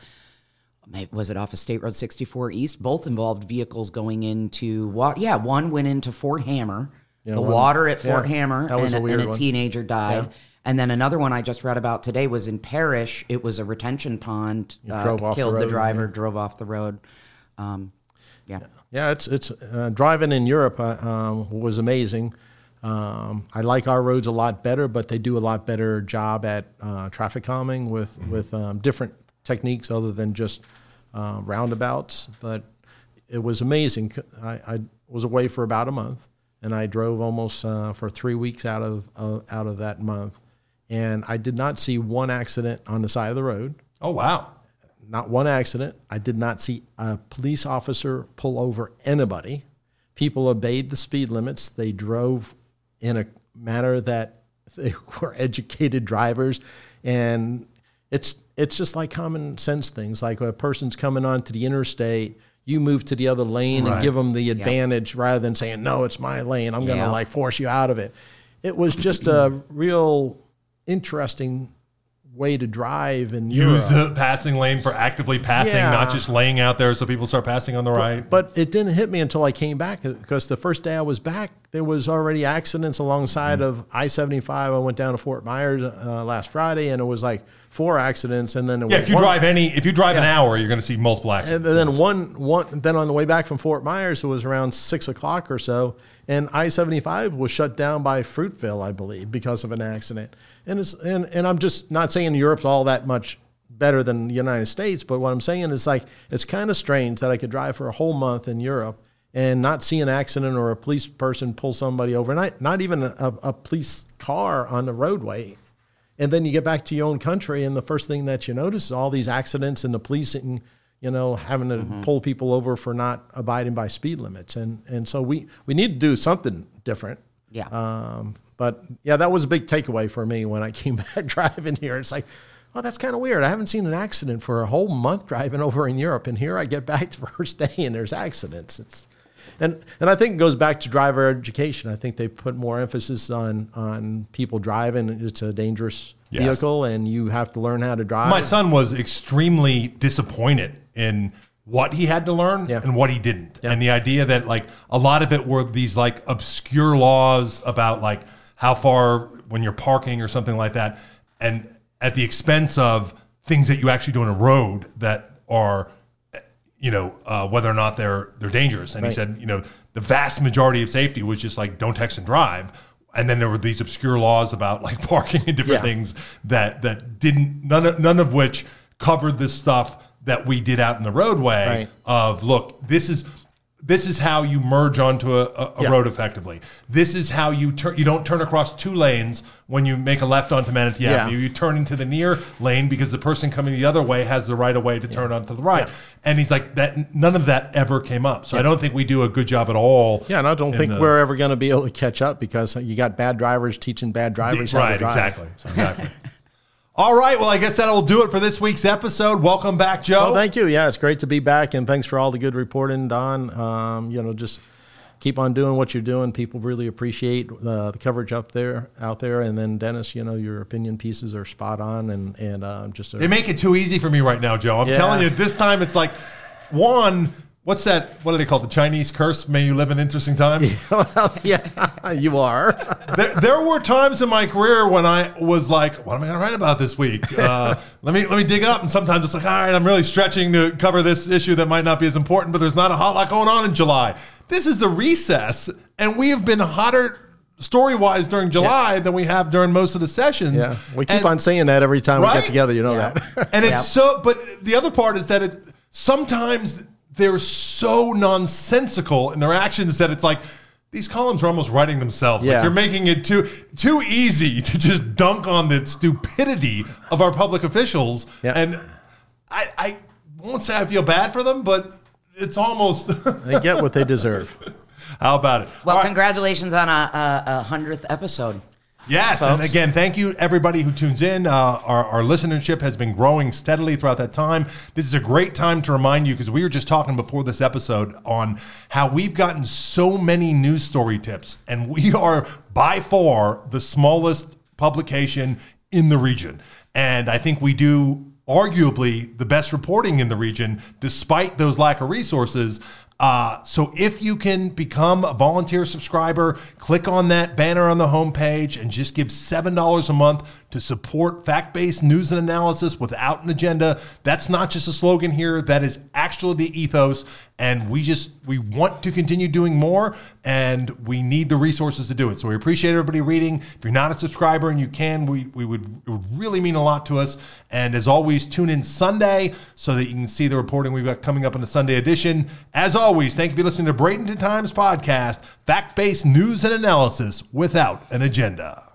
Was 1.12 1.32
it 1.32 1.36
off 1.36 1.52
of 1.52 1.58
State 1.58 1.82
Road 1.82 1.96
64 1.96 2.52
East? 2.52 2.80
Both 2.82 3.08
involved 3.08 3.50
vehicles 3.50 3.90
going 3.90 4.22
into 4.22 4.88
what? 4.90 5.18
Yeah, 5.18 5.36
one 5.38 5.72
went 5.72 5.88
into 5.88 6.12
Fort 6.12 6.44
Hammer, 6.44 6.92
the 7.26 7.42
one- 7.42 7.52
water 7.52 7.88
at 7.88 8.00
Fort 8.00 8.30
yeah, 8.30 8.36
Hammer, 8.36 8.68
that 8.68 8.80
was 8.80 8.94
and, 8.94 9.02
a 9.02 9.04
weird 9.04 9.20
and 9.22 9.28
a 9.28 9.30
one. 9.30 9.38
teenager 9.40 9.82
died. 9.82 10.30
And 10.66 10.80
then 10.80 10.90
another 10.90 11.20
one 11.20 11.32
I 11.32 11.42
just 11.42 11.64
read 11.64 11.78
about 11.78 12.02
today 12.02 12.26
was 12.28 12.48
in 12.48 12.58
Parrish. 12.58 13.24
It 13.30 13.44
was 13.44 13.60
a 13.60 13.66
retention 13.66 14.18
pond. 14.18 14.78
Uh, 14.90 15.16
the 15.16 15.32
killed 15.34 15.56
the, 15.56 15.60
road, 15.60 15.70
driver, 15.70 16.08
drove 16.08 16.36
off 16.36 16.58
the 16.58 16.66
road. 16.66 17.00
Um, 17.58 17.92
yeah. 18.48 18.62
Yeah, 18.92 19.12
it's 19.12 19.28
it's 19.28 19.52
uh, 19.52 19.92
driving 19.94 20.32
in 20.32 20.48
Europe 20.48 20.80
uh, 20.80 20.98
um, 21.02 21.50
was 21.50 21.78
amazing. 21.78 22.34
Um, 22.82 23.46
I 23.54 23.62
like 23.62 23.88
our 23.88 24.02
roads 24.02 24.28
a 24.28 24.32
lot 24.32 24.64
better, 24.64 24.88
but 24.88 25.08
they 25.08 25.18
do 25.18 25.38
a 25.38 25.40
lot 25.40 25.66
better 25.66 26.02
job 26.02 26.46
at 26.46 26.66
uh, 26.82 27.10
traffic 27.10 27.44
calming 27.44 27.90
with 27.90 28.18
with 28.28 28.54
um, 28.54 28.80
different 28.80 29.14
techniques 29.44 29.90
other 29.90 30.12
than 30.12 30.34
just 30.34 30.62
uh, 31.14 31.42
roundabouts. 31.44 32.30
But 32.40 32.64
it 33.28 33.44
was 33.44 33.62
amazing. 33.62 34.14
I, 34.42 34.60
I 34.68 34.82
was 35.08 35.24
away 35.24 35.48
for 35.48 35.64
about 35.64 35.88
a 35.88 35.92
month, 35.92 36.28
and 36.62 36.76
I 36.76 36.86
drove 36.86 37.22
almost 37.22 37.66
uh, 37.66 37.94
for 37.94 38.10
three 38.10 38.36
weeks 38.36 38.66
out 38.66 38.84
of 38.84 39.10
uh, 39.16 39.40
out 39.50 39.68
of 39.68 39.78
that 39.80 40.02
month, 40.02 40.40
and 40.90 41.24
I 41.28 41.38
did 41.38 41.56
not 41.56 41.80
see 41.80 41.98
one 41.98 42.30
accident 42.30 42.82
on 42.88 43.02
the 43.02 43.10
side 43.10 43.30
of 43.30 43.36
the 43.36 43.44
road 43.44 43.76
Oh 44.02 44.12
wow. 44.12 44.48
not 45.08 45.30
one 45.30 45.48
accident. 45.48 45.96
I 46.10 46.18
did 46.18 46.38
not 46.38 46.60
see 46.62 46.84
a 46.98 47.18
police 47.30 47.66
officer 47.66 48.24
pull 48.36 48.60
over 48.60 48.92
anybody. 49.06 49.64
People 50.16 50.48
obeyed 50.48 50.90
the 50.90 50.96
speed 50.96 51.30
limits. 51.30 51.70
They 51.70 51.92
drove 51.92 52.54
in 53.02 53.18
a 53.18 53.26
manner 53.56 54.00
that 54.02 54.44
they 54.78 54.94
were 55.22 55.34
educated 55.38 56.06
drivers, 56.06 56.60
and 57.04 57.68
it's 58.12 58.36
it's 58.58 58.78
just 58.78 58.96
like 58.96 59.10
common 59.12 59.58
sense 59.58 59.90
things. 59.90 60.22
Like 60.24 60.40
a 60.42 60.54
person's 60.54 60.96
coming 60.96 61.26
onto 61.26 61.52
the 61.54 61.66
interstate, 61.66 62.40
you 62.66 62.80
move 62.80 63.06
to 63.06 63.16
the 63.16 63.28
other 63.28 63.44
lane 63.44 63.84
Right. 63.86 63.94
and 63.96 64.02
give 64.04 64.14
them 64.14 64.34
the 64.34 64.50
advantage 64.50 65.14
rather 65.16 65.40
than 65.40 65.56
saying, 65.56 65.84
"No, 65.84 66.04
it's 66.04 66.20
my 66.20 66.42
lane. 66.42 66.74
I'm 66.74 66.86
going 66.86 67.00
to 67.00 67.10
like 67.12 67.28
force 67.28 67.60
you 67.60 67.68
out 67.68 67.90
of 67.90 68.00
it." 68.00 68.14
It 68.64 68.76
was 68.76 68.96
just 68.96 69.28
a 69.28 69.62
real 69.70 70.38
interesting 70.88 71.72
way 72.34 72.58
to 72.58 72.68
drive 72.68 73.32
and 73.32 73.52
Use 73.54 73.90
Europe. 73.90 74.10
the 74.10 74.16
passing 74.16 74.56
lane 74.58 74.82
for 74.82 74.94
actively 74.94 75.40
passing, 75.40 75.76
Yeah. 75.76 75.90
not 75.92 76.12
just 76.12 76.28
laying 76.28 76.60
out 76.60 76.78
there 76.78 76.94
so 76.94 77.06
people 77.06 77.28
start 77.28 77.46
passing 77.46 77.78
on 77.78 77.86
the 77.86 77.94
right. 77.94 78.30
But 78.30 78.52
it 78.58 78.74
didn't 78.74 78.94
hit 78.96 79.10
me 79.10 79.22
until 79.22 79.46
I 79.46 79.54
came 79.54 79.78
back 79.78 80.02
because 80.04 80.50
the 80.50 80.58
first 80.58 80.84
day 80.84 80.96
I 80.98 81.02
was 81.02 81.18
back, 81.20 81.52
there 81.72 81.84
was 81.86 82.10
already 82.10 82.44
accidents 82.44 83.00
alongside 83.00 83.60
Mm. 83.60 83.64
of 83.64 83.86
I 83.94 84.08
seventy 84.08 84.42
five. 84.42 84.74
I 84.74 84.80
went 84.80 84.98
down 84.98 85.14
to 85.14 85.18
Fort 85.18 85.46
Myers 85.46 85.82
uh, 85.82 86.26
last 86.26 86.52
Friday, 86.52 86.90
and 86.90 87.00
it 87.00 87.06
was 87.06 87.24
like 87.24 87.46
four 87.70 87.98
accidents, 87.98 88.58
and 88.58 88.68
then 88.68 88.90
Yeah, 88.90 88.98
if 88.98 89.08
you 89.08 89.16
one, 89.16 89.24
drive 89.24 89.44
any, 89.46 89.68
if 89.68 89.86
you 89.86 89.94
drive 89.94 90.18
an 90.18 90.24
hour, 90.24 90.58
you're 90.58 90.68
going 90.68 90.80
to 90.80 90.86
see 90.86 90.98
multiple 90.98 91.32
accidents. 91.32 91.66
and 91.66 91.78
then 91.78 91.96
one 91.96 92.38
one 92.38 92.66
then 92.82 92.98
on 92.98 93.08
the 93.08 93.14
way 93.14 93.24
back 93.24 93.48
from 93.48 93.58
Fort 93.58 93.82
Myers, 93.86 94.26
it 94.26 94.28
was 94.28 94.44
around 94.44 94.74
six 94.74 95.08
o'clock 95.08 95.50
or 95.50 95.58
so, 95.60 95.96
and 96.28 96.50
I 96.52 96.70
seventy 96.70 97.00
five 97.00 97.34
was 97.34 97.52
shut 97.52 97.78
down 97.78 98.04
by 98.04 98.22
Fruitville, 98.22 98.84
I 98.84 98.92
believe, 98.92 99.32
because 99.32 99.64
of 99.64 99.72
an 99.72 99.82
accident. 99.82 100.36
And 100.66 100.80
it's 100.80 100.94
and, 100.94 101.26
and 101.26 101.46
I'm 101.48 101.60
just 101.60 101.92
not 101.92 102.12
saying 102.12 102.36
Europe's 102.36 102.66
all 102.66 102.84
that 102.86 103.06
much 103.08 103.40
better 103.70 104.04
than 104.04 104.28
the 104.28 104.34
United 104.34 104.68
States, 104.68 105.04
but 105.04 105.20
what 105.20 105.32
I'm 105.32 105.42
saying 105.42 105.72
is 105.72 105.86
like 105.86 106.04
it's 106.32 106.46
kind 106.46 106.70
of 106.70 106.78
strange 106.78 107.20
that 107.20 107.32
I 107.32 107.38
could 107.38 107.50
drive 107.50 107.76
for 107.76 107.88
a 107.88 107.92
whole 107.92 108.14
month 108.14 108.48
in 108.48 108.60
Europe 108.60 109.02
and 109.34 109.62
not 109.62 109.84
see 109.84 110.00
an 110.00 110.08
accident 110.08 110.56
or 110.56 110.72
a 110.72 110.78
police 110.78 111.08
person 111.08 111.54
pull 111.54 111.74
somebody 111.74 112.16
over, 112.16 112.34
not 112.34 112.62
not 112.62 112.82
even 112.82 113.04
a, 113.04 113.34
a 113.44 113.54
police 113.54 114.08
car 114.18 114.66
on 114.68 114.86
the 114.86 114.94
roadway. 114.94 115.58
And 116.18 116.32
then 116.32 116.46
you 116.46 116.54
get 116.54 116.64
back 116.64 116.86
to 116.86 116.96
your 116.96 117.08
own 117.08 117.20
country, 117.20 117.66
and 117.66 117.76
the 117.76 117.82
first 117.82 118.08
thing 118.08 118.24
that 118.24 118.48
you 118.48 118.54
notice 118.54 118.86
is 118.86 118.92
all 118.94 119.10
these 119.10 119.28
accidents 119.28 119.84
and 119.84 119.94
the 119.94 120.00
policing, 120.00 120.62
you 121.02 121.12
know, 121.12 121.36
having 121.36 121.70
to 121.70 121.86
pull 122.04 122.20
people 122.22 122.54
over 122.54 122.76
for 122.76 122.94
not 122.94 123.26
abiding 123.34 123.74
by 123.74 123.88
speed 123.88 124.20
limits. 124.20 124.56
And 124.56 124.82
and 124.88 125.08
so 125.08 125.22
we 125.22 125.48
we 125.66 125.74
need 125.74 125.94
to 125.94 126.00
do 126.00 126.16
something 126.16 126.68
different. 126.84 127.20
Yeah. 127.52 127.68
Um, 127.68 128.36
but 128.58 128.84
yeah, 129.04 129.18
that 129.18 129.32
was 129.32 129.44
a 129.44 129.48
big 129.48 129.68
takeaway 129.68 130.10
for 130.10 130.26
me 130.26 130.46
when 130.46 130.64
I 130.64 130.72
came 130.84 130.96
back 130.98 131.26
driving 131.26 131.76
here. 131.76 131.98
It's 131.98 132.12
like, 132.12 132.26
oh, 132.74 132.82
that's 132.82 132.98
kind 132.98 133.14
of 133.14 133.20
weird. 133.20 133.44
I 133.44 133.50
haven't 133.50 133.68
seen 133.68 133.86
an 133.86 133.94
accident 133.94 134.42
for 134.44 134.62
a 134.64 134.68
whole 134.68 134.88
month 134.88 135.28
driving 135.28 135.62
over 135.62 135.88
in 135.88 135.98
Europe, 136.00 136.28
and 136.28 136.38
here 136.38 136.58
I 136.58 136.66
get 136.66 136.86
back 136.86 137.12
the 137.12 137.28
first 137.28 137.58
day 137.58 137.86
and 137.86 137.94
there's 137.94 138.14
accidents. 138.14 138.80
It's 138.80 139.08
and 139.60 139.84
and 140.00 140.10
I 140.10 140.16
think 140.16 140.36
it 140.36 140.38
goes 140.38 140.56
back 140.56 140.80
to 140.82 140.90
driver 140.90 141.30
education. 141.30 141.92
I 141.92 141.96
think 141.96 142.18
they 142.18 142.28
put 142.28 142.56
more 142.56 142.80
emphasis 142.80 143.30
on 143.30 143.70
on 143.76 144.28
people 144.32 144.58
driving. 144.60 145.10
It's 145.10 145.42
a 145.42 145.54
dangerous 145.54 146.14
Yes. 146.32 146.44
vehicle, 146.44 146.84
and 146.86 147.08
you 147.08 147.28
have 147.28 147.54
to 147.54 147.60
learn 147.60 147.82
how 147.82 147.94
to 147.96 148.04
drive. 148.04 148.30
My 148.32 148.42
son 148.42 148.72
was 148.72 148.94
extremely 148.94 149.88
disappointed 149.88 150.76
in 150.96 151.34
what 151.66 151.94
he 151.94 152.06
had 152.06 152.26
to 152.28 152.34
learn 152.34 152.68
Yeah. 152.68 152.82
and 152.84 152.96
what 152.96 153.10
he 153.10 153.20
didn't. 153.20 153.60
And 153.64 153.82
the 153.82 153.90
idea 153.90 154.26
that 154.26 154.48
like 154.48 154.66
a 154.90 154.98
lot 154.98 155.24
of 155.24 155.34
it 155.34 155.46
were 155.48 155.64
these 155.64 155.98
like 155.98 156.22
obscure 156.28 156.96
laws 156.96 157.62
about 157.66 158.02
like 158.02 158.22
how 158.56 158.76
far 158.76 159.28
when 159.50 159.64
you're 159.64 159.72
parking 159.74 160.22
or 160.22 160.28
something 160.28 160.56
like 160.58 160.74
that 160.74 161.00
and 161.40 161.68
at 162.02 162.16
the 162.16 162.24
expense 162.24 162.78
of 162.78 163.14
things 163.44 163.68
that 163.68 163.78
you 163.78 163.90
actually 163.90 164.14
do 164.14 164.22
on 164.22 164.28
a 164.28 164.34
road 164.34 164.86
that 164.98 165.32
are 165.50 165.90
you 166.80 166.92
know 166.92 167.16
uh, 167.26 167.48
whether 167.48 167.70
or 167.70 167.74
not 167.74 167.98
they're 167.98 168.34
they're 168.40 168.50
dangerous 168.50 168.96
and 168.96 169.06
he 169.06 169.12
said 169.12 169.38
you 169.40 169.46
know 169.46 169.62
the 169.94 170.02
vast 170.02 170.42
majority 170.42 170.82
of 170.84 170.90
safety 170.90 171.22
was 171.24 171.40
just 171.40 171.58
like 171.58 171.78
don't 171.78 171.96
text 171.96 172.18
and 172.18 172.26
drive 172.26 172.94
and 173.14 173.30
then 173.30 173.40
there 173.40 173.50
were 173.50 173.58
these 173.58 173.82
obscure 173.82 174.18
laws 174.20 174.54
about 174.54 174.84
like 174.84 175.02
parking 175.08 175.42
and 175.48 175.58
different 175.58 175.84
Yeah. 175.84 175.90
things 175.94 176.16
that 176.46 176.82
that 176.84 177.20
didn't 177.20 177.64
none 177.64 177.86
of, 177.86 178.00
none 178.00 178.20
of 178.20 178.34
which 178.34 178.66
covered 179.00 179.38
this 179.40 179.54
stuff 179.54 180.05
that 180.26 180.46
we 180.46 180.60
did 180.62 180.80
out 180.80 180.98
in 180.98 181.04
the 181.04 181.12
roadway 181.12 181.68
Right. 181.68 181.90
of 182.06 182.44
look 182.44 182.86
this 182.88 183.10
is 183.10 183.26
this 183.88 184.08
is 184.08 184.18
how 184.18 184.42
you 184.42 184.60
merge 184.60 184.98
onto 184.98 185.32
a, 185.38 185.44
a, 185.44 185.74
a 185.78 185.84
Yeah. 185.84 185.90
road 185.90 186.08
effectively. 186.08 186.60
This 186.90 187.14
is 187.14 187.30
how 187.30 187.52
you 187.52 187.72
turn. 187.72 187.96
You 187.96 188.04
don't 188.04 188.26
turn 188.26 188.42
across 188.42 188.76
two 188.76 188.92
lanes 188.96 189.44
when 189.68 189.86
you 189.86 189.96
make 189.96 190.22
a 190.22 190.26
left 190.26 190.52
onto 190.52 190.72
Manatee 190.72 191.04
Yeah. 191.04 191.26
Avenue. 191.26 191.38
You 191.38 191.50
turn 191.50 191.78
into 191.78 191.96
the 191.96 192.04
near 192.06 192.40
lane 192.60 192.90
because 192.90 193.12
the 193.12 193.20
person 193.20 193.52
coming 193.52 193.76
the 193.76 193.86
other 193.86 194.02
way 194.02 194.24
has 194.24 194.48
the 194.48 194.56
right 194.56 194.76
of 194.76 194.84
way 194.84 194.98
to 194.98 195.08
turn 195.08 195.32
onto 195.32 195.54
the 195.56 195.62
right. 195.62 195.88
And 196.24 196.40
he's 196.40 196.50
like 196.50 196.74
that. 196.76 197.14
None 197.14 197.36
of 197.36 197.46
that 197.46 197.76
ever 197.76 198.00
came 198.00 198.26
up. 198.26 198.48
So 198.48 198.58
I 198.58 198.64
don't 198.64 198.82
think 198.82 198.96
we 198.96 199.04
do 199.04 199.22
a 199.22 199.30
good 199.30 199.46
job 199.46 199.70
at 199.70 199.76
all. 199.76 200.26
yeah, 200.28 200.40
and 200.40 200.48
I 200.48 200.56
don't 200.56 200.74
think 200.76 200.92
the- 200.94 201.00
we're 201.00 201.20
ever 201.20 201.36
going 201.36 201.52
to 201.52 201.56
be 201.56 201.70
able 201.70 201.84
to 201.84 201.92
catch 201.92 202.24
up 202.24 202.40
because 202.40 202.76
you 202.78 202.96
got 202.96 203.16
bad 203.16 203.38
drivers 203.38 203.78
teaching 203.78 204.12
bad 204.12 204.34
drivers 204.34 204.72
how 204.72 204.80
to 204.80 204.84
right. 204.86 204.98
drive. 205.00 205.12
Exactly. 205.12 205.48
Exactly. 205.70 206.10
all 206.98 207.18
right. 207.18 207.38
Well, 207.38 207.50
I 207.50 207.58
guess 207.58 207.76
that'll 207.78 208.02
do 208.04 208.24
it 208.24 208.32
for 208.32 208.40
this 208.40 208.62
week's 208.62 208.86
episode. 208.86 209.42
Welcome 209.42 209.78
back, 209.78 210.02
Joe. 210.04 210.28
Oh, 210.30 210.34
thank 210.34 210.56
you. 210.56 210.68
Yeah, 210.68 210.88
it's 210.88 210.98
great 210.98 211.20
to 211.20 211.28
be 211.28 211.40
back, 211.40 211.74
and 211.74 211.86
thanks 211.86 212.08
for 212.08 212.18
all 212.18 212.32
the 212.32 212.40
good 212.40 212.56
reporting, 212.56 213.10
Dawn. 213.10 213.50
Um, 213.60 214.12
you 214.12 214.22
know, 214.24 214.32
just 214.32 214.62
keep 215.20 215.38
on 215.38 215.54
doing 215.54 215.76
what 215.76 215.94
you're 215.94 216.04
doing. 216.04 216.32
People 216.32 216.62
really 216.62 216.88
appreciate 216.88 217.52
uh, 217.52 217.92
the 217.92 217.98
coverage 217.98 218.32
up 218.32 218.54
there, 218.54 218.90
out 219.02 219.20
there. 219.20 219.42
And 219.42 219.58
then 219.58 219.78
Dennis, 219.78 220.16
you 220.16 220.24
know, 220.24 220.36
your 220.36 220.62
opinion 220.62 220.98
pieces 220.98 221.36
are 221.36 221.44
spot 221.44 221.82
on, 221.82 222.10
and 222.12 222.40
and 222.40 222.64
uh, 222.64 222.88
just 222.94 223.14
a, 223.14 223.18
They 223.18 223.28
make 223.28 223.50
it 223.50 223.58
too 223.58 223.76
easy 223.76 224.00
for 224.00 224.10
me 224.10 224.22
right 224.22 224.40
now, 224.40 224.56
Joe. 224.56 224.80
I'm 224.80 224.88
Yeah. 224.88 224.96
telling 224.96 225.22
you, 225.22 225.30
this 225.30 225.58
time 225.58 225.82
it's 225.82 225.96
like 225.96 226.12
one. 226.72 227.34
What's 227.66 227.84
that? 227.86 228.24
What 228.24 228.34
do 228.34 228.38
they 228.38 228.46
call 228.46 228.60
it? 228.60 228.62
The 228.62 228.76
Chinese 228.76 229.10
curse? 229.10 229.50
May 229.50 229.66
you 229.66 229.74
live 229.74 229.90
in 229.90 229.98
interesting 229.98 230.36
times. 230.36 230.72
well, 230.92 231.36
yeah, 231.44 232.12
you 232.12 232.38
are. 232.38 232.74
there, 233.18 233.34
there 233.42 233.60
were 233.66 233.80
times 233.80 234.22
in 234.22 234.30
my 234.30 234.46
career 234.46 234.88
when 234.88 235.04
I 235.04 235.34
was 235.40 235.68
like, 235.68 235.96
"What 236.06 236.14
am 236.14 236.22
I 236.22 236.28
going 236.28 236.38
to 236.38 236.46
write 236.46 236.54
about 236.54 236.78
this 236.78 236.96
week?" 236.96 237.24
Uh, 237.40 237.74
let 238.04 238.14
me 238.14 238.28
let 238.28 238.38
me 238.38 238.44
dig 238.44 238.64
up. 238.64 238.82
And 238.82 238.90
sometimes 238.90 239.26
it's 239.26 239.34
like, 239.34 239.46
"All 239.46 239.50
right, 239.50 239.74
I'm 239.74 239.84
really 239.84 240.04
stretching 240.04 240.54
to 240.54 240.76
cover 240.78 241.02
this 241.02 241.28
issue 241.28 241.56
that 241.56 241.68
might 241.68 241.84
not 241.86 242.00
be 242.00 242.06
as 242.06 242.16
important, 242.16 242.52
but 242.52 242.60
there's 242.60 242.76
not 242.76 242.92
a 242.92 242.96
hot 242.96 243.16
lot 243.16 243.32
going 243.32 243.48
on 243.48 243.66
in 243.66 243.74
July." 243.74 244.16
This 244.48 244.68
is 244.68 244.78
the 244.78 244.88
recess, 244.88 245.68
and 245.98 246.18
we 246.18 246.30
have 246.30 246.46
been 246.46 246.60
hotter 246.60 247.20
story 247.58 247.96
wise 247.96 248.28
during 248.28 248.52
July 248.52 249.00
than 249.00 249.14
we 249.14 249.24
have 249.24 249.50
during 249.50 249.72
most 249.74 249.96
of 249.96 250.02
the 250.02 250.08
sessions. 250.08 250.54
Yeah, 250.54 250.76
we 250.96 251.06
keep 251.08 251.18
And- 251.18 251.26
on 251.26 251.40
saying 251.40 251.66
that 251.66 251.82
every 251.82 252.00
time 252.02 252.22
we 252.22 252.28
get 252.28 252.46
together. 252.46 252.74
You 252.74 252.84
know 252.84 252.94
Yeah. 252.94 253.10
that. 253.36 253.50
and 253.54 253.66
it's 253.66 253.88
so 253.88 254.22
but 254.24 254.38
the 254.64 254.76
other 254.76 254.92
part 254.92 255.18
is 255.18 255.26
that 255.28 255.42
it 255.42 255.58
sometimes 255.90 256.84
they're 257.16 257.40
so 257.40 258.12
nonsensical 258.14 259.32
in 259.32 259.40
their 259.40 259.54
actions 259.54 259.98
that 259.98 260.12
it's 260.12 260.24
like 260.24 260.40
these 260.92 261.08
columns 261.08 261.44
are 261.44 261.48
almost 261.48 261.70
writing 261.72 262.00
themselves. 262.00 262.46
Like 262.46 262.54
Yeah. 262.54 262.62
you're 262.64 262.72
making 262.72 263.08
it 263.08 263.24
too 263.26 263.50
too 263.76 264.02
easy 264.02 264.62
to 264.70 264.78
just 264.80 265.16
dunk 265.16 265.48
on 265.48 265.70
the 265.70 265.86
stupidity 265.86 266.86
of 267.12 267.22
our 267.22 267.32
public 267.34 267.64
officials. 267.64 268.28
Yeah. 268.44 268.54
And 268.56 268.80
I, 269.52 269.70
I 269.78 269.98
won't 270.38 270.64
say 270.64 270.76
I 270.76 270.86
feel 270.86 271.02
bad 271.04 271.34
for 271.34 271.44
them, 271.44 271.64
but 271.64 271.98
it's 272.36 272.58
almost 272.58 273.08
they 273.46 273.60
get 273.60 273.82
what 273.82 273.94
they 273.94 274.04
deserve. 274.04 274.58
how 275.20 275.36
about 275.36 275.62
it? 275.62 275.70
Well, 275.86 275.96
All 275.98 276.02
right. 276.02 276.06
congratulations 276.08 276.74
on 276.74 276.90
a, 276.90 276.92
a, 276.92 277.44
a 277.48 277.62
hundredth 277.64 278.06
episode. 278.10 278.62
Yes, 279.08 279.44
and 279.44 279.62
again, 279.62 279.92
thank 279.92 280.18
you 280.18 280.34
everybody 280.40 280.82
who 280.82 280.92
tunes 280.92 281.22
in. 281.22 281.46
Uh, 281.46 281.52
our, 281.52 282.06
our 282.06 282.22
listenership 282.22 282.82
has 282.82 282.98
been 282.98 283.14
growing 283.14 283.52
steadily 283.52 283.96
throughout 283.96 284.18
that 284.18 284.34
time. 284.34 284.66
This 284.96 285.06
is 285.06 285.14
a 285.14 285.20
great 285.20 285.54
time 285.54 285.84
to 285.84 285.92
remind 285.92 286.28
you 286.28 286.34
because 286.34 286.50
we 286.50 286.64
were 286.64 286.70
just 286.70 286.88
talking 286.88 287.16
before 287.16 287.44
this 287.44 287.62
episode 287.62 288.16
on 288.26 288.60
how 288.90 289.08
we've 289.08 289.36
gotten 289.36 289.64
so 289.64 290.18
many 290.18 290.54
news 290.54 290.84
story 290.84 291.20
tips, 291.20 291.60
and 291.68 291.88
we 291.88 292.14
are 292.18 292.48
by 292.74 293.00
far 293.00 293.62
the 293.70 293.80
smallest 293.80 294.58
publication 294.76 295.60
in 295.92 296.10
the 296.10 296.18
region. 296.18 296.60
And 296.96 297.30
I 297.30 297.38
think 297.38 297.62
we 297.62 297.74
do 297.74 298.32
arguably 298.48 299.38
the 299.38 299.46
best 299.46 299.74
reporting 299.74 300.20
in 300.20 300.30
the 300.30 300.36
region, 300.36 300.82
despite 301.00 301.58
those 301.58 301.78
lack 301.78 302.02
of 302.02 302.10
resources. 302.10 302.80
Uh, 303.20 303.64
so 303.64 303.94
if 303.96 304.22
you 304.22 304.36
can 304.36 304.70
become 304.70 305.24
a 305.24 305.34
volunteer 305.34 305.86
subscriber, 305.86 306.54
click 306.78 307.08
on 307.08 307.30
that 307.30 307.56
banner 307.56 307.90
on 307.90 307.98
the 307.98 308.08
homepage 308.08 308.80
and 308.80 308.92
just 308.92 309.16
give 309.16 309.28
$7 309.28 310.10
a 310.10 310.14
month 310.14 310.65
to 310.76 310.82
support 310.82 311.46
fact-based 311.46 312.04
news 312.04 312.34
and 312.34 312.38
analysis 312.38 313.00
without 313.00 313.42
an 313.42 313.50
agenda. 313.50 313.98
That's 314.24 314.50
not 314.50 314.70
just 314.70 314.90
a 314.90 314.92
slogan 314.92 315.32
here. 315.32 315.62
That 315.62 315.86
is 315.86 316.00
actually 316.14 316.56
the 316.56 316.82
ethos. 316.82 317.24
And 317.58 317.90
we 317.90 318.04
just, 318.04 318.32
we 318.46 318.58
want 318.58 319.02
to 319.04 319.12
continue 319.14 319.48
doing 319.48 319.78
more 319.78 320.18
and 320.44 320.90
we 321.08 321.22
need 321.22 321.48
the 321.48 321.56
resources 321.56 322.10
to 322.10 322.14
do 322.14 322.30
it. 322.30 322.40
So 322.40 322.50
we 322.50 322.56
appreciate 322.56 322.92
everybody 322.92 323.22
reading. 323.22 323.62
If 323.62 323.78
you're 323.86 323.94
not 323.94 324.12
a 324.12 324.16
subscriber 324.16 324.70
and 324.70 324.78
you 324.78 324.90
can, 324.90 325.26
we, 325.26 325.46
we 325.54 325.64
would, 325.64 326.02
it 326.06 326.10
would 326.10 326.38
really 326.38 326.60
mean 326.60 326.76
a 326.76 326.84
lot 326.84 327.06
to 327.06 327.20
us. 327.20 327.38
And 327.72 327.96
as 327.96 328.06
always, 328.06 328.46
tune 328.46 328.70
in 328.70 328.84
Sunday 328.84 329.54
so 329.76 329.96
that 329.96 330.04
you 330.04 330.14
can 330.14 330.28
see 330.28 330.50
the 330.50 330.58
reporting 330.58 330.92
we've 330.92 331.06
got 331.06 331.22
coming 331.22 331.46
up 331.46 331.56
in 331.56 331.62
the 331.62 331.68
Sunday 331.68 331.96
edition. 331.96 332.50
As 332.74 332.98
always, 332.98 333.34
thank 333.34 333.52
you 333.54 333.58
for 333.60 333.64
listening 333.64 333.88
to 333.88 333.94
Bradenton 333.94 334.38
Times 334.38 334.74
podcast, 334.74 335.42
fact 335.66 335.96
based 335.96 336.26
news 336.26 336.66
and 336.66 336.74
analysis 336.74 337.44
without 337.54 338.04
an 338.12 338.22
agenda. 338.22 338.92